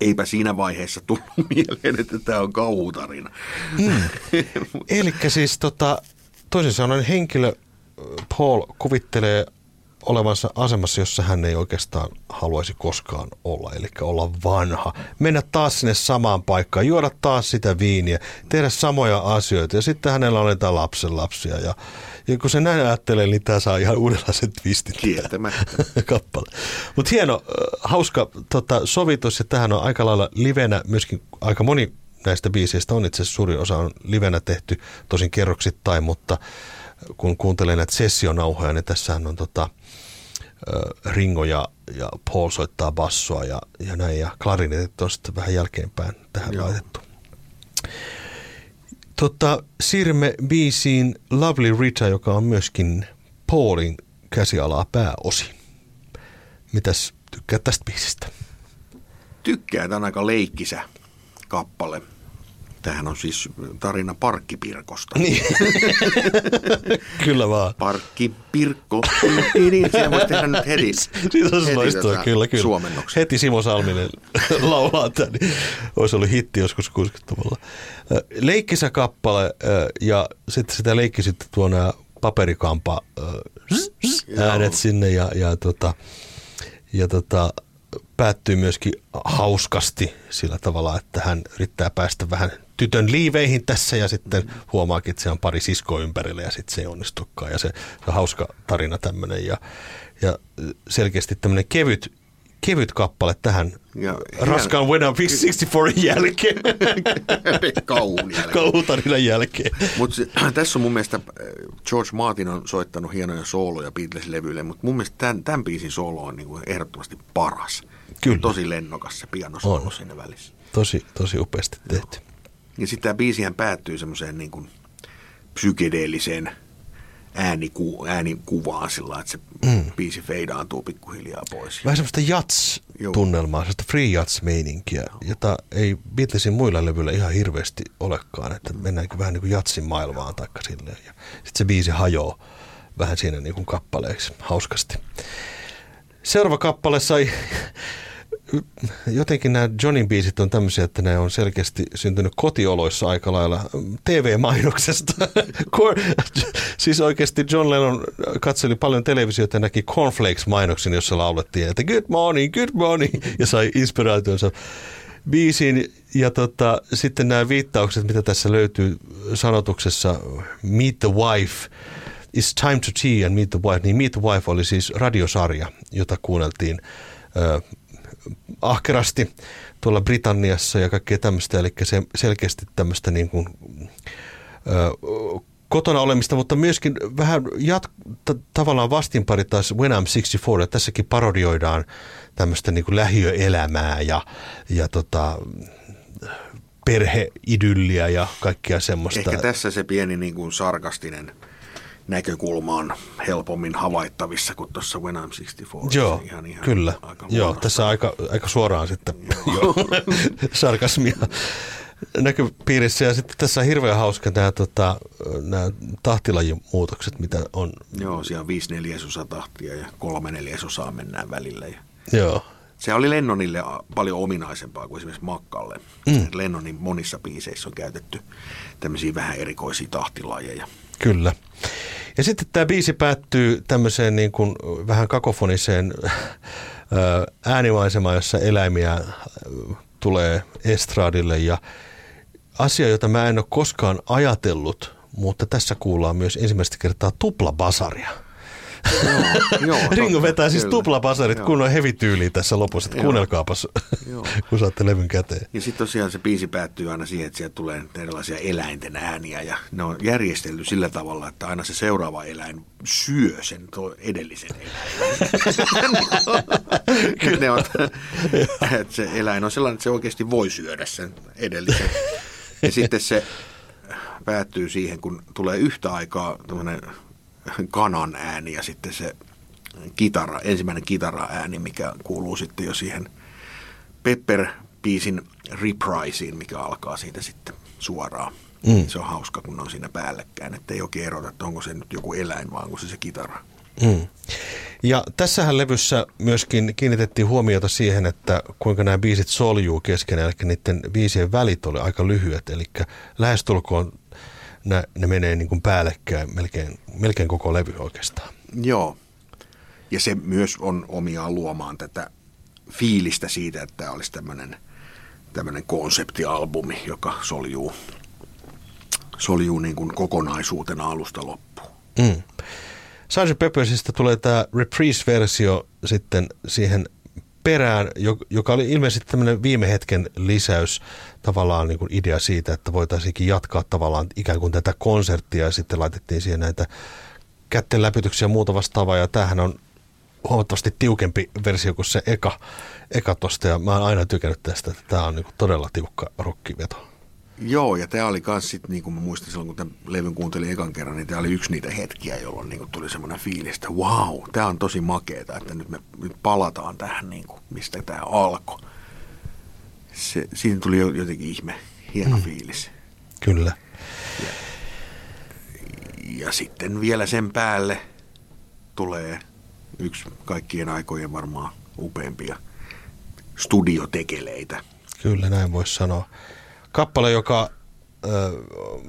eipä 0.00 0.24
siinä 0.24 0.56
vaiheessa 0.56 1.00
tullut 1.06 1.24
mieleen, 1.54 2.00
että 2.00 2.18
tämä 2.18 2.40
on 2.40 2.52
kauhutarina. 2.52 3.30
Mm. 3.78 4.02
Eli 4.98 5.14
siis 5.28 5.58
tota, 5.58 6.02
toisin 6.50 6.72
sanoen 6.72 7.04
henkilö 7.04 7.52
Paul 8.38 8.66
kuvittelee 8.78 9.46
olevansa 10.06 10.50
asemassa, 10.54 11.00
jossa 11.00 11.22
hän 11.22 11.44
ei 11.44 11.54
oikeastaan 11.54 12.08
haluaisi 12.28 12.74
koskaan 12.78 13.28
olla, 13.44 13.72
eli 13.76 13.88
olla 14.00 14.32
vanha. 14.44 14.92
Mennä 15.18 15.42
taas 15.52 15.80
sinne 15.80 15.94
samaan 15.94 16.42
paikkaan, 16.42 16.86
juoda 16.86 17.10
taas 17.20 17.50
sitä 17.50 17.78
viiniä, 17.78 18.18
tehdä 18.48 18.68
samoja 18.68 19.18
asioita 19.18 19.76
ja 19.76 19.82
sitten 19.82 20.12
hänellä 20.12 20.40
on 20.40 20.46
näitä 20.46 20.74
lapsenlapsia 20.74 21.58
ja, 21.60 21.74
ja 22.28 22.38
kun 22.38 22.50
se 22.50 22.60
näin 22.60 22.86
ajattelee, 22.86 23.26
niin 23.26 23.44
tämä 23.44 23.60
saa 23.60 23.76
ihan 23.76 23.96
uudenlaiset 23.96 24.50
twistit. 24.62 24.96
Kieltämättä. 24.96 25.84
kappale. 26.06 26.46
Mutta 26.96 27.10
hieno, 27.10 27.42
hauska 27.80 28.30
tota, 28.50 28.80
sovitus 28.84 29.38
ja 29.38 29.44
tähän 29.44 29.72
on 29.72 29.82
aika 29.82 30.06
lailla 30.06 30.28
livenä 30.34 30.82
myöskin 30.86 31.22
aika 31.40 31.64
moni 31.64 31.92
näistä 32.26 32.50
biiseistä 32.50 32.94
on 32.94 33.04
itse 33.04 33.22
asiassa 33.22 33.36
suurin 33.36 33.58
osa 33.58 33.76
on 33.76 33.90
livenä 34.04 34.40
tehty, 34.40 34.80
tosin 35.08 35.30
kerroksittain, 35.30 36.04
mutta 36.04 36.38
kun 37.16 37.36
kuuntelee 37.36 37.76
näitä 37.76 37.96
sessionauhoja, 37.96 38.72
niin 38.72 38.84
tässähän 38.84 39.26
on 39.26 39.36
tota, 39.36 39.68
Ringo 41.04 41.44
ja, 41.44 41.68
ja 41.96 42.08
Paul 42.32 42.50
soittaa 42.50 42.92
bassoa 42.92 43.44
ja, 43.44 43.60
ja 43.78 43.96
näin, 43.96 44.20
ja 44.20 44.36
klarinetit 44.42 45.00
on 45.00 45.10
sitten 45.10 45.36
vähän 45.36 45.54
jälkeenpäin 45.54 46.12
tähän 46.32 46.54
Joo. 46.54 46.64
laitettu. 46.64 47.00
Tota, 49.20 49.62
siirrymme 49.80 50.34
biisiin 50.46 51.14
Lovely 51.30 51.76
Rita, 51.80 52.08
joka 52.08 52.34
on 52.34 52.44
myöskin 52.44 53.06
Paulin 53.50 53.96
käsialaa 54.30 54.86
pääosi. 54.92 55.50
Mitäs 56.72 57.14
tykkää 57.30 57.58
tästä 57.58 57.84
biisistä? 57.84 58.28
Tykkää, 59.42 59.88
tämä 59.88 59.96
on 59.96 60.04
aika 60.04 60.26
leikkisä 60.26 60.82
kappale. 61.48 62.02
Tämähän 62.86 63.08
on 63.08 63.16
siis 63.16 63.48
tarina 63.80 64.14
Parkkipirkosta. 64.14 65.18
Niin. 65.18 65.42
kyllä 67.24 67.48
vaan. 67.48 67.74
Parkkipirkko. 67.78 69.00
Niin, 69.54 69.90
se 69.92 70.10
voisi 70.10 70.26
tehdä 70.26 70.46
nyt 70.46 70.66
heti. 70.66 70.92
Siitä 70.92 71.56
olisi 71.56 71.74
loistua, 71.74 72.16
kyllä, 72.16 72.46
kyllä. 72.46 72.80
Heti 73.16 73.38
Simo 73.38 73.62
Salminen 73.62 74.08
laulaa 74.60 75.10
tämän, 75.10 75.32
niin 75.32 75.52
olisi 75.96 76.16
ollut 76.16 76.30
hitti 76.30 76.60
joskus 76.60 76.92
60-luvulla. 76.98 77.56
Leikkisä 78.40 78.90
kappale 78.90 79.54
ja 80.00 80.28
sitten 80.48 80.76
sitä 80.76 80.96
leikki 80.96 81.22
sitten 81.22 81.48
tuo 81.54 81.68
nämä 81.68 81.92
paperikampa 82.20 83.00
äänet 84.38 84.74
sinne 84.74 85.10
ja, 85.10 85.30
ja, 85.34 85.56
tota, 85.56 85.94
ja 86.92 87.08
tota, 87.08 87.54
päättyy 88.16 88.56
myöskin 88.56 88.92
hauskasti 89.24 90.12
sillä 90.30 90.58
tavalla, 90.60 90.98
että 90.98 91.20
hän 91.24 91.42
yrittää 91.54 91.90
päästä 91.90 92.30
vähän 92.30 92.65
tytön 92.76 93.12
liiveihin 93.12 93.66
tässä 93.66 93.96
ja 93.96 94.08
sitten 94.08 94.50
huomaakin, 94.72 95.10
että 95.10 95.22
se 95.22 95.30
on 95.30 95.38
pari 95.38 95.60
siskoa 95.60 96.00
ympärillä 96.00 96.42
ja 96.42 96.50
sitten 96.50 96.74
se 96.74 96.80
ei 96.80 96.86
onnistukaan. 96.86 97.52
Ja 97.52 97.58
se, 97.58 97.68
se 97.68 98.04
on 98.06 98.14
hauska 98.14 98.48
tarina 98.66 98.98
tämmöinen 98.98 99.46
ja, 99.46 99.56
ja 100.22 100.38
selkeästi 100.88 101.36
tämmöinen 101.40 101.64
kevyt, 101.68 102.12
kevyt 102.60 102.92
kappale 102.92 103.36
tähän 103.42 103.72
ja, 103.94 104.18
raskaan 104.40 104.86
When 104.86 105.02
I'm 105.02 105.16
64 105.16 106.04
jälkeen. 106.14 106.56
Kauhun 107.84 108.32
jälkeen. 108.32 108.52
Kauhutarinan 108.52 109.24
jälkeen. 109.24 109.70
Mutta 109.98 110.16
tässä 110.54 110.78
on 110.78 110.82
mun 110.82 110.92
mielestä, 110.92 111.16
äh, 111.16 111.46
George 111.88 112.10
Martin 112.12 112.48
on 112.48 112.68
soittanut 112.68 113.12
hienoja 113.12 113.44
sooloja 113.44 113.90
Beatles-levyille, 113.90 114.62
mutta 114.62 114.86
mun 114.86 114.96
mielestä 114.96 115.16
tämän, 115.18 115.44
tämän 115.44 115.64
biisin 115.64 115.90
soolo 115.90 116.22
on 116.22 116.36
niin 116.36 116.48
kuin 116.48 116.62
ehdottomasti 116.66 117.18
paras. 117.34 117.82
Kyllä. 118.20 118.38
Tosi 118.38 118.68
lennokas 118.68 119.18
se 119.18 119.26
pianosoolo 119.26 119.90
siinä 119.90 120.16
välissä. 120.16 120.52
Tosi, 120.72 121.06
tosi 121.14 121.38
upeasti 121.38 121.78
tehty. 121.88 122.16
Joo. 122.16 122.25
Ja 122.78 122.86
sitten 122.86 123.02
tämä 123.02 123.14
biisihän 123.14 123.54
päättyy 123.54 123.98
semmoiseen 123.98 124.38
niin 124.38 124.50
kuin 124.50 124.70
psykedeelliseen 125.54 126.50
ääniku, 127.34 128.06
äänikuvaan 128.08 128.90
sillä 128.90 129.20
että 129.20 129.32
se 129.32 129.38
mm. 129.64 129.84
biisi 129.96 130.20
feidaantuu 130.20 130.82
pikkuhiljaa 130.82 131.42
pois. 131.50 131.84
Vähän 131.84 131.96
semmoista 131.96 132.20
jats-tunnelmaa, 132.20 133.60
semmoista 133.60 133.84
free 133.88 134.06
jats-meininkiä, 134.06 135.04
no. 135.12 135.18
jota 135.28 135.56
ei 135.72 135.96
Beatlesin 136.14 136.52
muilla 136.52 136.84
levyillä 136.84 137.12
ihan 137.12 137.32
hirveästi 137.32 137.82
olekaan, 138.00 138.56
että 138.56 138.72
mennäänkin 138.72 139.18
vähän 139.18 139.32
niin 139.32 139.40
kuin 139.40 139.50
jatsin 139.50 139.84
maailmaan 139.84 140.34
taikka 140.34 140.62
silleen. 140.62 140.98
Ja 141.06 141.12
sitten 141.34 141.52
se 141.54 141.64
biisi 141.64 141.90
hajoaa 141.90 142.38
vähän 142.98 143.16
siinä 143.16 143.40
niin 143.40 143.54
kuin 143.54 143.66
kappaleeksi 143.66 144.32
hauskasti. 144.38 144.98
Seuraava 146.22 146.58
kappale 146.58 147.00
sai 147.00 147.30
jotenkin 149.06 149.52
nämä 149.52 149.68
Johnin 149.82 150.08
biisit 150.08 150.40
on 150.40 150.50
tämmöisiä, 150.50 150.84
että 150.84 151.02
ne 151.02 151.18
on 151.18 151.30
selkeästi 151.30 151.82
syntynyt 151.94 152.32
kotioloissa 152.36 153.08
aika 153.08 153.32
lailla 153.32 153.64
TV-mainoksesta. 154.04 155.28
siis 156.78 157.00
oikeasti 157.00 157.44
John 157.50 157.70
Lennon 157.70 158.04
katseli 158.40 158.74
paljon 158.74 159.04
televisiota 159.04 159.56
ja 159.56 159.60
näki 159.60 159.82
Cornflakes-mainoksen, 159.82 160.94
jossa 160.94 161.18
laulettiin, 161.18 161.68
että 161.68 161.84
good 161.84 162.04
morning, 162.08 162.54
good 162.54 162.70
morning, 162.72 163.14
ja 163.38 163.46
sai 163.46 163.70
inspiraationsa 163.74 164.50
biisiin. 165.30 165.92
Ja 166.14 166.30
tota, 166.30 166.82
sitten 166.92 167.28
nämä 167.28 167.48
viittaukset, 167.48 168.06
mitä 168.06 168.22
tässä 168.22 168.52
löytyy 168.52 168.96
sanotuksessa, 169.34 170.20
meet 170.62 170.98
the 170.98 171.08
wife, 171.08 171.68
It's 172.36 172.52
time 172.60 172.80
to 172.80 172.90
tea 173.02 173.26
and 173.26 173.34
meet 173.34 173.50
the 173.50 173.58
wife, 173.58 173.80
niin 173.82 173.96
Meet 173.96 174.12
the 174.12 174.20
Wife 174.22 174.50
oli 174.50 174.64
siis 174.64 174.90
radiosarja, 174.90 175.72
jota 175.92 176.16
kuunneltiin 176.22 176.80
ahkerasti 178.62 179.34
tuolla 179.80 180.00
Britanniassa 180.00 180.78
ja 180.78 180.88
kaikkea 180.88 181.18
tämmöistä, 181.18 181.58
eli 181.58 181.72
se 181.82 182.02
selkeästi 182.14 182.66
tämmöistä 182.76 183.10
niin 183.10 183.28
kuin, 183.28 183.46
ö, 184.66 185.40
kotona 185.68 186.00
olemista, 186.00 186.36
mutta 186.36 186.56
myöskin 186.56 186.94
vähän 187.16 187.42
jat- 187.44 188.12
t- 188.24 188.40
tavallaan 188.54 188.90
vastinpari 188.90 189.44
taas 189.44 189.74
When 189.74 189.92
I'm 189.92 190.04
64, 190.04 190.66
tässäkin 190.66 191.04
parodioidaan 191.04 191.84
tämmöistä 192.34 192.72
niin 192.72 192.84
kuin 192.84 192.96
lähiöelämää 192.96 194.00
ja, 194.00 194.26
ja 194.68 194.88
tota, 194.88 195.38
perheidylliä 196.86 198.08
ja 198.08 198.26
kaikkea 198.40 198.80
semmoista. 198.80 199.20
Ehkä 199.30 199.42
tässä 199.42 199.70
se 199.70 199.84
pieni 199.84 200.16
niin 200.16 200.34
kuin 200.34 200.52
sarkastinen 200.52 201.32
näkökulma 202.08 202.74
on 202.74 202.92
helpommin 203.26 203.74
havaittavissa 203.74 204.54
kuin 204.54 204.72
tuossa 204.72 204.98
When 204.98 205.16
I'm 205.16 205.28
64. 205.28 205.90
Joo, 205.92 206.22
ihan, 206.24 206.46
ihan 206.46 206.64
kyllä. 206.64 206.94
Aika 207.02 207.26
Joo, 207.28 207.54
tässä 207.54 207.86
aika, 207.86 208.14
aika 208.30 208.48
suoraan 208.48 208.88
sitten 208.88 209.14
sarkasmia 210.52 211.16
näköpiirissä. 212.20 213.04
Ja 213.04 213.14
sitten 213.14 213.36
tässä 213.38 213.60
on 213.60 213.66
hirveän 213.66 213.96
hauska 213.96 214.30
nämä, 214.34 214.52
tota, 214.52 214.96
nämä 215.42 215.70
tahtilajin 216.02 216.62
muutokset, 216.72 217.18
mitä 217.18 217.44
on. 217.52 217.72
Joo, 218.00 218.24
siellä 218.24 218.40
on 218.40 218.48
viisi 218.48 218.74
neljäsosa 218.74 219.24
tahtia 219.24 219.74
ja 219.74 219.86
kolme 219.98 220.32
neljäsosaa 220.32 220.90
mennään 220.90 221.30
välillä. 221.30 221.66
Ja 221.66 221.78
Joo. 222.12 222.44
Se 222.78 222.94
oli 222.94 223.10
Lennonille 223.10 223.62
paljon 223.94 224.18
ominaisempaa 224.18 224.88
kuin 224.88 224.98
esimerkiksi 224.98 225.24
Makkalle. 225.24 225.80
Mm. 226.06 226.26
Lennonin 226.32 226.76
monissa 226.80 227.18
biiseissä 227.18 227.68
on 227.68 227.74
käytetty 227.74 228.20
tämmöisiä 228.80 229.14
vähän 229.14 229.36
erikoisia 229.36 229.88
tahtilajeja. 229.90 230.66
Kyllä. 230.98 231.32
Ja 232.16 232.24
sitten 232.24 232.46
tämä 232.52 232.66
biisi 232.66 232.92
päättyy 232.92 233.62
tämmöiseen 233.68 234.16
niin 234.16 234.32
kuin 234.32 234.56
vähän 234.86 235.08
kakofoniseen 235.08 235.94
äänimaisemaan, 237.46 238.14
jossa 238.14 238.38
eläimiä 238.38 239.00
tulee 240.00 240.42
estraadille 240.64 241.38
ja 241.38 241.58
asia, 242.58 242.88
jota 242.88 243.08
mä 243.08 243.28
en 243.28 243.38
ole 243.38 243.46
koskaan 243.48 243.98
ajatellut, 244.08 244.96
mutta 245.16 245.46
tässä 245.46 245.74
kuullaan 245.80 246.16
myös 246.16 246.38
ensimmäistä 246.42 246.76
kertaa 246.80 247.12
tuplabasaria. 247.18 248.25
Joo, 249.66 249.78
Ringo 249.90 250.22
vetää 250.22 250.50
siis 250.50 250.64
tuplapasarit, 250.64 251.40
kun 251.40 251.62
on 251.62 251.70
hevityyliä 251.70 252.30
tässä 252.30 252.58
lopussa. 252.58 252.90
Että 252.90 253.02
kuunnelkaapas, 253.02 253.68
kun 254.50 254.58
saatte 254.58 254.86
levyn 254.86 255.08
käteen. 255.08 255.46
Ja 255.52 255.60
sitten 255.60 255.86
tosiaan 255.86 256.10
se 256.10 256.18
biisi 256.18 256.46
päättyy 256.46 256.90
aina 256.90 257.06
siihen, 257.06 257.26
että 257.26 257.36
sieltä 257.36 257.54
tulee 257.54 257.82
erilaisia 257.94 258.38
eläinten 258.38 258.96
ääniä. 258.96 259.42
Ja 259.42 259.56
ne 259.72 259.82
on 259.82 259.96
järjestelty 260.02 260.64
sillä 260.64 260.88
tavalla, 260.88 261.28
että 261.28 261.46
aina 261.46 261.64
se 261.64 261.74
seuraava 261.74 262.24
eläin 262.24 262.66
syö 262.84 263.42
sen 263.42 263.68
edellisen 263.98 264.50
eläimen. 264.50 265.16
ne 267.40 267.50
on, 267.50 267.64
että 268.80 268.94
se 268.94 269.10
eläin 269.14 269.44
on 269.44 269.50
sellainen, 269.50 269.74
että 269.74 269.84
se 269.84 269.90
oikeasti 269.90 270.30
voi 270.30 270.50
syödä 270.50 270.86
sen 270.86 271.14
edellisen. 271.36 271.90
Ja 272.62 272.72
sitten 272.72 273.00
se 273.00 273.24
päättyy 274.24 274.68
siihen, 274.68 275.00
kun 275.00 275.22
tulee 275.34 275.58
yhtä 275.58 275.92
aikaa 275.92 276.36
kanan 277.70 278.14
ääni 278.14 278.52
ja 278.52 278.62
sitten 278.62 278.92
se 278.92 279.16
kitara, 279.96 280.40
ensimmäinen 280.40 280.84
kitara-ääni, 280.84 281.58
mikä 281.58 281.92
kuuluu 282.04 282.36
sitten 282.36 282.66
jo 282.66 282.74
siihen 282.74 283.10
Pepper-biisin 284.02 285.22
repriseen, 285.50 286.36
mikä 286.36 286.58
alkaa 286.58 286.96
siitä 286.96 287.22
sitten 287.22 287.54
suoraan. 287.78 288.32
Mm. 288.66 288.86
Se 288.86 288.98
on 288.98 289.04
hauska, 289.04 289.40
kun 289.40 289.60
on 289.60 289.70
siinä 289.70 289.88
päällekkäin, 289.88 290.54
että 290.54 290.74
ei 290.74 290.82
oikein 290.82 291.06
erota, 291.06 291.28
että 291.28 291.44
onko 291.44 291.62
se 291.62 291.74
nyt 291.74 291.92
joku 291.92 292.12
eläin, 292.12 292.50
vaan 292.50 292.64
onko 292.64 292.78
se 292.78 292.88
se 292.88 292.96
kitara. 292.96 293.44
Mm. 293.82 294.06
Ja 294.82 295.04
tässähän 295.16 295.58
levyssä 295.58 296.06
myöskin 296.18 296.72
kiinnitettiin 296.76 297.28
huomiota 297.28 297.68
siihen, 297.68 298.06
että 298.06 298.42
kuinka 298.58 298.84
nämä 298.84 298.98
biisit 298.98 299.28
soljuu 299.28 299.80
keskenään, 299.80 300.26
eli 300.26 300.48
niiden 300.48 300.82
biisien 300.92 301.32
välit 301.32 301.66
oli 301.66 301.78
aika 301.78 302.06
lyhyet, 302.06 302.50
eli 302.50 302.64
lähestulkoon 303.18 303.92
ne, 304.66 304.82
ne 304.98 305.06
menee 305.06 305.36
niin 305.36 305.48
kuin 305.48 305.62
päällekkäin 305.62 306.34
melkein, 306.34 306.78
melkein 306.98 307.28
koko 307.28 307.52
levy 307.52 307.74
oikeastaan. 307.78 308.28
Joo, 308.62 308.96
ja 309.90 310.00
se 310.00 310.14
myös 310.14 310.56
on 310.60 310.84
omiaan 310.88 311.34
luomaan 311.34 311.78
tätä 311.78 312.10
fiilistä 312.70 313.28
siitä, 313.28 313.62
että 313.62 313.74
tämä 313.76 313.90
olisi 313.90 314.12
tämmöinen, 314.12 314.56
tämmöinen 315.32 315.64
konseptialbumi, 315.64 316.82
joka 316.86 317.18
soljuu, 317.22 317.72
soljuu 319.18 319.58
niin 319.58 319.76
kuin 319.76 319.94
kokonaisuutena 319.94 320.84
alusta 320.84 321.26
loppuun. 321.26 321.70
Mm. 321.98 322.22
Sgt. 323.08 323.38
Peppersista 323.38 323.92
tulee 323.92 324.16
tämä 324.16 324.46
reprise-versio 324.54 325.68
sitten 325.84 326.26
siihen 326.46 326.86
perään, 327.44 327.88
joka 328.30 328.52
oli 328.52 328.70
ilmeisesti 328.70 329.06
tämmöinen 329.10 329.42
viime 329.42 329.68
hetken 329.68 330.10
lisäys, 330.16 330.80
tavallaan 331.26 331.68
niin 331.68 331.78
kuin 331.78 331.92
idea 331.92 332.18
siitä, 332.18 332.52
että 332.54 332.72
voitaisiinkin 332.72 333.26
jatkaa 333.26 333.64
tavallaan 333.70 334.06
ikään 334.16 334.40
kuin 334.40 334.52
tätä 334.52 334.74
konserttia 334.78 335.44
ja 335.44 335.50
sitten 335.50 335.78
laitettiin 335.78 336.20
siihen 336.20 336.40
näitä 336.40 336.66
kätten 337.50 337.82
läpytyksiä 337.82 338.24
ja 338.24 338.28
muuta 338.28 338.54
vastaavaa 338.54 338.96
ja 338.96 339.08
tämähän 339.08 339.40
on 339.40 339.54
huomattavasti 340.28 340.74
tiukempi 340.78 341.30
versio 341.44 341.74
kuin 341.74 341.86
se 341.86 342.02
eka, 342.06 342.38
eka 342.90 343.14
tosta 343.14 343.48
ja 343.48 343.58
mä 343.58 343.72
oon 343.72 343.82
aina 343.82 344.06
tykännyt 344.06 344.42
tästä, 344.42 344.70
että 344.70 344.82
tämä 344.88 345.06
on 345.06 345.14
niin 345.14 345.24
kuin 345.24 345.34
todella 345.38 345.68
tiukka 345.72 346.10
rokkiveto. 346.18 346.88
Joo, 347.38 347.76
ja 347.76 347.86
tämä 347.86 348.06
oli 348.06 348.22
myös 348.26 348.50
sitten, 348.50 348.70
niin 348.70 348.82
kuin 348.82 348.94
mä 348.94 349.00
muistin 349.00 349.30
silloin, 349.30 349.46
kun 349.46 349.56
tämän 349.56 349.74
levyn 349.86 350.14
kuuntelin 350.14 350.50
ekan 350.50 350.72
kerran, 350.72 350.96
niin 350.96 351.06
tämä 351.06 351.20
oli 351.20 351.32
yksi 351.32 351.50
niitä 351.50 351.70
hetkiä, 351.70 352.16
jolloin 352.16 352.48
niin 352.48 352.58
kuin 352.58 352.70
tuli 352.70 352.90
semmoinen 352.90 353.18
fiilis, 353.18 353.54
että 353.54 353.68
wow, 353.70 354.22
tämä 354.32 354.46
on 354.46 354.58
tosi 354.58 354.80
makeeta, 354.80 355.36
että 355.36 355.54
nyt 355.54 355.68
me 355.68 355.78
nyt 356.02 356.16
palataan 356.22 356.76
tähän, 356.76 357.10
niin 357.10 357.26
kuin, 357.26 357.40
mistä 357.50 357.82
tämä 357.82 358.00
alkoi. 358.02 358.60
Se, 359.96 360.28
siinä 360.34 360.60
tuli 360.60 360.78
jotenkin 360.78 361.28
ihme, 361.28 361.54
hieno 361.94 362.16
mm. 362.16 362.22
fiilis. 362.22 362.70
Kyllä. 363.20 363.52
Ja, 364.22 364.28
ja 366.26 366.32
sitten 366.32 366.80
vielä 366.80 367.06
sen 367.06 367.32
päälle 367.32 367.80
tulee 368.74 369.20
yksi 369.78 370.04
kaikkien 370.24 370.68
aikojen 370.68 371.12
varmaan 371.12 371.52
upeimpia 371.78 372.36
studiotekeleitä. 373.36 374.60
Kyllä, 375.02 375.30
näin 375.30 375.52
voisi 375.52 375.74
sanoa 375.74 376.08
kappale, 376.72 377.10
joka 377.10 377.42
äh, 377.42 378.10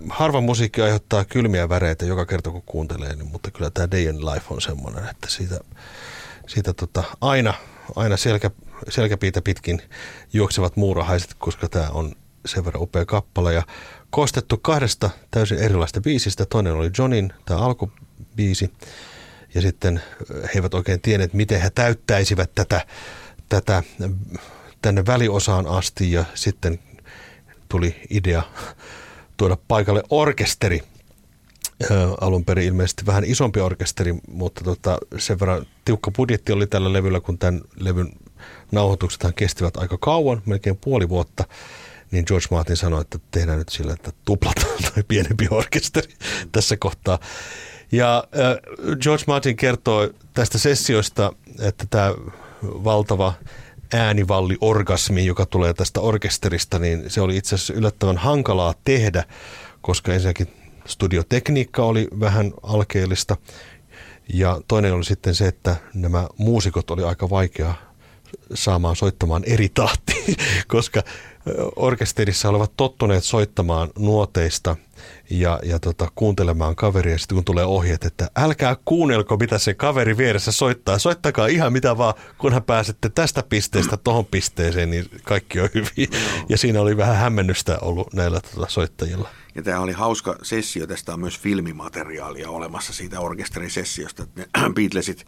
harva 0.09 0.41
musiikki 0.41 0.81
aiheuttaa 0.81 1.25
kylmiä 1.25 1.69
väreitä 1.69 2.05
joka 2.05 2.25
kerta 2.25 2.51
kun 2.51 2.63
kuuntelee, 2.65 3.15
niin, 3.15 3.31
mutta 3.31 3.51
kyllä 3.51 3.69
tämä 3.69 3.91
Day 3.91 4.01
in 4.01 4.25
Life 4.25 4.45
on 4.49 4.61
semmoinen, 4.61 5.09
että 5.09 5.29
siitä, 5.29 5.59
siitä 6.47 6.73
tota, 6.73 7.03
aina, 7.21 7.53
aina 7.95 8.17
selkä, 8.17 8.51
selkäpiitä 8.89 9.41
pitkin 9.41 9.82
juoksevat 10.34 10.75
muurahaiset, 10.75 11.34
koska 11.34 11.69
tämä 11.69 11.89
on 11.89 12.15
sen 12.45 12.65
verran 12.65 12.84
upea 12.84 13.05
kappale 13.05 13.53
ja 13.53 13.63
koostettu 14.09 14.57
kahdesta 14.57 15.09
täysin 15.32 15.57
erilaista 15.57 16.01
biisistä. 16.01 16.45
Toinen 16.45 16.73
oli 16.73 16.91
Johnin, 16.97 17.34
tämä 17.45 17.59
alkubiisi, 17.59 18.73
ja 19.55 19.61
sitten 19.61 20.01
he 20.43 20.49
eivät 20.55 20.73
oikein 20.73 21.01
tienneet, 21.01 21.34
miten 21.34 21.61
he 21.61 21.69
täyttäisivät 21.69 22.51
tätä, 22.55 22.86
tätä 23.49 23.84
tänne 24.82 25.05
väliosaan 25.05 25.67
asti 25.67 26.11
ja 26.11 26.25
sitten 26.34 26.80
tuli 27.69 27.95
idea 28.09 28.43
tuoda 29.38 29.57
paikalle 29.67 30.03
orkesteri. 30.09 30.84
Alun 32.21 32.45
perin 32.45 32.65
ilmeisesti 32.65 33.05
vähän 33.05 33.23
isompi 33.23 33.59
orkesteri, 33.59 34.15
mutta 34.28 34.63
tota, 34.63 34.97
sen 35.17 35.39
verran 35.39 35.65
tiukka 35.86 36.11
budjetti 36.11 36.51
oli 36.51 36.67
tällä 36.67 36.93
levyllä, 36.93 37.19
kun 37.19 37.38
tämän 37.38 37.61
levyn 37.80 38.09
nauhoituksethan 38.71 39.33
kestivät 39.33 39.77
aika 39.77 39.97
kauan, 39.97 40.41
melkein 40.45 40.77
puoli 40.77 41.09
vuotta, 41.09 41.43
niin 42.11 42.23
George 42.27 42.47
Martin 42.51 42.77
sanoi, 42.77 43.01
että 43.01 43.19
tehdään 43.31 43.57
nyt 43.59 43.69
sillä, 43.69 43.93
että 43.93 44.11
tuplataan 44.25 44.77
tai 44.93 45.03
pienempi 45.07 45.47
orkesteri 45.51 46.13
tässä 46.51 46.77
kohtaa. 46.77 47.19
Ja 47.91 48.23
George 49.01 49.23
Martin 49.27 49.55
kertoi 49.55 50.13
tästä 50.33 50.57
sessioista, 50.57 51.33
että 51.59 51.85
tämä 51.89 52.13
valtava 52.63 53.33
äänivalli-orgasmi, 53.93 55.25
joka 55.25 55.45
tulee 55.45 55.73
tästä 55.73 55.99
orkesterista, 55.99 56.79
niin 56.79 57.03
se 57.07 57.21
oli 57.21 57.38
itse 57.38 57.55
asiassa 57.55 57.73
yllättävän 57.73 58.17
hankalaa 58.17 58.73
tehdä, 58.83 59.23
koska 59.81 60.13
ensinnäkin 60.13 60.47
studiotekniikka 60.85 61.83
oli 61.83 62.07
vähän 62.19 62.53
alkeellista. 62.63 63.38
Ja 64.33 64.61
toinen 64.67 64.93
oli 64.93 65.05
sitten 65.05 65.35
se, 65.35 65.47
että 65.47 65.75
nämä 65.93 66.27
muusikot 66.38 66.91
oli 66.91 67.03
aika 67.03 67.29
vaikea 67.29 67.73
saamaan 68.53 68.95
soittamaan 68.95 69.43
eri 69.45 69.69
tahtiin, 69.73 70.36
koska 70.67 71.03
orkesterissa 71.75 72.49
olivat 72.49 72.71
tottuneet 72.78 73.23
soittamaan 73.23 73.89
nuoteista– 73.97 74.75
ja, 75.30 75.59
ja 75.63 75.80
tota, 75.80 76.07
kuuntelemaan 76.15 76.75
kaveria. 76.75 77.17
Sitten 77.17 77.36
kun 77.36 77.45
tulee 77.45 77.65
ohjeet, 77.65 78.05
että 78.05 78.30
älkää 78.36 78.75
kuunnelko, 78.86 79.38
mitä 79.38 79.57
se 79.57 79.73
kaveri 79.73 80.17
vieressä 80.17 80.51
soittaa. 80.51 80.99
Soittakaa 80.99 81.47
ihan 81.47 81.73
mitä 81.73 81.97
vaan, 81.97 82.13
kunhan 82.38 82.63
pääsette 82.63 83.09
tästä 83.09 83.43
pisteestä 83.49 83.97
tuohon 83.97 84.25
pisteeseen, 84.25 84.91
niin 84.91 85.05
kaikki 85.23 85.59
on 85.59 85.69
hyvin. 85.73 86.09
Ja 86.49 86.57
siinä 86.57 86.82
oli 86.82 86.97
vähän 86.97 87.15
hämmennystä 87.15 87.78
ollut 87.82 88.13
näillä 88.13 88.41
tota, 88.55 88.65
soittajilla. 88.69 89.30
Ja 89.57 89.63
tämä 89.63 89.79
oli 89.79 89.91
hauska 89.91 90.35
sessio, 90.41 90.87
tästä 90.87 91.13
on 91.13 91.19
myös 91.19 91.39
filmimateriaalia 91.39 92.49
olemassa 92.49 92.93
siitä 92.93 93.19
orkesterisessiosta. 93.19 94.27
Beatlesit 94.75 95.27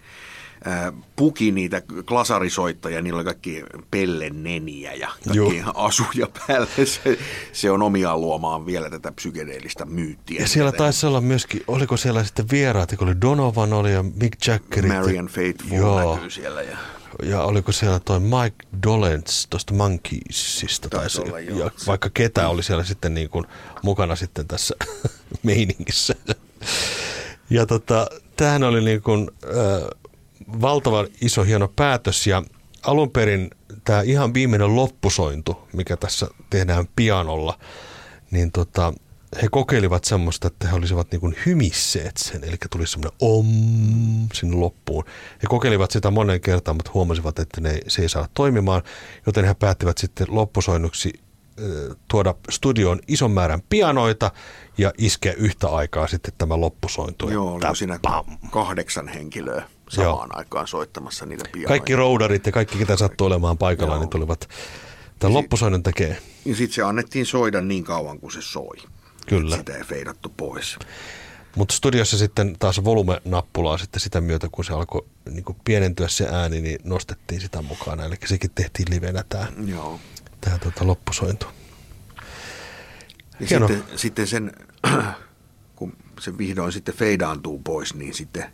puki 1.15 1.51
niitä 1.51 1.81
klasarisoittajia, 2.05 3.01
niillä 3.01 3.17
oli 3.17 3.25
kaikki 3.25 3.63
pellenneniä 3.91 4.93
ja 4.93 5.07
kaikki 5.07 5.57
Joo. 5.57 5.71
asuja 5.75 6.27
päälle. 6.47 6.67
Se, 6.85 7.19
se 7.51 7.71
on 7.71 7.81
omiaan 7.81 8.21
luomaan 8.21 8.65
vielä 8.65 8.89
tätä 8.89 9.11
psykedeellistä 9.11 9.85
myyttiä. 9.85 10.41
Ja 10.41 10.47
siellä 10.47 10.71
taisi 10.71 11.05
olla 11.05 11.21
myöskin, 11.21 11.63
oliko 11.67 11.97
siellä 11.97 12.23
sitten 12.23 12.49
vieraat, 12.51 12.95
kun 12.97 13.07
oli 13.07 13.21
Donovan 13.21 13.73
oli 13.73 13.93
ja 13.93 14.03
Mick 14.03 14.47
Jagger. 14.47 14.87
Marian 14.87 15.27
Faithful 15.27 15.77
Joo. 15.77 16.15
näkyy 16.15 16.29
siellä. 16.29 16.61
Ja... 16.61 16.77
ja 17.23 17.43
oliko 17.43 17.71
siellä 17.71 17.99
toi 17.99 18.19
Mike 18.19 18.65
Dolenz 18.83 19.47
tuosta 19.49 19.73
Monkeysista 19.73 20.89
taisi, 20.89 21.21
olla, 21.21 21.39
joo. 21.39 21.59
ja 21.59 21.71
vaikka 21.87 22.09
ketä 22.13 22.49
oli 22.49 22.63
siellä 22.63 22.83
sitten 22.83 23.13
niin 23.13 23.29
kuin 23.29 23.45
mukana 23.83 24.15
sitten 24.15 24.47
tässä 24.47 24.75
meiningissä. 25.43 26.15
Ja 27.49 27.65
tota, 27.65 28.07
tämähän 28.35 28.63
oli 28.63 28.81
niin 28.81 29.01
kuin, 29.01 29.31
äh, 29.43 29.87
valtavan 30.61 31.07
iso 31.21 31.43
hieno 31.43 31.67
päätös 31.75 32.27
ja 32.27 32.43
alun 32.83 33.11
perin 33.11 33.49
tämä 33.83 34.01
ihan 34.01 34.33
viimeinen 34.33 34.75
loppusointu, 34.75 35.67
mikä 35.73 35.97
tässä 35.97 36.27
tehdään 36.49 36.87
pianolla, 36.95 37.59
niin 38.31 38.51
tota, 38.51 38.93
he 39.41 39.47
kokeilivat 39.51 40.03
semmoista, 40.03 40.47
että 40.47 40.67
he 40.67 40.75
olisivat 40.75 41.11
niin 41.11 41.19
kuin 41.19 41.35
hymisseet 41.45 42.17
sen, 42.17 42.43
eli 42.43 42.55
tuli 42.71 42.87
semmoinen 42.87 43.17
om 43.21 43.47
sinne 44.33 44.55
loppuun. 44.55 45.03
He 45.43 45.47
kokeilivat 45.49 45.91
sitä 45.91 46.11
monen 46.11 46.41
kertaan, 46.41 46.77
mutta 46.77 46.91
huomasivat, 46.93 47.39
että 47.39 47.61
ne, 47.61 47.79
se 47.87 48.01
ei 48.01 48.09
saa 48.09 48.27
toimimaan, 48.33 48.81
joten 49.25 49.45
he 49.45 49.53
päättivät 49.53 49.97
sitten 49.97 50.27
loppusoinnuksi 50.29 51.13
tuoda 52.07 52.35
studioon 52.49 52.99
ison 53.07 53.31
määrän 53.31 53.61
pianoita 53.69 54.31
ja 54.77 54.93
iskeä 54.97 55.33
yhtä 55.33 55.67
aikaa 55.67 56.07
sitten 56.07 56.33
tämä 56.37 56.59
loppusointu. 56.59 57.29
Joo, 57.29 57.53
oli 57.53 57.75
siinä 57.75 57.99
pam. 58.01 58.25
kahdeksan 58.51 59.07
henkilöä 59.07 59.63
samaan 59.89 60.29
Joo. 60.29 60.39
aikaan 60.39 60.67
soittamassa 60.67 61.25
niitä 61.25 61.45
pianoja. 61.51 61.67
Kaikki 61.67 61.95
roudarit 61.95 62.45
ja 62.45 62.51
kaikki, 62.51 62.77
ketä 62.77 62.97
sattui 62.97 63.27
olemaan 63.27 63.57
paikalla, 63.57 63.93
Joo. 63.93 64.01
niin 64.01 64.09
tulivat 64.09 64.49
tämän 65.19 65.33
loppusoinnon 65.33 65.83
tekee. 65.83 66.17
Ja 66.45 66.55
sitten 66.55 66.75
se 66.75 66.81
annettiin 66.81 67.25
soida 67.25 67.61
niin 67.61 67.83
kauan 67.83 68.19
kuin 68.19 68.31
se 68.31 68.41
soi. 68.41 68.77
Kyllä. 69.29 69.57
Sitä 69.57 69.75
ei 69.75 69.83
feidattu 69.83 70.33
pois. 70.37 70.79
Mutta 71.55 71.75
studiossa 71.75 72.17
sitten 72.17 72.55
taas 72.59 72.83
volume-nappulaa 72.83 73.77
sitten 73.77 73.99
sitä 73.99 74.21
myötä, 74.21 74.47
kun 74.51 74.65
se 74.65 74.73
alkoi 74.73 75.05
niin 75.29 75.45
pienentyä 75.63 76.07
se 76.07 76.27
ääni, 76.31 76.61
niin 76.61 76.79
nostettiin 76.83 77.41
sitä 77.41 77.61
mukana. 77.61 78.05
Eli 78.05 78.15
sekin 78.25 78.51
tehtiin 78.55 78.87
livenä 78.89 79.23
tämä, 79.29 79.47
Joo. 79.65 79.99
tämä 80.41 80.57
tuota, 80.57 80.87
loppusointu. 80.87 81.45
Ja 83.39 83.47
sitten, 83.47 83.83
sitten 83.95 84.27
sen, 84.27 84.51
kun 85.75 85.93
se 86.19 86.37
vihdoin 86.37 86.71
sitten 86.71 86.95
feidaantuu 86.95 87.61
pois, 87.63 87.95
niin 87.95 88.13
sitten 88.13 88.45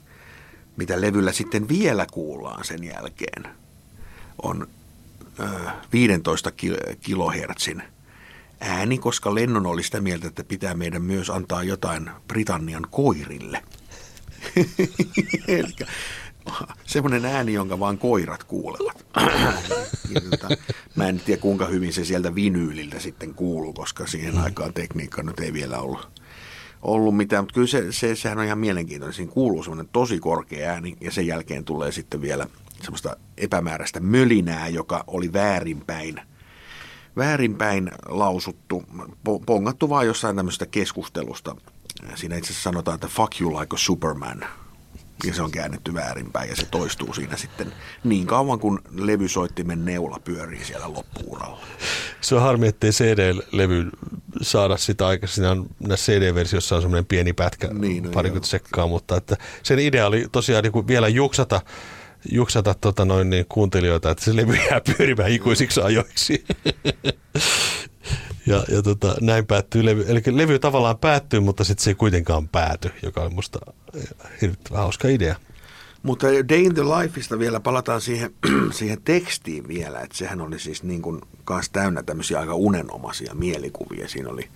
mitä 0.77 1.01
levyllä 1.01 1.31
sitten 1.31 1.67
vielä 1.67 2.05
kuullaan 2.11 2.65
sen 2.65 2.83
jälkeen, 2.83 3.47
on 4.43 4.67
15 5.93 6.51
kilohertsin 7.01 7.83
ääni, 8.59 8.97
koska 8.97 9.35
Lennon 9.35 9.65
oli 9.65 9.83
sitä 9.83 10.01
mieltä, 10.01 10.27
että 10.27 10.43
pitää 10.43 10.73
meidän 10.73 11.01
myös 11.01 11.29
antaa 11.29 11.63
jotain 11.63 12.09
Britannian 12.27 12.87
koirille. 12.91 13.63
Eli 15.47 15.75
semmoinen 16.85 17.25
ääni, 17.25 17.53
jonka 17.53 17.79
vaan 17.79 17.97
koirat 17.97 18.43
kuulevat. 18.43 19.05
tota, 20.29 20.49
mä 20.95 21.07
en 21.07 21.19
tiedä 21.19 21.41
kuinka 21.41 21.65
hyvin 21.65 21.93
se 21.93 22.05
sieltä 22.05 22.35
vinyyliltä 22.35 22.99
sitten 22.99 23.33
kuuluu, 23.33 23.73
koska 23.73 24.07
siihen 24.07 24.37
aikaan 24.37 24.73
tekniikka 24.73 25.23
nyt 25.23 25.39
ei 25.39 25.53
vielä 25.53 25.79
ollut 25.79 26.07
ollut 26.81 27.17
mitään, 27.17 27.43
mutta 27.43 27.53
kyllä 27.53 27.67
se, 27.67 27.91
se, 27.91 28.15
sehän 28.15 28.37
on 28.37 28.45
ihan 28.45 28.57
mielenkiintoinen. 28.57 29.13
Siinä 29.13 29.31
kuuluu 29.31 29.63
semmoinen 29.63 29.89
tosi 29.91 30.19
korkea 30.19 30.71
ääni 30.71 30.97
ja 31.01 31.11
sen 31.11 31.27
jälkeen 31.27 31.63
tulee 31.63 31.91
sitten 31.91 32.21
vielä 32.21 32.47
semmoista 32.81 33.17
epämääräistä 33.37 33.99
mölinää, 33.99 34.67
joka 34.67 35.03
oli 35.07 35.33
väärinpäin, 35.33 36.21
väärinpäin 37.17 37.91
lausuttu, 38.09 38.83
pongattu 39.45 39.89
vaan 39.89 40.07
jossain 40.07 40.35
tämmöistä 40.35 40.65
keskustelusta. 40.65 41.55
Siinä 42.15 42.35
itse 42.35 42.47
asiassa 42.47 42.69
sanotaan, 42.69 42.95
että 42.95 43.07
fuck 43.07 43.41
you 43.41 43.59
like 43.59 43.75
a 43.75 43.77
superman– 43.77 44.45
ja 45.23 45.33
se 45.33 45.41
on 45.41 45.51
käännetty 45.51 45.93
väärinpäin 45.93 46.49
ja 46.49 46.55
se 46.55 46.65
toistuu 46.65 47.13
siinä 47.13 47.37
sitten 47.37 47.73
niin 48.03 48.27
kauan 48.27 48.59
kuin 48.59 48.79
levysoittimen 48.91 49.85
neula 49.85 50.19
pyörii 50.23 50.65
siellä 50.65 50.93
loppuuralla. 50.93 51.59
Se 52.21 52.35
on 52.35 52.41
harmi, 52.41 52.67
ettei 52.67 52.91
CD-levy 52.91 53.89
saada 54.41 54.77
sitä 54.77 55.07
aikaa. 55.07 55.27
Siinä 55.27 55.51
on 55.51 55.69
näissä 55.79 56.11
CD-versiossa 56.11 56.75
on 56.75 56.81
semmoinen 56.81 57.05
pieni 57.05 57.33
pätkä, 57.33 57.67
niin, 57.73 58.03
no 58.03 58.11
parikymmentä 58.11 58.47
sekkaa, 58.47 58.87
mutta 58.87 59.17
että 59.17 59.37
sen 59.63 59.79
idea 59.79 60.07
oli 60.07 60.25
tosiaan 60.31 60.63
niin 60.63 60.87
vielä 60.87 61.07
juksata 61.07 61.61
juksata 62.31 62.73
tota 62.73 63.05
noin 63.05 63.29
niin 63.29 63.45
kuuntelijoita, 63.49 64.11
että 64.11 64.23
se 64.23 64.35
levy 64.35 64.55
jää 64.55 64.81
pyörimään 64.97 65.31
ikuisiksi 65.31 65.81
ajoiksi. 65.81 66.45
Ja, 68.47 68.63
ja 68.71 68.81
tota, 68.81 69.15
näin 69.21 69.45
päättyy 69.45 69.85
levy. 69.85 70.05
Eli 70.07 70.21
levy 70.25 70.59
tavallaan 70.59 70.97
päättyy, 70.97 71.39
mutta 71.39 71.63
sitten 71.63 71.83
se 71.83 71.89
ei 71.89 71.95
kuitenkaan 71.95 72.47
pääty, 72.47 72.91
joka 73.03 73.21
on 73.21 73.33
musta 73.33 73.59
hirvittävän 74.41 74.81
hauska 74.81 75.07
idea. 75.07 75.35
Mutta 76.03 76.27
Day 76.49 76.59
in 76.59 76.75
the 76.75 76.83
Lifeista 76.83 77.39
vielä 77.39 77.59
palataan 77.59 78.01
siihen, 78.01 78.33
siihen 78.71 79.01
tekstiin 79.01 79.67
vielä, 79.67 79.99
että 79.99 80.17
sehän 80.17 80.41
oli 80.41 80.59
siis 80.59 80.83
niin 80.83 81.01
kuin 81.01 81.21
kanssa 81.45 81.71
täynnä 81.71 82.03
tämmöisiä 82.03 82.39
aika 82.39 82.53
unenomaisia 82.53 83.35
mielikuvia. 83.35 84.07
Siinä 84.07 84.29
oli, 84.29 84.49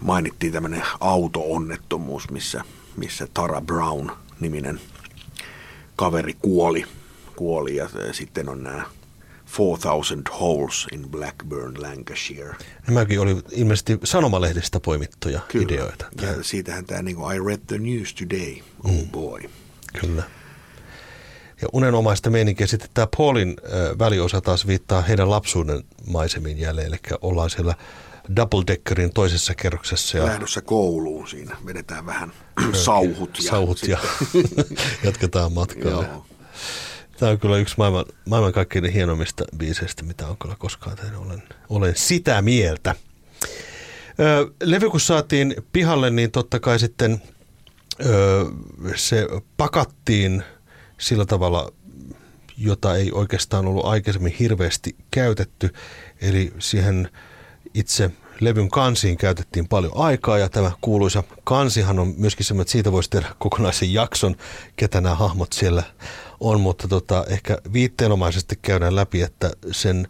mainittiin 0.00 0.52
tämmöinen 0.52 0.82
auto-onnettomuus, 1.00 2.30
missä, 2.30 2.64
missä 2.96 3.28
Tara 3.34 3.60
Brown-niminen 3.60 4.80
kaveri 5.96 6.34
kuoli, 6.42 6.84
kuoli 7.36 7.76
ja 7.76 7.88
sitten 8.12 8.48
on 8.48 8.62
nämä 8.62 8.84
4000 9.58 10.32
Holes 10.40 10.86
in 10.92 11.08
Blackburn, 11.10 11.82
Lancashire. 11.82 12.54
Nämäkin 12.86 13.20
oli 13.20 13.36
ilmeisesti 13.50 13.98
sanomalehdestä 14.04 14.80
poimittuja 14.80 15.40
Kyllä. 15.48 15.64
ideoita. 15.64 16.06
Ja 16.22 16.28
siitähän 16.42 16.84
tämä 16.84 17.02
niin 17.02 17.16
kuin, 17.16 17.36
I 17.36 17.38
read 17.46 17.60
the 17.66 17.78
news 17.78 18.14
today, 18.14 18.54
oh 18.84 18.90
mm. 18.90 19.08
boy. 19.10 19.40
Kyllä. 20.00 20.22
Ja 21.62 21.68
unenomaista 21.72 22.30
meininkiä 22.30 22.66
sitten 22.66 22.90
tämä 22.94 23.06
Paulin 23.16 23.56
väliosa 23.98 24.40
taas 24.40 24.66
viittaa 24.66 25.02
heidän 25.02 25.30
lapsuuden 25.30 25.84
maisemiin 26.06 26.58
jälleen, 26.58 26.86
eli 26.86 26.96
ollaan 27.20 27.50
siellä 27.50 27.74
double 28.36 28.62
deckerin 28.66 29.12
toisessa 29.12 29.54
kerroksessa. 29.54 30.18
Ja 30.18 30.24
Lähdössä 30.24 30.60
kouluun 30.60 31.28
siinä, 31.28 31.56
vedetään 31.66 32.06
vähän 32.06 32.32
sauhut. 32.72 33.38
Ja 33.38 33.50
sauhut 33.50 33.88
ja 33.88 33.98
jatketaan 35.04 35.52
matkaa. 35.52 35.92
Joo. 35.92 36.26
Tämä 37.18 37.32
on 37.32 37.38
kyllä 37.38 37.56
yksi 37.56 37.74
maailman, 37.78 38.04
maailman 38.28 38.52
kaikkein 38.52 38.92
hienommista 38.92 39.44
biiseistä, 39.56 40.02
mitä 40.02 40.26
on 40.26 40.36
kyllä 40.36 40.56
koskaan 40.58 40.96
tehnyt. 40.96 41.20
Olen, 41.20 41.42
olen 41.68 41.96
sitä 41.96 42.42
mieltä. 42.42 42.94
Ö, 44.20 44.52
levy 44.62 44.90
kun 44.90 45.00
saatiin 45.00 45.54
pihalle, 45.72 46.10
niin 46.10 46.30
totta 46.30 46.60
kai 46.60 46.78
sitten 46.78 47.22
se 48.96 49.26
pakattiin 49.56 50.42
sillä 50.98 51.26
tavalla, 51.26 51.72
jota 52.56 52.96
ei 52.96 53.12
oikeastaan 53.12 53.66
ollut 53.66 53.84
aikaisemmin 53.84 54.36
hirveästi 54.38 54.96
käytetty. 55.10 55.70
Eli 56.20 56.52
siihen 56.58 57.10
itse 57.74 58.10
levyn 58.40 58.70
kansiin 58.70 59.16
käytettiin 59.16 59.68
paljon 59.68 59.92
aikaa 59.96 60.38
ja 60.38 60.48
tämä 60.48 60.72
kuuluisa 60.80 61.22
kansihan 61.44 61.98
on 61.98 62.14
myöskin 62.16 62.46
semmoinen, 62.46 62.62
että 62.62 62.72
siitä 62.72 62.92
voisi 62.92 63.10
tehdä 63.10 63.28
kokonaisen 63.38 63.92
jakson, 63.92 64.36
ketä 64.76 65.00
nämä 65.00 65.14
hahmot 65.14 65.52
siellä 65.52 65.82
on, 66.40 66.60
mutta 66.60 66.88
tota, 66.88 67.24
ehkä 67.28 67.58
viitteenomaisesti 67.72 68.58
käydään 68.62 68.96
läpi, 68.96 69.22
että 69.22 69.50
sen, 69.70 70.08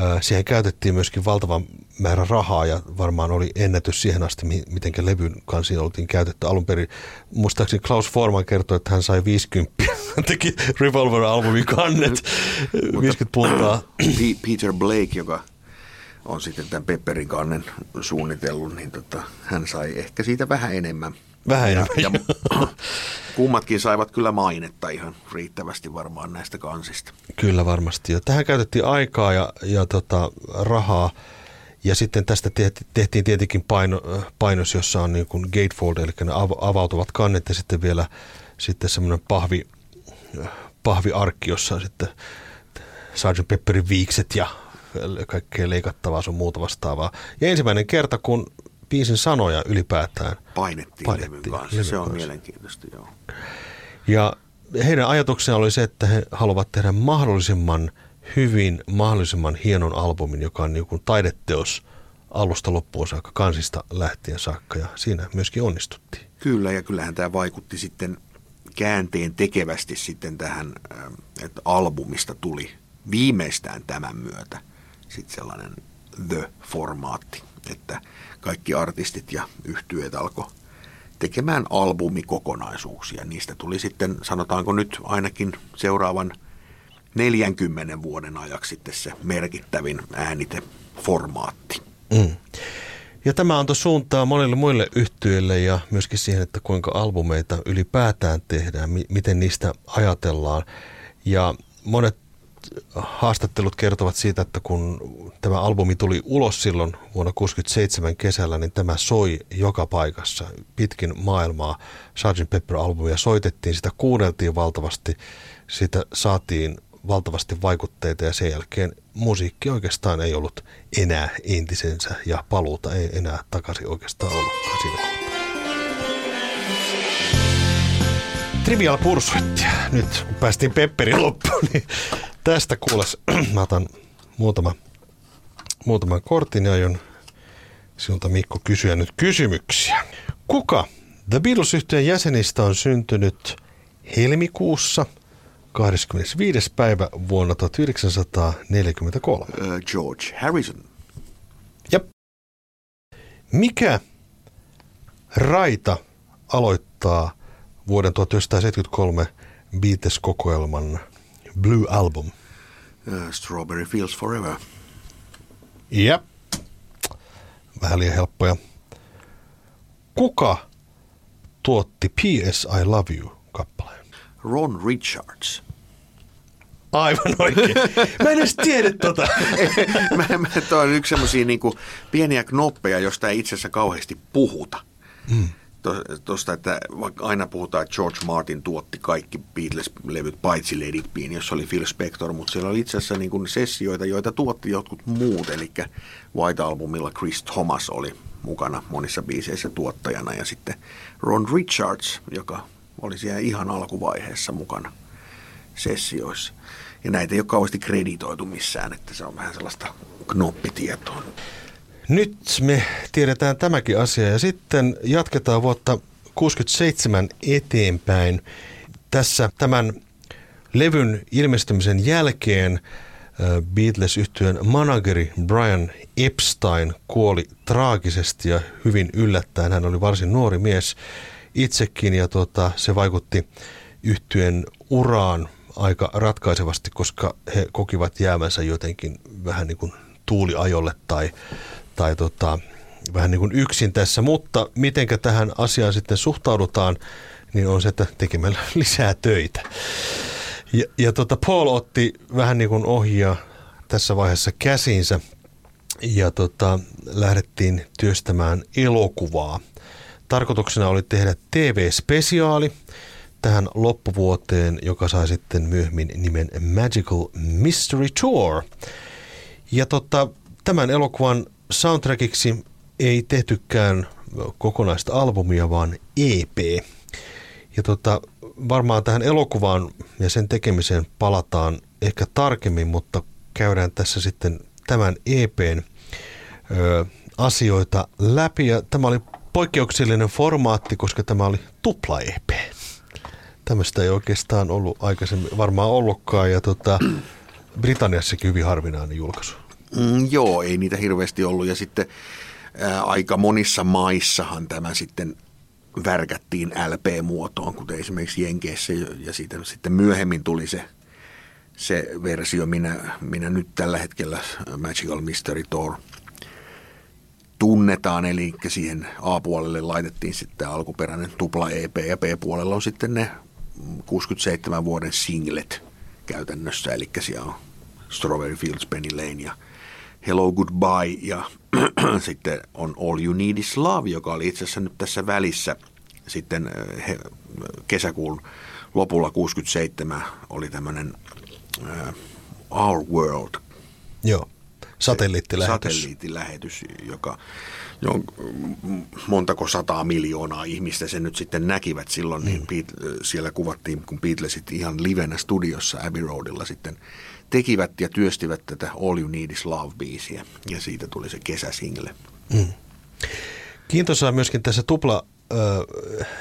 äh, 0.00 0.18
siihen 0.20 0.44
käytettiin 0.44 0.94
myöskin 0.94 1.24
valtavan 1.24 1.64
määrä 1.98 2.26
rahaa 2.28 2.66
ja 2.66 2.80
varmaan 2.98 3.30
oli 3.30 3.50
ennätys 3.56 4.02
siihen 4.02 4.22
asti, 4.22 4.46
miten 4.46 4.92
levyn 5.06 5.34
kansiin 5.44 5.80
oltiin 5.80 6.06
käytetty 6.06 6.46
alun 6.46 6.66
perin. 6.66 6.88
Muistaakseni 7.34 7.80
Klaus 7.80 8.10
Forman 8.10 8.44
kertoi, 8.44 8.76
että 8.76 8.90
hän 8.90 9.02
sai 9.02 9.24
50, 9.24 9.72
hän 10.16 10.24
teki 10.24 10.54
Revolver-albumin 10.80 11.64
kannet, 11.64 12.22
50 12.72 13.24
puntaa. 13.32 13.82
Peter 14.46 14.72
Blake, 14.72 15.08
joka 15.14 15.44
on 16.28 16.40
sitten 16.40 16.68
tämän 16.70 16.84
Pepperin 16.84 17.28
kannen 17.28 17.64
suunnitellut, 18.00 18.76
niin 18.76 18.90
tota, 18.90 19.22
hän 19.44 19.66
sai 19.66 19.98
ehkä 19.98 20.22
siitä 20.22 20.48
vähän 20.48 20.74
enemmän. 20.74 21.14
Vähän 21.48 21.70
enemmän. 21.70 21.96
Ja, 21.96 22.10
ja 22.60 22.68
kummatkin 23.36 23.80
saivat 23.80 24.10
kyllä 24.10 24.32
mainetta 24.32 24.88
ihan 24.88 25.16
riittävästi 25.32 25.94
varmaan 25.94 26.32
näistä 26.32 26.58
kansista. 26.58 27.12
Kyllä 27.36 27.64
varmasti. 27.64 28.12
Ja 28.12 28.20
tähän 28.24 28.44
käytettiin 28.44 28.84
aikaa 28.84 29.32
ja, 29.32 29.52
ja 29.62 29.86
tota, 29.86 30.30
rahaa. 30.54 31.10
Ja 31.84 31.94
sitten 31.94 32.24
tästä 32.24 32.50
tehtiin 32.94 33.24
tietenkin 33.24 33.64
paino, 33.68 34.00
painos, 34.38 34.74
jossa 34.74 35.02
on 35.02 35.12
niin 35.12 35.26
kuin 35.26 35.42
gatefold, 35.42 35.96
eli 35.96 36.12
ne 36.24 36.32
avautuvat 36.60 37.12
kannet 37.12 37.48
ja 37.48 37.54
sitten 37.54 37.82
vielä 37.82 38.06
sitten 38.58 38.90
semmoinen 38.90 39.24
pahvi, 39.28 39.66
pahviarkki, 40.82 41.50
jossa 41.50 41.74
on 41.74 41.80
sitten 41.80 42.08
Sgt. 43.14 43.48
Pepperin 43.48 43.88
viikset 43.88 44.34
ja 44.34 44.46
kaikkea 45.28 45.70
leikattavaa 45.70 46.22
sun 46.22 46.34
muuta 46.34 46.60
vastaavaa. 46.60 47.12
Ja 47.40 47.48
ensimmäinen 47.48 47.86
kerta, 47.86 48.18
kun 48.18 48.46
biisin 48.88 49.16
sanoja 49.16 49.62
ylipäätään 49.66 50.36
painettiin, 50.54 51.04
painettiin 51.04 51.32
levyn 51.32 51.50
kanssa. 51.50 51.76
Levyn 51.76 51.84
se 51.84 51.96
on 51.96 52.04
kanssa. 52.04 52.16
mielenkiintoista, 52.16 52.86
joo. 52.92 53.08
Ja 54.06 54.32
heidän 54.84 55.08
ajatuksena 55.08 55.56
oli 55.56 55.70
se, 55.70 55.82
että 55.82 56.06
he 56.06 56.22
haluavat 56.30 56.72
tehdä 56.72 56.92
mahdollisimman 56.92 57.90
hyvin, 58.36 58.84
mahdollisimman 58.90 59.54
hienon 59.54 59.94
albumin, 59.94 60.42
joka 60.42 60.62
on 60.62 60.72
niin 60.72 60.86
kuin 60.86 61.02
taideteos 61.04 61.82
alusta 62.30 62.72
loppuun 62.72 63.08
saakka, 63.08 63.30
kansista 63.34 63.84
lähtien 63.90 64.38
saakka, 64.38 64.78
ja 64.78 64.86
siinä 64.94 65.28
myöskin 65.34 65.62
onnistuttiin. 65.62 66.26
Kyllä, 66.38 66.72
ja 66.72 66.82
kyllähän 66.82 67.14
tämä 67.14 67.32
vaikutti 67.32 67.78
sitten 67.78 68.16
käänteen 68.76 69.34
tekevästi 69.34 69.96
sitten 69.96 70.38
tähän, 70.38 70.72
että 71.42 71.62
albumista 71.64 72.34
tuli 72.34 72.70
viimeistään 73.10 73.82
tämän 73.86 74.16
myötä 74.16 74.60
sitten 75.08 75.34
sellainen 75.34 75.74
The-formaatti, 76.28 77.42
että 77.70 78.00
kaikki 78.40 78.74
artistit 78.74 79.32
ja 79.32 79.48
yhtyeet 79.64 80.14
alkoi 80.14 80.46
tekemään 81.18 81.64
albumikokonaisuuksia. 81.70 83.24
Niistä 83.24 83.54
tuli 83.58 83.78
sitten, 83.78 84.16
sanotaanko 84.22 84.72
nyt 84.72 84.98
ainakin 85.02 85.52
seuraavan 85.76 86.32
40 87.14 88.02
vuoden 88.02 88.36
ajaksi 88.36 88.68
sitten 88.68 88.94
se 88.94 89.12
merkittävin 89.22 90.00
ääniteformaatti. 90.12 91.82
Mm. 92.14 92.36
Ja 93.24 93.34
tämä 93.34 93.58
antoi 93.58 93.76
suuntaa 93.76 94.24
monille 94.24 94.56
muille 94.56 94.88
yhtyille 94.96 95.60
ja 95.60 95.80
myöskin 95.90 96.18
siihen, 96.18 96.42
että 96.42 96.60
kuinka 96.62 96.90
albumeita 96.94 97.58
ylipäätään 97.66 98.40
tehdään, 98.48 98.90
miten 99.08 99.40
niistä 99.40 99.72
ajatellaan. 99.86 100.62
Ja 101.24 101.54
monet 101.84 102.16
haastattelut 102.94 103.76
kertovat 103.76 104.16
siitä, 104.16 104.42
että 104.42 104.60
kun 104.62 105.00
tämä 105.40 105.60
albumi 105.60 105.96
tuli 105.96 106.22
ulos 106.24 106.62
silloin 106.62 106.92
vuonna 106.92 107.32
1967 107.32 108.16
kesällä, 108.16 108.58
niin 108.58 108.72
tämä 108.72 108.96
soi 108.96 109.38
joka 109.50 109.86
paikassa 109.86 110.44
pitkin 110.76 111.14
maailmaa. 111.16 111.78
Sgt. 112.14 112.50
Pepper-albumia 112.50 113.16
soitettiin, 113.16 113.74
sitä 113.74 113.90
kuunneltiin 113.98 114.54
valtavasti, 114.54 115.16
sitä 115.66 116.04
saatiin 116.12 116.78
valtavasti 117.08 117.62
vaikutteita 117.62 118.24
ja 118.24 118.32
sen 118.32 118.50
jälkeen 118.50 118.92
musiikki 119.14 119.70
oikeastaan 119.70 120.20
ei 120.20 120.34
ollut 120.34 120.64
enää 120.96 121.28
entisensä 121.44 122.14
ja 122.26 122.44
paluuta 122.48 122.94
ei 122.94 123.10
enää 123.12 123.44
takaisin 123.50 123.88
oikeastaan 123.88 124.32
ollutkaan 124.32 124.78
siinä. 124.82 125.18
Trivial 128.64 128.98
Pursuit. 128.98 129.64
Nyt 129.92 130.24
kun 130.26 130.34
päästiin 130.34 130.72
Pepperin 130.72 131.22
loppuun, 131.22 131.62
niin 131.72 131.84
tästä 132.52 132.76
kuules, 132.76 133.18
mä 133.54 133.62
otan 133.62 133.86
muutama, 134.36 134.74
muutaman 135.86 136.22
kortin 136.22 136.64
ja 136.64 136.72
aion 136.72 136.98
sinulta 137.96 138.28
Mikko 138.28 138.60
kysyä 138.64 138.96
nyt 138.96 139.12
kysymyksiä. 139.16 140.04
Kuka 140.46 140.84
The 141.30 141.40
beatles 141.40 141.72
jäsenistä 142.04 142.62
on 142.62 142.74
syntynyt 142.74 143.56
helmikuussa 144.16 145.06
25. 145.72 146.72
päivä 146.76 147.08
vuonna 147.28 147.54
1943? 147.54 149.44
Uh, 149.44 149.50
George 149.86 150.24
Harrison. 150.40 150.84
Jep. 151.92 152.08
Mikä 153.52 154.00
raita 155.36 155.96
aloittaa 156.52 157.32
vuoden 157.88 158.12
1973 158.12 159.26
Beatles-kokoelman 159.80 160.98
Blue 161.60 161.86
Album? 161.90 162.30
Uh, 163.08 163.30
Strawberry 163.30 163.84
Fields 163.84 164.16
Forever. 164.16 164.54
Jep. 165.90 166.22
Vähän 167.82 167.98
liian 167.98 168.14
helppoja. 168.14 168.56
Kuka 170.14 170.68
tuotti 171.62 172.08
P.S. 172.08 172.66
I 172.80 172.84
Love 172.84 173.14
You 173.14 173.32
kappaleen? 173.52 174.06
Ron 174.44 174.80
Richards. 174.86 175.62
Aivan 176.92 177.34
oikein. 177.38 177.74
Mä 178.22 178.30
en 178.30 178.38
edes 178.38 178.56
tiedä 178.56 178.90
tota. 179.00 179.28
mä, 180.16 180.38
mä, 180.38 180.48
toi 180.68 180.84
on 180.84 180.92
yksi 180.92 181.08
semmoisia 181.08 181.44
niin 181.44 181.60
pieniä 182.10 182.44
knoppeja, 182.44 182.98
josta 182.98 183.28
ei 183.28 183.38
itse 183.38 183.54
asiassa 183.54 183.68
kauheasti 183.68 184.18
puhuta. 184.32 184.84
Mm 185.30 185.48
tuosta, 186.24 186.52
että 186.52 186.80
vaikka 187.00 187.26
aina 187.26 187.46
puhutaan, 187.46 187.82
että 187.82 187.94
George 187.94 188.18
Martin 188.26 188.62
tuotti 188.62 188.98
kaikki 189.00 189.38
Beatles-levyt 189.54 190.38
paitsi 190.42 190.80
Led 190.80 190.94
It 190.94 191.14
Bein, 191.14 191.32
jossa 191.32 191.54
oli 191.54 191.66
Phil 191.66 191.86
Spector, 191.86 192.32
mutta 192.32 192.52
siellä 192.52 192.70
oli 192.70 192.80
itse 192.80 192.96
asiassa 192.96 193.16
niin 193.16 193.30
kuin 193.30 193.48
sessioita, 193.48 194.06
joita 194.06 194.32
tuotti 194.32 194.70
jotkut 194.70 195.06
muut, 195.06 195.50
eli 195.50 195.70
White 196.36 196.62
Albumilla 196.62 197.10
Chris 197.10 197.42
Thomas 197.42 197.90
oli 197.90 198.14
mukana 198.42 198.82
monissa 198.90 199.22
biiseissä 199.22 199.68
tuottajana 199.68 200.34
ja 200.34 200.44
sitten 200.44 200.74
Ron 201.20 201.48
Richards, 201.54 202.20
joka 202.30 202.66
oli 203.02 203.18
siellä 203.18 203.38
ihan 203.38 203.70
alkuvaiheessa 203.70 204.52
mukana 204.52 204.92
sessioissa. 205.74 206.52
Ja 207.04 207.10
näitä 207.10 207.34
ei 207.34 207.40
ole 207.40 207.46
kauheasti 207.46 207.78
kreditoitu 207.78 208.46
missään, 208.46 208.92
että 208.92 209.14
se 209.14 209.24
on 209.24 209.36
vähän 209.36 209.54
sellaista 209.54 209.94
knoppitietoa. 210.26 211.22
Nyt 212.08 212.38
me 212.60 212.82
tiedetään 213.12 213.56
tämäkin 213.56 213.98
asia 213.98 214.28
ja 214.28 214.38
sitten 214.38 214.96
jatketaan 215.04 215.62
vuotta 215.62 215.98
67 216.34 217.28
eteenpäin. 217.46 218.42
Tässä 219.10 219.50
tämän 219.58 219.92
levyn 220.72 221.22
ilmestymisen 221.32 222.06
jälkeen 222.06 222.80
beatles 223.74 224.16
yhtyön 224.16 224.58
manageri 224.64 225.32
Brian 225.46 225.90
Epstein 226.16 226.94
kuoli 227.08 227.44
traagisesti 227.64 228.48
ja 228.48 228.60
hyvin 228.84 229.10
yllättäen. 229.12 229.72
Hän 229.72 229.84
oli 229.84 230.00
varsin 230.00 230.32
nuori 230.32 230.58
mies 230.58 230.96
itsekin 231.54 232.14
ja 232.14 232.28
tuota, 232.28 232.70
se 232.76 232.94
vaikutti 232.94 233.48
yhtyen 234.02 234.64
uraan 234.90 235.48
aika 235.76 236.10
ratkaisevasti, 236.12 236.90
koska 236.94 237.34
he 237.54 237.66
kokivat 237.72 238.20
jäämänsä 238.20 238.62
jotenkin 238.62 239.20
vähän 239.44 239.66
niin 239.66 239.78
kuin 239.78 239.92
tuuliajolle 240.26 240.92
tai 241.06 241.30
tai 241.98 242.16
tota, 242.16 242.58
vähän 243.14 243.30
niin 243.30 243.38
kuin 243.38 243.52
yksin 243.52 243.92
tässä, 243.92 244.22
mutta 244.22 244.70
mitenkä 244.74 245.18
tähän 245.18 245.52
asiaan 245.58 245.92
sitten 245.92 246.16
suhtaudutaan, 246.16 246.96
niin 247.52 247.68
on 247.68 247.82
se, 247.82 247.88
että 247.88 248.06
tekemällä 248.18 248.58
lisää 248.74 249.14
töitä. 249.14 249.62
Ja, 250.72 250.84
ja 250.98 251.12
tota 251.12 251.36
Paul 251.46 251.66
otti 251.66 252.12
vähän 252.36 252.58
niin 252.58 252.68
kuin 252.68 252.86
ohjaa 252.86 253.36
tässä 253.88 254.16
vaiheessa 254.16 254.50
käsiinsä 254.58 255.20
ja 256.02 256.30
tota, 256.30 256.78
lähdettiin 257.06 257.86
työstämään 257.98 258.62
elokuvaa. 258.76 259.60
Tarkoituksena 260.28 260.88
oli 260.88 261.02
tehdä 261.02 261.34
TV-spesiaali 261.50 262.72
tähän 263.42 263.68
loppuvuoteen, 263.74 264.78
joka 264.82 265.08
sai 265.08 265.28
sitten 265.28 265.62
myöhemmin 265.62 266.10
nimen 266.16 266.48
Magical 266.60 267.26
Mystery 267.34 268.06
Tour. 268.20 268.62
Ja 269.72 269.86
tota, 269.86 270.28
tämän 270.64 270.90
elokuvan 270.90 271.46
soundtrackiksi 271.70 272.64
ei 273.00 273.22
tehtykään 273.22 274.06
kokonaista 274.58 275.14
albumia, 275.14 275.70
vaan 275.70 275.96
EP. 276.16 276.58
Ja 277.76 277.82
tota, 277.82 278.20
varmaan 278.68 279.04
tähän 279.04 279.22
elokuvaan 279.22 279.90
ja 280.18 280.30
sen 280.30 280.48
tekemiseen 280.48 281.06
palataan 281.18 281.78
ehkä 282.02 282.24
tarkemmin, 282.34 282.88
mutta 282.88 283.22
käydään 283.54 283.90
tässä 283.90 284.20
sitten 284.20 284.60
tämän 284.86 285.14
EPn 285.26 285.82
ö, 286.70 287.04
asioita 287.38 288.08
läpi. 288.18 288.66
Ja 288.66 288.82
tämä 288.82 289.08
oli 289.08 289.20
poikkeuksellinen 289.52 290.28
formaatti, 290.28 290.96
koska 290.96 291.22
tämä 291.22 291.46
oli 291.46 291.58
tupla 291.82 292.20
EP. 292.20 292.50
Tämmöistä 293.64 294.02
ei 294.02 294.08
oikeastaan 294.08 294.70
ollut 294.70 294.96
aikaisemmin 295.00 295.56
varmaan 295.56 295.90
ollutkaan 295.90 296.50
ja 296.52 296.60
tota, 296.60 296.98
Britanniassakin 297.80 298.48
hyvin 298.48 298.64
harvinainen 298.64 299.16
julkaisu. 299.16 299.67
Mm, 299.96 300.28
joo, 300.30 300.62
ei 300.62 300.78
niitä 300.78 300.96
hirveästi 300.96 301.44
ollut. 301.44 301.66
Ja 301.66 301.74
sitten 301.74 302.06
ää, 302.78 303.02
aika 303.02 303.36
monissa 303.36 303.84
maissahan 303.84 304.68
tämä 304.68 304.94
sitten 304.94 305.36
värkättiin 306.04 306.72
LP-muotoon, 306.88 307.74
kuten 307.74 307.98
esimerkiksi 307.98 308.42
Jenkeissä, 308.42 308.92
ja 309.18 309.32
siitä 309.32 309.58
sitten 309.62 309.92
myöhemmin 309.92 310.44
tuli 310.44 310.66
se, 310.66 310.84
se 311.76 312.08
versio, 312.22 312.66
minä, 312.66 312.96
minä 313.20 313.50
nyt 313.50 313.68
tällä 313.74 313.98
hetkellä 313.98 314.38
Magical 314.76 315.20
Mystery 315.20 315.62
Tour 315.70 315.92
tunnetaan, 317.58 318.24
eli 318.24 318.54
siihen 318.68 319.06
A-puolelle 319.22 319.80
laitettiin 319.80 320.34
sitten 320.34 320.68
alkuperäinen 320.68 321.30
tupla 321.38 321.70
EP, 321.70 321.96
ja 321.96 322.16
B-puolella 322.16 322.74
on 322.74 322.82
sitten 322.82 323.14
ne 323.14 323.30
67 324.06 324.84
vuoden 324.84 325.12
singlet 325.12 325.82
käytännössä, 326.26 326.92
eli 326.92 327.10
siellä 327.20 327.44
on 327.44 327.54
Strawberry 328.08 328.56
Fields, 328.56 328.86
Penny 328.86 329.08
Lane 329.16 329.42
ja 329.42 329.52
Hello 330.26 330.52
Goodbye 330.52 331.18
ja 331.22 331.50
sitten 332.26 332.60
on 332.74 332.94
All 332.98 333.20
You 333.20 333.34
Need 333.34 333.58
Is 333.58 333.76
Love, 333.76 334.10
joka 334.10 334.32
oli 334.32 334.48
itse 334.48 334.64
asiassa 334.64 334.80
nyt 334.80 334.98
tässä 334.98 335.26
välissä 335.26 335.76
sitten 336.26 336.70
he, 337.08 337.18
kesäkuun 337.88 338.42
lopulla 338.94 339.30
67 339.30 340.22
oli 340.50 340.70
tämmöinen 340.70 341.14
uh, 341.80 342.14
Our 342.70 343.04
World. 343.12 343.60
Joo, 344.24 344.48
satelliittilähetys. 344.98 345.74
Satelliittilähetys, 345.74 346.84
joka 347.02 347.38
jo 348.02 348.12
montako 349.26 349.68
sataa 349.68 350.04
miljoonaa 350.04 350.64
ihmistä 350.64 351.08
sen 351.08 351.22
nyt 351.22 351.36
sitten 351.36 351.66
näkivät 351.66 352.08
silloin, 352.08 352.44
niin 352.44 352.60
mm. 352.60 352.84
siellä 353.22 353.50
kuvattiin, 353.50 354.02
kun 354.06 354.20
Beatlesit 354.20 354.72
ihan 354.72 355.02
livenä 355.02 355.36
studiossa 355.36 355.98
Abbey 356.06 356.22
Roadilla 356.22 356.64
sitten 356.64 356.96
tekivät 357.50 358.00
ja 358.00 358.08
työstivät 358.08 358.66
tätä 358.66 358.90
All 358.92 359.18
You 359.18 359.28
Need 359.28 359.50
Is 359.50 359.64
Love-biisiä, 359.64 360.44
ja 360.70 360.80
siitä 360.80 361.06
tuli 361.06 361.28
se 361.28 361.38
kesäsingle. 361.44 362.14
Mm. 362.54 362.66
Kiintoisaa 363.88 364.32
myöskin 364.32 364.62
tässä 364.62 364.82
tupla 364.82 365.26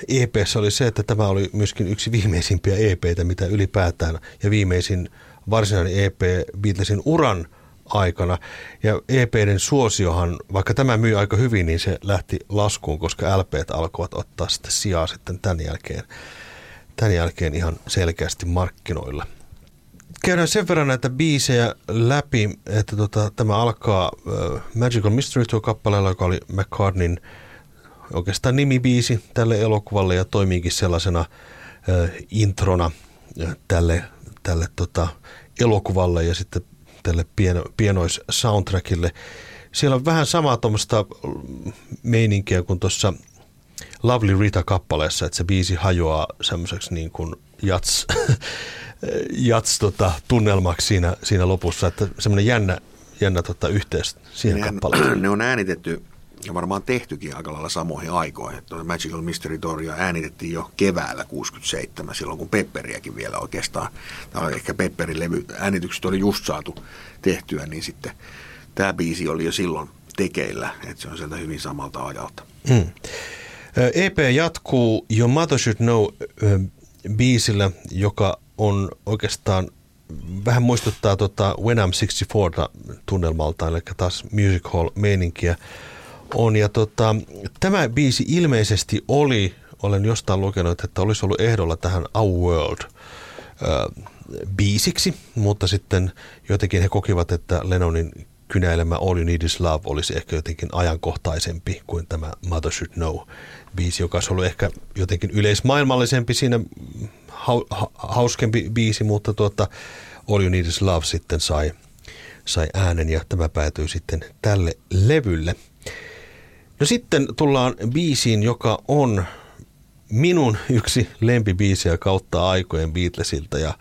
EPssä 0.08 0.60
oli 0.60 0.72
se, 0.72 0.88
että 0.88 1.04
tämä 1.04 1.28
oli 1.28 1.50
myöskin 1.54 1.88
yksi 1.88 2.12
viimeisimpiä 2.12 2.78
EPitä, 2.78 3.24
mitä 3.24 3.46
ylipäätään, 3.46 4.20
ja 4.44 4.50
viimeisin 4.50 5.10
varsinainen 5.50 6.04
EP 6.04 6.22
Beatlesin 6.60 7.02
uran 7.06 7.48
aikana. 7.86 8.38
Ja 8.84 9.02
EPiden 9.10 9.60
suosiohan, 9.60 10.38
vaikka 10.54 10.74
tämä 10.74 10.98
myy 10.98 11.20
aika 11.20 11.38
hyvin, 11.38 11.66
niin 11.66 11.80
se 11.80 11.98
lähti 12.04 12.40
laskuun, 12.50 13.00
koska 13.00 13.38
LPt 13.38 13.72
alkoivat 13.72 14.14
ottaa 14.14 14.50
sitten 14.50 14.72
sijaa 14.72 15.08
sitten 15.08 15.40
tämän 15.40 15.66
jälkeen, 15.66 16.04
tämän 16.96 17.16
jälkeen 17.16 17.56
ihan 17.56 17.76
selkeästi 17.88 18.46
markkinoilla. 18.46 19.28
Käydään 20.24 20.48
sen 20.48 20.68
verran 20.68 20.88
näitä 20.88 21.10
biisejä 21.10 21.76
läpi, 21.88 22.50
että 22.66 22.96
tota, 22.96 23.32
tämä 23.36 23.58
alkaa 23.58 24.12
uh, 24.26 24.60
Magical 24.76 25.10
Mystery 25.10 25.46
Tour 25.46 25.62
kappaleella, 25.62 26.10
joka 26.10 26.26
oli 26.26 26.40
McCartneyn 26.54 27.22
oikeastaan 28.14 28.56
nimibiisi 28.56 29.24
tälle 29.34 29.62
elokuvalle 29.62 30.16
ja 30.16 30.26
toimiikin 30.26 30.72
sellaisena 30.72 31.20
uh, 31.20 32.10
introna 32.32 32.92
tälle, 33.68 34.04
tälle 34.44 34.68
tota, 34.76 35.08
elokuvalle 35.60 36.24
ja 36.24 36.36
sitten 36.36 36.62
tälle 37.04 37.26
pieno, 37.36 37.64
pienois 37.78 38.22
soundtrackille. 38.32 39.12
Siellä 39.72 39.96
on 39.96 40.06
vähän 40.06 40.26
samaa 40.26 40.58
tuommoista 40.58 41.06
meininkiä 42.04 42.64
kuin 42.64 42.80
tuossa 42.80 43.14
Lovely 44.04 44.40
Rita-kappaleessa, 44.40 45.26
että 45.26 45.38
se 45.38 45.44
biisi 45.44 45.76
hajoaa 45.76 46.28
semmoiseksi 46.42 46.94
niin 46.94 47.12
kuin 47.12 47.36
jats, 47.62 48.08
jats 49.32 49.80
tota, 49.80 50.12
tunnelmaksi 50.28 50.88
siinä, 50.88 51.18
siinä 51.24 51.48
lopussa, 51.48 51.88
että 51.88 52.08
semmoinen 52.20 52.46
jännä, 52.46 52.78
jännä 53.22 53.44
tota, 53.44 53.68
yhteys 53.68 54.16
siihen 54.34 54.62
kappaleeseen. 54.62 55.22
Ne 55.22 55.30
on 55.30 55.42
äänitetty 55.42 56.04
ja 56.46 56.54
varmaan 56.54 56.84
tehtykin 56.84 57.36
aika 57.36 57.54
lailla 57.54 57.70
samoihin 57.70 58.12
aikoihin. 58.12 58.64
Tuo 58.66 58.84
Magical 58.84 59.22
Mystery 59.22 59.58
Toria 59.58 59.94
äänitettiin 59.94 60.54
jo 60.54 60.72
keväällä 60.78 61.26
67, 61.26 62.16
silloin 62.16 62.38
kun 62.38 62.50
Pepperiäkin 62.50 63.16
vielä 63.16 63.38
oikeastaan, 63.38 63.92
tai 64.32 64.54
ehkä 64.54 64.74
Pepperin 64.74 65.20
levy, 65.20 65.46
äänitykset 65.58 66.06
oli 66.06 66.20
just 66.20 66.46
saatu 66.46 66.76
tehtyä, 67.22 67.66
niin 67.66 67.84
sitten 67.84 68.12
tämä 68.76 68.94
biisi 68.94 69.28
oli 69.28 69.46
jo 69.46 69.52
silloin 69.52 69.90
tekeillä, 70.18 70.70
että 70.88 71.02
se 71.02 71.08
on 71.08 71.18
sieltä 71.18 71.36
hyvin 71.36 71.60
samalta 71.60 72.06
ajalta. 72.06 72.44
Mm. 72.70 72.90
EP 73.94 74.18
jatkuu 74.34 75.06
jo 75.10 75.28
Mother 75.28 75.60
Should 75.60 75.78
Know 75.78 76.06
biisillä, 77.16 77.72
joka 77.92 78.40
on 78.58 78.90
oikeastaan 79.06 79.68
vähän 80.46 80.64
muistuttaa 80.64 81.18
tota 81.18 81.56
When 81.62 81.78
I'm 81.78 81.92
64 82.32 82.68
tunnelmalta, 83.06 83.68
eli 83.68 83.80
taas 83.98 84.24
music 84.32 84.74
hall 84.74 84.90
meininkiä 84.96 85.56
on. 86.34 86.56
Ja 86.56 86.70
tota, 86.70 87.16
tämä 87.60 87.90
biisi 87.90 88.26
ilmeisesti 88.28 89.04
oli, 89.08 89.56
olen 89.84 90.06
jostain 90.06 90.42
lukenut, 90.42 90.84
että 90.84 91.02
olisi 91.02 91.26
ollut 91.26 91.42
ehdolla 91.42 91.78
tähän 91.78 92.06
Our 92.14 92.40
World 92.40 92.90
biisiksi, 94.56 95.14
mutta 95.36 95.68
sitten 95.68 96.12
jotenkin 96.50 96.82
he 96.82 96.90
kokivat, 96.90 97.32
että 97.32 97.62
Lennonin 97.64 98.12
kynäilemä 98.48 98.96
All 98.96 99.18
You 99.18 99.26
Need 99.26 99.42
Is 99.42 99.60
Love 99.60 99.84
olisi 99.86 100.18
ehkä 100.18 100.36
jotenkin 100.36 100.70
ajankohtaisempi 100.72 101.82
kuin 101.88 102.08
tämä 102.08 102.32
Mother 102.50 102.72
Should 102.72 102.94
Know 102.94 103.18
biisi, 103.78 104.04
joka 104.04 104.18
olisi 104.18 104.32
ollut 104.32 104.46
ehkä 104.46 104.70
jotenkin 104.96 105.30
yleismaailmallisempi 105.32 106.34
siinä 106.34 106.60
ha- 107.28 107.90
hauskempi 107.96 108.70
biisi, 108.74 109.04
mutta 109.04 109.34
tuota, 109.34 109.68
All 110.30 110.42
You 110.42 110.50
Need 110.50 110.66
Is 110.66 110.82
Love 110.82 111.06
sitten 111.06 111.40
sai, 111.40 111.72
sai 112.46 112.68
äänen 112.74 113.10
ja 113.10 113.22
tämä 113.30 113.50
päätyi 113.50 113.90
sitten 113.90 114.26
tälle 114.42 114.78
levylle. 114.90 115.56
No 116.80 116.86
sitten 116.86 117.28
tullaan 117.36 117.76
biisiin, 117.94 118.44
joka 118.44 118.84
on 118.88 119.26
minun 120.10 120.58
yksi 120.70 121.10
lempibiisiä 121.22 121.98
kautta 121.98 122.50
aikojen 122.50 122.94
Beatlesilta 122.94 123.60
ja 123.60 123.78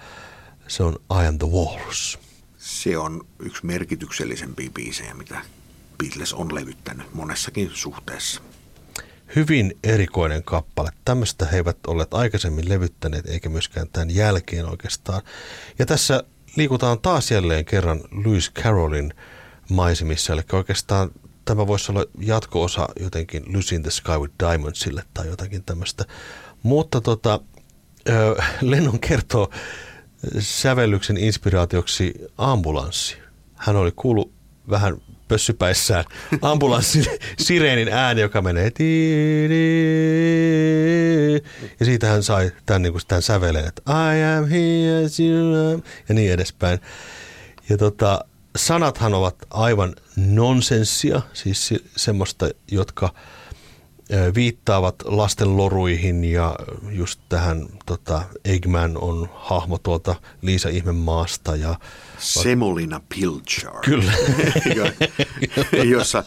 se 0.69 0.83
on 0.83 0.97
I 1.23 1.27
Am 1.27 1.39
The 1.39 1.49
Walrus. 1.49 2.19
Se 2.59 2.99
on 2.99 3.27
yksi 3.39 3.67
merkityksellisempiä 3.67 4.71
biisejä, 4.75 5.15
mitä 5.15 5.41
Beatles 5.99 6.35
on 6.35 6.55
levyttänyt 6.55 7.15
monessakin 7.15 7.71
suhteessa. 7.75 8.41
Hyvin 9.37 9.79
erikoinen 9.85 10.43
kappale. 10.43 10.91
Tämmöistä 11.05 11.47
he 11.47 11.57
eivät 11.57 11.77
olleet 11.87 12.15
aikaisemmin 12.15 12.69
levyttäneet, 12.69 13.27
eikä 13.27 13.49
myöskään 13.49 13.89
tämän 13.93 14.15
jälkeen 14.15 14.67
oikeastaan. 14.67 15.23
Ja 15.79 15.87
tässä 15.87 16.25
liikutaan 16.57 17.01
taas 17.01 17.31
jälleen 17.31 17.65
kerran 17.65 18.01
Lewis 18.25 18.53
Carrollin 18.53 19.15
maisemissa, 19.71 20.33
eli 20.33 20.43
oikeastaan 20.53 21.11
tämä 21.45 21.67
voisi 21.67 21.93
olla 21.93 22.05
jatko-osa 22.19 22.89
jotenkin 23.01 23.43
Lucy 23.55 23.75
in 23.75 23.83
the 23.83 23.91
Sky 23.91 24.19
with 24.19 24.35
Diamondsille 24.43 25.03
tai 25.15 25.27
jotakin 25.27 25.65
tämmöistä. 25.65 26.05
Mutta 26.63 27.01
tota, 27.01 27.41
Lennon 28.61 29.01
kertoo 29.01 29.51
sävellyksen 30.39 31.17
inspiraatioksi 31.17 32.15
ambulanssi. 32.39 33.17
Hän 33.55 33.77
oli 33.77 33.93
kuullut 33.97 34.33
vähän 34.71 34.97
pössypäissään 35.29 36.05
ambulanssin 36.43 37.07
sireenin 37.39 37.89
ääni, 37.89 38.21
joka 38.21 38.43
menee 38.43 38.73
ja 41.81 41.87
siitä 41.87 42.09
hän 42.09 42.23
sai 42.23 42.53
tämän, 42.67 42.83
niin 42.83 42.93
kuin, 42.93 43.03
tämän 43.09 43.23
säveleen, 43.23 43.69
että 43.69 43.83
I 43.89 44.23
am 44.39 44.49
here 44.49 45.03
you 45.19 45.71
are, 45.73 45.83
ja 46.09 46.15
niin 46.15 46.33
edespäin. 46.33 46.81
Ja 47.69 47.79
tota, 47.79 48.25
sanathan 48.57 49.15
ovat 49.15 49.37
aivan 49.51 49.95
nonsenssia, 50.17 51.23
siis 51.33 51.75
semmoista, 51.97 52.49
jotka 52.71 53.15
viittaavat 54.35 54.95
lasten 55.05 55.57
loruihin 55.57 56.25
ja 56.25 56.57
just 56.91 57.21
tähän 57.29 57.67
tota, 57.87 58.23
Eggman 58.45 58.97
on 58.97 59.29
hahmo 59.35 59.79
tuolta 59.79 60.15
Liisa 60.43 60.69
Ihmemaasta. 60.69 61.57
Ja, 61.57 61.75
Semolina 62.19 63.01
Pilchard. 63.09 63.85
Kyllä. 63.85 64.13
jossa 65.95 66.25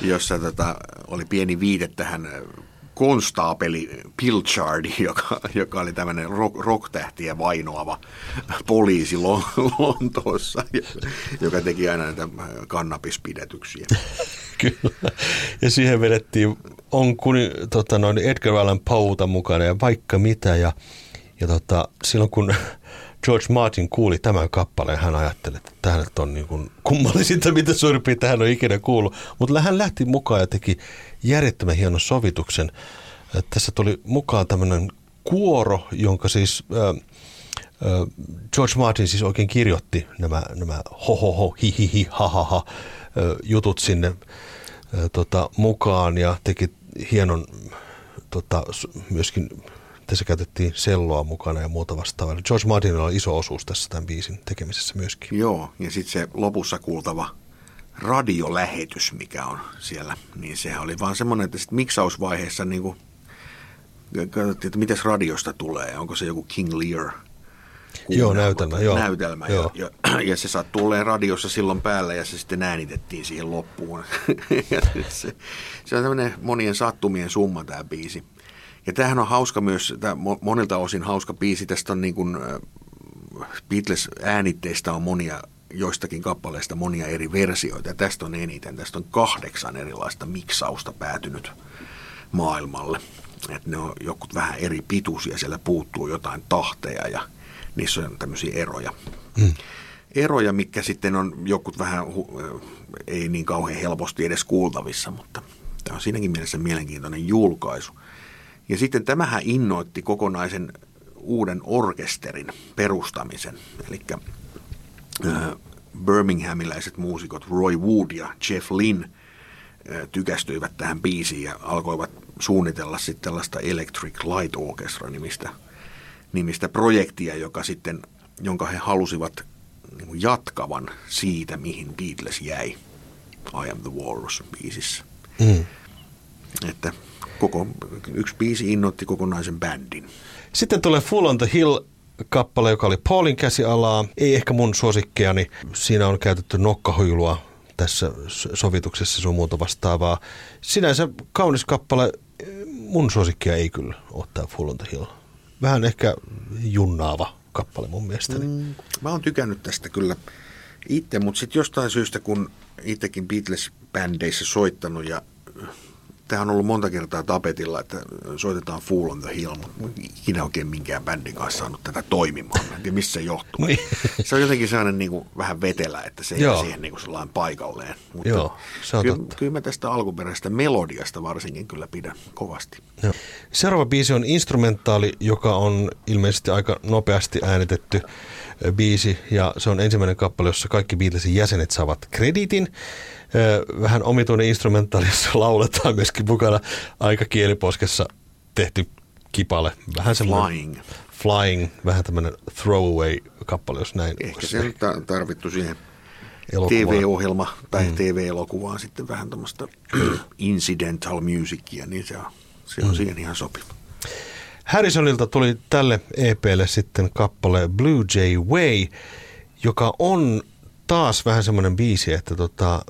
jossa 0.00 0.38
tota, 0.38 0.76
oli 1.08 1.24
pieni 1.24 1.60
viite 1.60 1.88
tähän 1.96 2.28
konstaapeli 2.98 3.90
Pilchardi, 4.16 4.94
joka, 5.08 5.40
joka 5.54 5.80
oli 5.80 5.92
tämmöinen 5.92 6.30
rock, 6.30 6.56
rock-tähtiä 6.56 7.38
vainoava 7.38 8.00
poliisi 8.66 9.16
Lontoossa, 9.78 10.64
joka 11.40 11.60
teki 11.60 11.88
aina 11.88 12.04
näitä 12.04 12.28
kannabispidätyksiä. 12.68 13.86
Kyllä. 14.58 15.12
Ja 15.62 15.70
siihen 15.70 16.00
vedettiin, 16.00 16.56
on 16.92 17.16
kun, 17.16 17.36
tota, 17.70 17.98
noin 17.98 18.18
Edgar 18.18 18.54
Allan 18.54 18.80
Pouta 18.80 19.26
mukana 19.26 19.64
ja 19.64 19.76
vaikka 19.80 20.18
mitä. 20.18 20.56
Ja, 20.56 20.72
ja 21.40 21.46
tota, 21.46 21.88
silloin 22.04 22.30
kun 22.30 22.54
George 23.24 23.46
Martin 23.50 23.88
kuuli 23.88 24.18
tämän 24.18 24.50
kappaleen, 24.50 24.98
hän 24.98 25.14
ajatteli, 25.14 25.56
että 25.56 25.72
tähän 25.82 26.06
on 26.18 26.34
niin 26.34 26.46
kuin 26.46 26.70
kummallisinta, 26.84 27.52
mitä 27.52 27.74
suurin 27.74 28.02
tähän 28.20 28.42
on 28.42 28.48
ikinä 28.48 28.78
kuullut. 28.78 29.14
Mutta 29.38 29.60
hän 29.60 29.78
lähti 29.78 30.04
mukaan 30.04 30.40
ja 30.40 30.46
teki 30.46 30.78
järjettömän 31.22 31.76
hienon 31.76 32.00
sovituksen. 32.00 32.72
Tässä 33.50 33.72
tuli 33.74 34.00
mukaan 34.04 34.46
tämmöinen 34.46 34.90
kuoro, 35.24 35.86
jonka 35.92 36.28
siis 36.28 36.64
äh, 36.72 36.88
äh, 36.88 36.96
George 38.54 38.74
Martin 38.76 39.08
siis 39.08 39.22
oikein 39.22 39.48
kirjoitti 39.48 40.06
nämä, 40.18 40.42
nämä 40.54 40.82
ho 41.08 41.16
ho 41.16 41.32
ho, 41.32 41.54
hi 41.62 41.74
hi 41.78 41.90
hi, 41.92 42.06
ha 42.10 42.28
ha 42.28 42.44
ha 42.44 42.64
äh, 42.66 43.36
jutut 43.42 43.78
sinne 43.78 44.06
äh, 44.06 44.14
tota, 45.12 45.50
mukaan 45.56 46.18
ja 46.18 46.36
teki 46.44 46.70
hienon 47.12 47.46
tota, 48.30 48.62
myöskin 49.10 49.48
tässä 50.08 50.24
käytettiin 50.24 50.72
selloa 50.74 51.24
mukana 51.24 51.60
ja 51.60 51.68
muuta 51.68 51.96
vastaavaa. 51.96 52.36
George 52.44 52.66
Martinilla 52.66 53.04
oli 53.04 53.16
iso 53.16 53.38
osuus 53.38 53.66
tässä 53.66 53.88
tämän 53.88 54.06
biisin 54.06 54.40
tekemisessä 54.44 54.94
myöskin. 54.96 55.38
Joo, 55.38 55.72
ja 55.78 55.90
sitten 55.90 56.12
se 56.12 56.28
lopussa 56.34 56.78
kuultava 56.78 57.30
radiolähetys, 57.98 59.12
mikä 59.12 59.46
on 59.46 59.58
siellä, 59.78 60.16
niin 60.36 60.56
sehän 60.56 60.82
oli 60.82 60.98
vaan 60.98 61.16
semmoinen, 61.16 61.44
että 61.44 61.58
sitten 61.58 61.76
miksausvaiheessa 61.76 62.64
niin 62.64 62.82
kuin 62.82 62.96
katsottiin, 64.30 64.68
että 64.68 64.78
mitäs 64.78 65.04
radiosta 65.04 65.52
tulee, 65.52 65.98
onko 65.98 66.16
se 66.16 66.24
joku 66.24 66.42
King 66.42 66.72
Lear 66.72 67.10
Joo, 68.08 68.32
näytelmä. 68.32 68.80
Joo. 68.80 68.98
näytelmä 68.98 69.46
joo. 69.46 69.72
Ja, 69.74 69.90
ja, 70.04 70.20
ja 70.30 70.36
se 70.36 70.48
sattui 70.48 70.82
olemaan 70.82 71.06
radiossa 71.06 71.48
silloin 71.48 71.80
päällä 71.80 72.14
ja 72.14 72.24
se 72.24 72.38
sitten 72.38 72.62
äänitettiin 72.62 73.24
siihen 73.24 73.50
loppuun. 73.50 74.04
se, 75.08 75.36
se 75.84 75.96
on 75.96 76.02
tämmöinen 76.02 76.34
monien 76.42 76.74
sattumien 76.74 77.30
summa 77.30 77.64
tämä 77.64 77.84
biisi. 77.84 78.24
Ja 78.88 78.92
tämähän 78.92 79.18
on 79.18 79.28
hauska 79.28 79.60
myös, 79.60 79.94
tämä 80.00 80.16
monilta 80.40 80.76
osin 80.76 81.02
hauska 81.02 81.34
biisi. 81.34 81.66
Tästä 81.66 81.92
on 81.92 82.00
niin 82.00 82.14
kuin, 82.14 82.36
Beatles-äänitteistä 83.68 84.92
on 84.92 85.02
monia 85.02 85.42
joistakin 85.74 86.22
kappaleista 86.22 86.74
monia 86.74 87.06
eri 87.06 87.32
versioita. 87.32 87.88
Ja 87.88 87.94
tästä 87.94 88.26
on 88.26 88.34
eniten. 88.34 88.76
Tästä 88.76 88.98
on 88.98 89.04
kahdeksan 89.10 89.76
erilaista 89.76 90.26
miksausta 90.26 90.92
päätynyt 90.92 91.52
maailmalle. 92.32 93.00
Et 93.48 93.66
ne 93.66 93.76
on 93.76 93.92
jokut 94.00 94.34
vähän 94.34 94.58
eri 94.58 94.82
pituisia, 94.88 95.38
siellä 95.38 95.58
puuttuu 95.58 96.08
jotain 96.08 96.42
tahteja 96.48 97.08
ja 97.08 97.20
niissä 97.76 98.00
on 98.00 98.18
tämmöisiä 98.18 98.54
eroja. 98.54 98.92
Mm. 99.36 99.54
Eroja, 100.14 100.52
mikä 100.52 100.82
sitten 100.82 101.16
on 101.16 101.34
jokut 101.44 101.78
vähän, 101.78 102.04
ei 103.06 103.28
niin 103.28 103.44
kauhean 103.44 103.80
helposti 103.80 104.24
edes 104.24 104.44
kuultavissa, 104.44 105.10
mutta 105.10 105.42
tämä 105.84 105.94
on 105.94 106.00
siinäkin 106.00 106.30
mielessä 106.30 106.58
mielenkiintoinen 106.58 107.28
julkaisu. 107.28 107.92
Ja 108.68 108.78
sitten 108.78 109.04
tämähän 109.04 109.42
innoitti 109.44 110.02
kokonaisen 110.02 110.72
uuden 111.16 111.60
orkesterin 111.64 112.46
perustamisen. 112.76 113.58
Eli 113.88 114.00
Birminghamiläiset 116.04 116.96
muusikot 116.96 117.46
Roy 117.50 117.76
Wood 117.76 118.10
ja 118.10 118.34
Jeff 118.50 118.70
Lynn 118.70 119.04
tykästyivät 120.12 120.76
tähän 120.76 121.00
biisiin 121.00 121.42
ja 121.42 121.56
alkoivat 121.62 122.10
suunnitella 122.38 122.98
sitten 122.98 123.22
tällaista 123.22 123.60
Electric 123.60 124.24
Light 124.24 124.56
Orchestra 124.56 125.10
nimistä, 125.10 125.50
nimistä 126.32 126.68
projektia, 126.68 127.36
joka 127.36 127.62
sitten, 127.62 128.02
jonka 128.40 128.66
he 128.66 128.76
halusivat 128.76 129.44
niin 129.98 130.22
jatkavan 130.22 130.90
siitä, 131.08 131.56
mihin 131.56 131.94
Beatles 131.94 132.40
jäi 132.40 132.76
I 133.66 133.70
Am 133.70 133.78
The 133.78 133.90
Walrus 133.90 134.44
biisissä. 134.52 135.04
Mm. 135.40 135.64
Että 136.68 136.92
koko, 137.38 137.66
yksi 138.14 138.34
biisi 138.38 138.72
innoitti 138.72 139.06
kokonaisen 139.06 139.60
bändin. 139.60 140.06
Sitten 140.52 140.80
tulee 140.80 141.00
Full 141.00 141.26
on 141.26 141.38
the 141.38 141.50
Hill 141.52 141.78
kappale, 142.28 142.70
joka 142.70 142.86
oli 142.86 142.96
Paulin 143.08 143.36
käsialaa. 143.36 144.04
Ei 144.16 144.34
ehkä 144.34 144.52
mun 144.52 144.74
suosikkeani. 144.74 145.46
Siinä 145.74 146.08
on 146.08 146.18
käytetty 146.18 146.58
nokkahuilua 146.58 147.42
tässä 147.76 148.12
sovituksessa 148.54 149.20
sun 149.20 149.34
muuta 149.34 149.58
vastaavaa. 149.58 150.20
Sinänsä 150.60 151.08
kaunis 151.32 151.64
kappale. 151.64 152.12
Mun 152.66 153.10
suosikkia 153.10 153.56
ei 153.56 153.70
kyllä 153.70 153.94
ottaa 154.12 154.46
Full 154.46 154.68
on 154.68 154.78
the 154.78 154.88
Hill. 154.92 155.04
Vähän 155.62 155.84
ehkä 155.84 156.14
junnaava 156.62 157.34
kappale 157.52 157.88
mun 157.88 158.06
mielestäni. 158.06 158.46
Mm, 158.46 158.74
mä 159.00 159.10
oon 159.10 159.22
tykännyt 159.22 159.62
tästä 159.62 159.88
kyllä 159.88 160.16
itse, 160.88 161.18
mutta 161.18 161.38
sitten 161.38 161.60
jostain 161.60 161.90
syystä, 161.90 162.20
kun 162.20 162.50
itsekin 162.82 163.28
Beatles-bändeissä 163.28 164.44
soittanut 164.44 165.08
ja 165.08 165.22
Tämä 166.28 166.42
on 166.42 166.50
ollut 166.50 166.66
monta 166.66 166.90
kertaa 166.90 167.22
tapetilla, 167.22 167.80
että 167.80 167.96
soitetaan 168.36 168.80
Fool 168.80 169.10
on 169.10 169.20
the 169.20 169.36
Hill, 169.36 169.54
mutta 169.80 170.00
ikinä 170.20 170.44
oikein 170.44 170.66
minkään 170.66 171.04
bändin 171.04 171.34
kanssa 171.34 171.58
saanut 171.58 171.80
tätä 171.84 172.02
toimimaan. 172.10 172.64
En 172.64 172.82
tiedä, 172.82 172.94
missä 172.94 173.12
se 173.12 173.20
johtuu. 173.20 173.48
Niin. 173.66 173.78
Se 174.24 174.34
on 174.34 174.40
jotenkin 174.40 174.68
sellainen 174.68 174.98
niin 174.98 175.10
kuin 175.10 175.26
vähän 175.38 175.60
vetelä, 175.60 176.02
että 176.02 176.22
se 176.24 176.34
ei 176.34 176.40
Joo. 176.40 176.60
siihen 176.60 176.82
niin 176.82 176.92
kuin 176.92 177.00
sellainen 177.00 177.34
paikalleen. 177.34 177.94
Mutta 178.12 178.28
Joo, 178.28 178.56
se 178.82 178.96
on 178.96 179.02
kyllä, 179.02 179.16
totta. 179.16 179.36
kyllä 179.36 179.52
mä 179.52 179.60
tästä 179.60 179.90
alkuperäisestä 179.92 180.50
melodiasta 180.50 181.22
varsinkin 181.22 181.66
kyllä 181.66 181.88
pidän 181.90 182.14
kovasti. 182.34 182.78
Joo. 183.02 183.12
Seuraava 183.52 183.86
biisi 183.86 184.12
on 184.12 184.24
instrumentaali, 184.24 185.12
joka 185.20 185.56
on 185.56 185.90
ilmeisesti 186.06 186.50
aika 186.50 186.80
nopeasti 186.82 187.40
äänitetty 187.42 188.00
biisi 188.72 189.18
ja 189.30 189.54
se 189.56 189.70
on 189.70 189.80
ensimmäinen 189.80 190.16
kappale, 190.16 190.48
jossa 190.48 190.68
kaikki 190.68 190.96
Beatlesin 190.96 191.34
jäsenet 191.34 191.70
saavat 191.70 192.08
kreditin 192.10 192.72
vähän 193.80 194.02
omituinen 194.02 194.46
instrumentaali, 194.46 195.06
jossa 195.12 195.30
lauletaan 195.34 195.94
myöskin 195.94 196.26
mukana 196.28 196.60
aika 197.00 197.24
kieliposkessa 197.24 198.08
tehty 198.54 198.88
kipale. 199.32 199.72
Vähän 199.96 200.14
Flying. 200.14 200.76
Flying, 201.10 201.68
vähän 201.84 202.04
tämmöinen 202.04 202.32
throwaway-kappale, 202.54 203.78
jos 203.78 203.94
näin. 203.94 204.16
Ehkä 204.20 204.46
se 204.46 204.74
on 204.96 205.06
tarvittu 205.06 205.50
siihen 205.50 205.76
TV-ohjelma 206.68 207.54
tai 207.70 207.84
mm. 207.84 207.94
TV-elokuvaan 207.94 208.78
sitten 208.78 209.08
vähän 209.08 209.30
tämmöistä 209.30 209.66
incidental 210.38 211.20
musicia, 211.20 211.86
niin 211.86 212.06
se 212.06 212.16
on, 212.16 212.24
se 212.64 212.80
on 212.82 212.88
mm. 212.88 212.94
siihen 212.94 213.18
ihan 213.18 213.36
sopiva. 213.36 213.74
Harrisonilta 214.68 215.26
tuli 215.26 215.58
tälle 215.70 216.00
EPlle 216.16 216.66
sitten 216.66 217.10
kappale 217.14 217.68
Blue 217.68 218.04
Jay 218.14 218.36
Way, 218.36 218.86
joka 219.64 219.94
on 219.98 220.42
taas 220.86 221.26
vähän 221.26 221.44
semmoinen 221.44 221.76
biisi, 221.76 222.12
että 222.12 222.34
tota, 222.34 222.82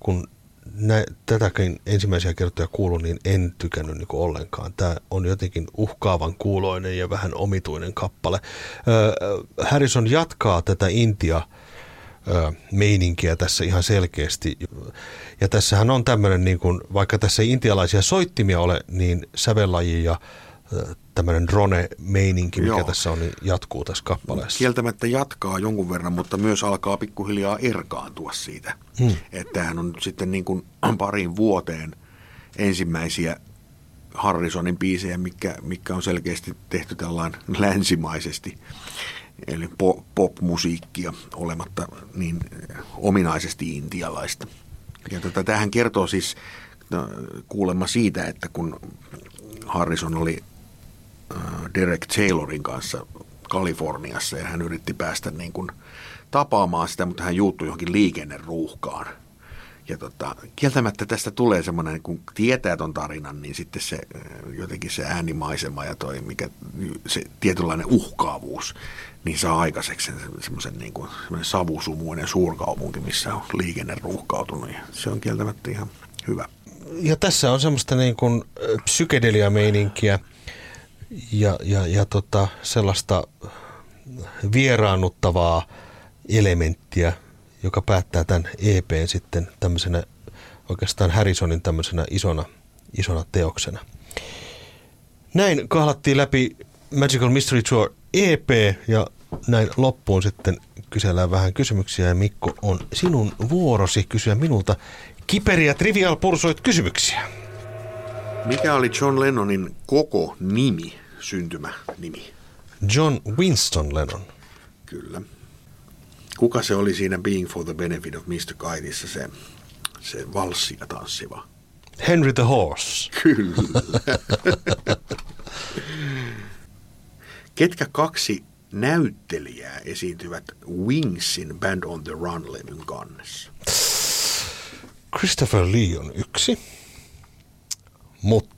kun 0.00 0.28
nä, 0.74 1.04
tätäkin 1.26 1.80
ensimmäisiä 1.86 2.34
kertoja 2.34 2.68
kuulun, 2.68 3.02
niin 3.02 3.18
en 3.24 3.54
tykännyt 3.58 3.98
niin 3.98 4.06
ollenkaan. 4.12 4.72
Tämä 4.72 4.96
on 5.10 5.26
jotenkin 5.26 5.66
uhkaavan 5.76 6.34
kuuloinen 6.34 6.98
ja 6.98 7.10
vähän 7.10 7.34
omituinen 7.34 7.94
kappale. 7.94 8.40
Äh, 8.42 9.66
Harrison 9.70 10.10
jatkaa 10.10 10.62
tätä 10.62 10.86
Intia 10.88 11.42
meininkiä 12.72 13.36
tässä 13.36 13.64
ihan 13.64 13.82
selkeästi. 13.82 14.58
Ja 15.40 15.48
tässähän 15.48 15.90
on 15.90 16.04
tämmöinen, 16.04 16.44
niin 16.44 16.58
kuin, 16.58 16.80
vaikka 16.92 17.18
tässä 17.18 17.42
ei 17.42 17.50
intialaisia 17.50 18.02
soittimia 18.02 18.60
ole, 18.60 18.80
niin 18.88 19.26
sävellaji 19.34 20.04
ja 20.04 20.20
tämmöinen 21.14 21.46
drone-meininki, 21.46 22.60
mikä 22.60 22.72
Joo. 22.72 22.84
tässä 22.84 23.10
on, 23.10 23.18
niin 23.18 23.32
jatkuu 23.42 23.84
tässä 23.84 24.04
kappaleessa. 24.04 24.58
Kieltämättä 24.58 25.06
jatkaa 25.06 25.58
jonkun 25.58 25.90
verran, 25.90 26.12
mutta 26.12 26.36
myös 26.36 26.64
alkaa 26.64 26.96
pikkuhiljaa 26.96 27.58
erkaantua 27.58 28.32
siitä. 28.32 28.74
Hmm. 28.98 29.16
Että 29.32 29.52
tämähän 29.52 29.78
on 29.78 29.94
sitten 30.00 30.30
niin 30.30 30.44
kuin 30.44 30.64
parin 30.98 31.36
vuoteen 31.36 31.96
ensimmäisiä 32.58 33.36
Harrisonin 34.14 34.78
biisejä, 34.78 35.18
mikä, 35.18 35.56
mikä 35.62 35.94
on 35.94 36.02
selkeästi 36.02 36.56
tehty 36.68 36.94
tällainen 36.94 37.40
länsimaisesti, 37.58 38.58
eli 39.46 39.68
pop-musiikkia 40.14 41.12
olematta 41.34 41.88
niin 42.14 42.40
ominaisesti 42.96 43.76
intialaista. 43.76 44.46
Ja 45.10 45.20
tota, 45.20 45.44
tähän 45.44 45.70
kertoo 45.70 46.06
siis 46.06 46.36
no, 46.90 47.08
kuulemma 47.48 47.86
siitä, 47.86 48.24
että 48.24 48.48
kun 48.48 48.80
Harrison 49.66 50.14
oli 50.14 50.42
Derek 51.74 52.06
Taylorin 52.06 52.62
kanssa 52.62 53.06
Kaliforniassa 53.50 54.38
ja 54.38 54.44
hän 54.44 54.62
yritti 54.62 54.94
päästä 54.94 55.30
niin 55.30 55.52
kuin 55.52 55.68
tapaamaan 56.30 56.88
sitä, 56.88 57.06
mutta 57.06 57.22
hän 57.22 57.36
juuttui 57.36 57.66
johonkin 57.66 57.92
liikenneruuhkaan. 57.92 59.06
Ja 59.88 59.98
tota, 59.98 60.36
kieltämättä 60.56 61.06
tästä 61.06 61.30
tulee 61.30 61.62
semmoinen, 61.62 62.02
kun 62.02 62.20
tietää 62.34 62.76
ton 62.76 62.94
tarinan, 62.94 63.42
niin 63.42 63.54
sitten 63.54 63.82
se 63.82 63.98
äh, 64.16 64.22
jotenkin 64.58 64.90
se 64.90 65.04
äänimaisema 65.04 65.84
ja 65.84 65.94
toi, 65.94 66.20
mikä, 66.20 66.48
se 67.06 67.22
tietynlainen 67.40 67.86
uhkaavuus, 67.86 68.74
niin 69.24 69.38
saa 69.38 69.60
aikaiseksi 69.60 70.12
semmoisen 70.40 70.78
niin 70.78 70.92
kuin, 70.92 71.08
savusumuinen 71.42 72.28
suurkaupunki, 72.28 73.00
missä 73.00 73.34
on 73.34 73.42
liikenne 73.58 73.94
ruuhkautunut. 74.02 74.70
Ja 74.70 74.78
se 74.92 75.10
on 75.10 75.20
kieltämättä 75.20 75.70
ihan 75.70 75.90
hyvä. 76.28 76.48
Ja 77.00 77.16
tässä 77.16 77.52
on 77.52 77.60
semmoista 77.60 77.96
niin 77.96 78.16
kuin 78.16 78.44
äh, 78.62 78.84
psykedelia-meininkiä 78.84 80.18
ja, 81.32 81.58
ja, 81.62 81.86
ja 81.86 82.04
tota, 82.04 82.48
sellaista 82.62 83.24
vieraannuttavaa 84.52 85.66
elementtiä, 86.28 87.12
joka 87.62 87.82
päättää 87.82 88.24
tämän 88.24 88.48
EPn 88.58 89.06
sitten 89.06 89.48
tämmöisenä 89.60 90.02
oikeastaan 90.68 91.10
Harrisonin 91.10 91.62
tämmöisenä 91.62 92.04
isona, 92.10 92.44
isona 92.98 93.24
teoksena. 93.32 93.80
Näin 95.34 95.68
kahlattiin 95.68 96.16
läpi 96.16 96.56
Magical 96.96 97.28
Mystery 97.28 97.62
Tour 97.62 97.92
EP 98.14 98.50
ja 98.88 99.06
näin 99.46 99.70
loppuun 99.76 100.22
sitten 100.22 100.56
kysellään 100.90 101.30
vähän 101.30 101.52
kysymyksiä 101.52 102.08
ja 102.08 102.14
Mikko 102.14 102.54
on 102.62 102.80
sinun 102.92 103.32
vuorosi 103.48 104.04
kysyä 104.08 104.34
minulta 104.34 104.76
kiperiä 105.26 105.74
trivial 105.74 106.16
pursoit 106.16 106.60
kysymyksiä. 106.60 107.20
Mikä 108.44 108.74
oli 108.74 108.90
John 109.00 109.20
Lennonin 109.20 109.76
koko 109.86 110.36
nimi? 110.40 111.01
Syntymänimi? 111.22 112.34
John 112.94 113.18
Winston 113.38 113.94
Lennon. 113.94 114.22
Kyllä. 114.86 115.22
Kuka 116.38 116.62
se 116.62 116.74
oli 116.74 116.94
siinä 116.94 117.18
Being 117.18 117.48
for 117.48 117.64
the 117.64 117.74
Benefit 117.74 118.14
of 118.14 118.26
Mr. 118.26 118.54
Kaitissa 118.56 119.08
se, 119.08 119.30
se 120.00 120.32
valssi 120.32 120.76
ja 120.80 120.86
tanssiva? 120.86 121.48
Henry 122.08 122.32
the 122.32 122.42
Horse. 122.42 123.10
Kyllä. 123.22 123.54
Ketkä 127.54 127.86
kaksi 127.92 128.44
näyttelijää 128.72 129.78
esiintyvät 129.84 130.44
Wingsin 130.86 131.60
Band 131.60 131.84
on 131.84 132.04
the 132.04 132.12
Run-levyn 132.12 132.84
kannessa? 132.84 133.50
Christopher 135.18 135.64
Lee 135.72 135.98
on 135.98 136.12
yksi, 136.14 136.58
mutta 138.22 138.51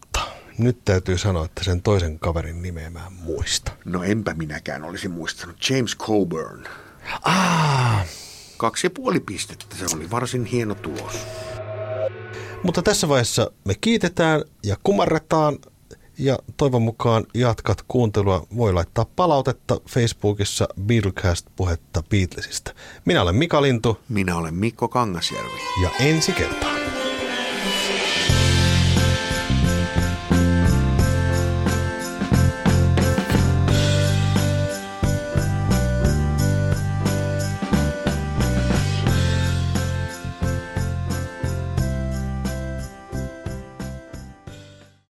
nyt 0.59 0.79
täytyy 0.85 1.19
sanoa, 1.19 1.45
että 1.45 1.65
sen 1.65 1.83
toisen 1.83 2.19
kaverin 2.19 2.63
nimeä 2.63 2.91
mä 2.91 3.07
en 3.07 3.13
muista. 3.13 3.73
No 3.85 4.03
enpä 4.03 4.35
minäkään 4.35 4.85
olisi 4.85 5.09
muistanut. 5.09 5.57
James 5.71 5.97
Coburn. 5.97 6.67
Ah, 7.23 8.07
Kaksi 8.57 8.87
ja 8.87 8.91
puoli 8.91 9.21
pistettä, 9.21 9.77
se 9.77 9.97
oli 9.97 10.11
varsin 10.11 10.45
hieno 10.45 10.75
tulos. 10.75 11.27
mutta 12.63 12.83
tässä 12.83 13.09
vaiheessa 13.09 13.51
me 13.65 13.75
kiitetään 13.81 14.43
ja 14.63 14.77
kumarretaan 14.83 15.59
ja 16.19 16.39
toivon 16.57 16.83
mukaan 16.83 17.25
jatkat 17.35 17.83
kuuntelua. 17.89 18.47
Voi 18.57 18.73
laittaa 18.73 19.05
palautetta 19.17 19.81
Facebookissa 19.89 20.69
Beatlecast-puhetta 20.81 22.03
Beatlesista. 22.11 22.75
Minä 23.05 23.23
olen 23.23 23.35
Mika 23.37 23.63
Lintu 23.63 23.99
Minä 24.09 24.37
olen 24.37 24.55
Mikko 24.55 24.89
Kangasjärvi. 24.89 25.61
ja 25.83 25.91
ensi 26.01 26.33
kertaan. 26.33 26.75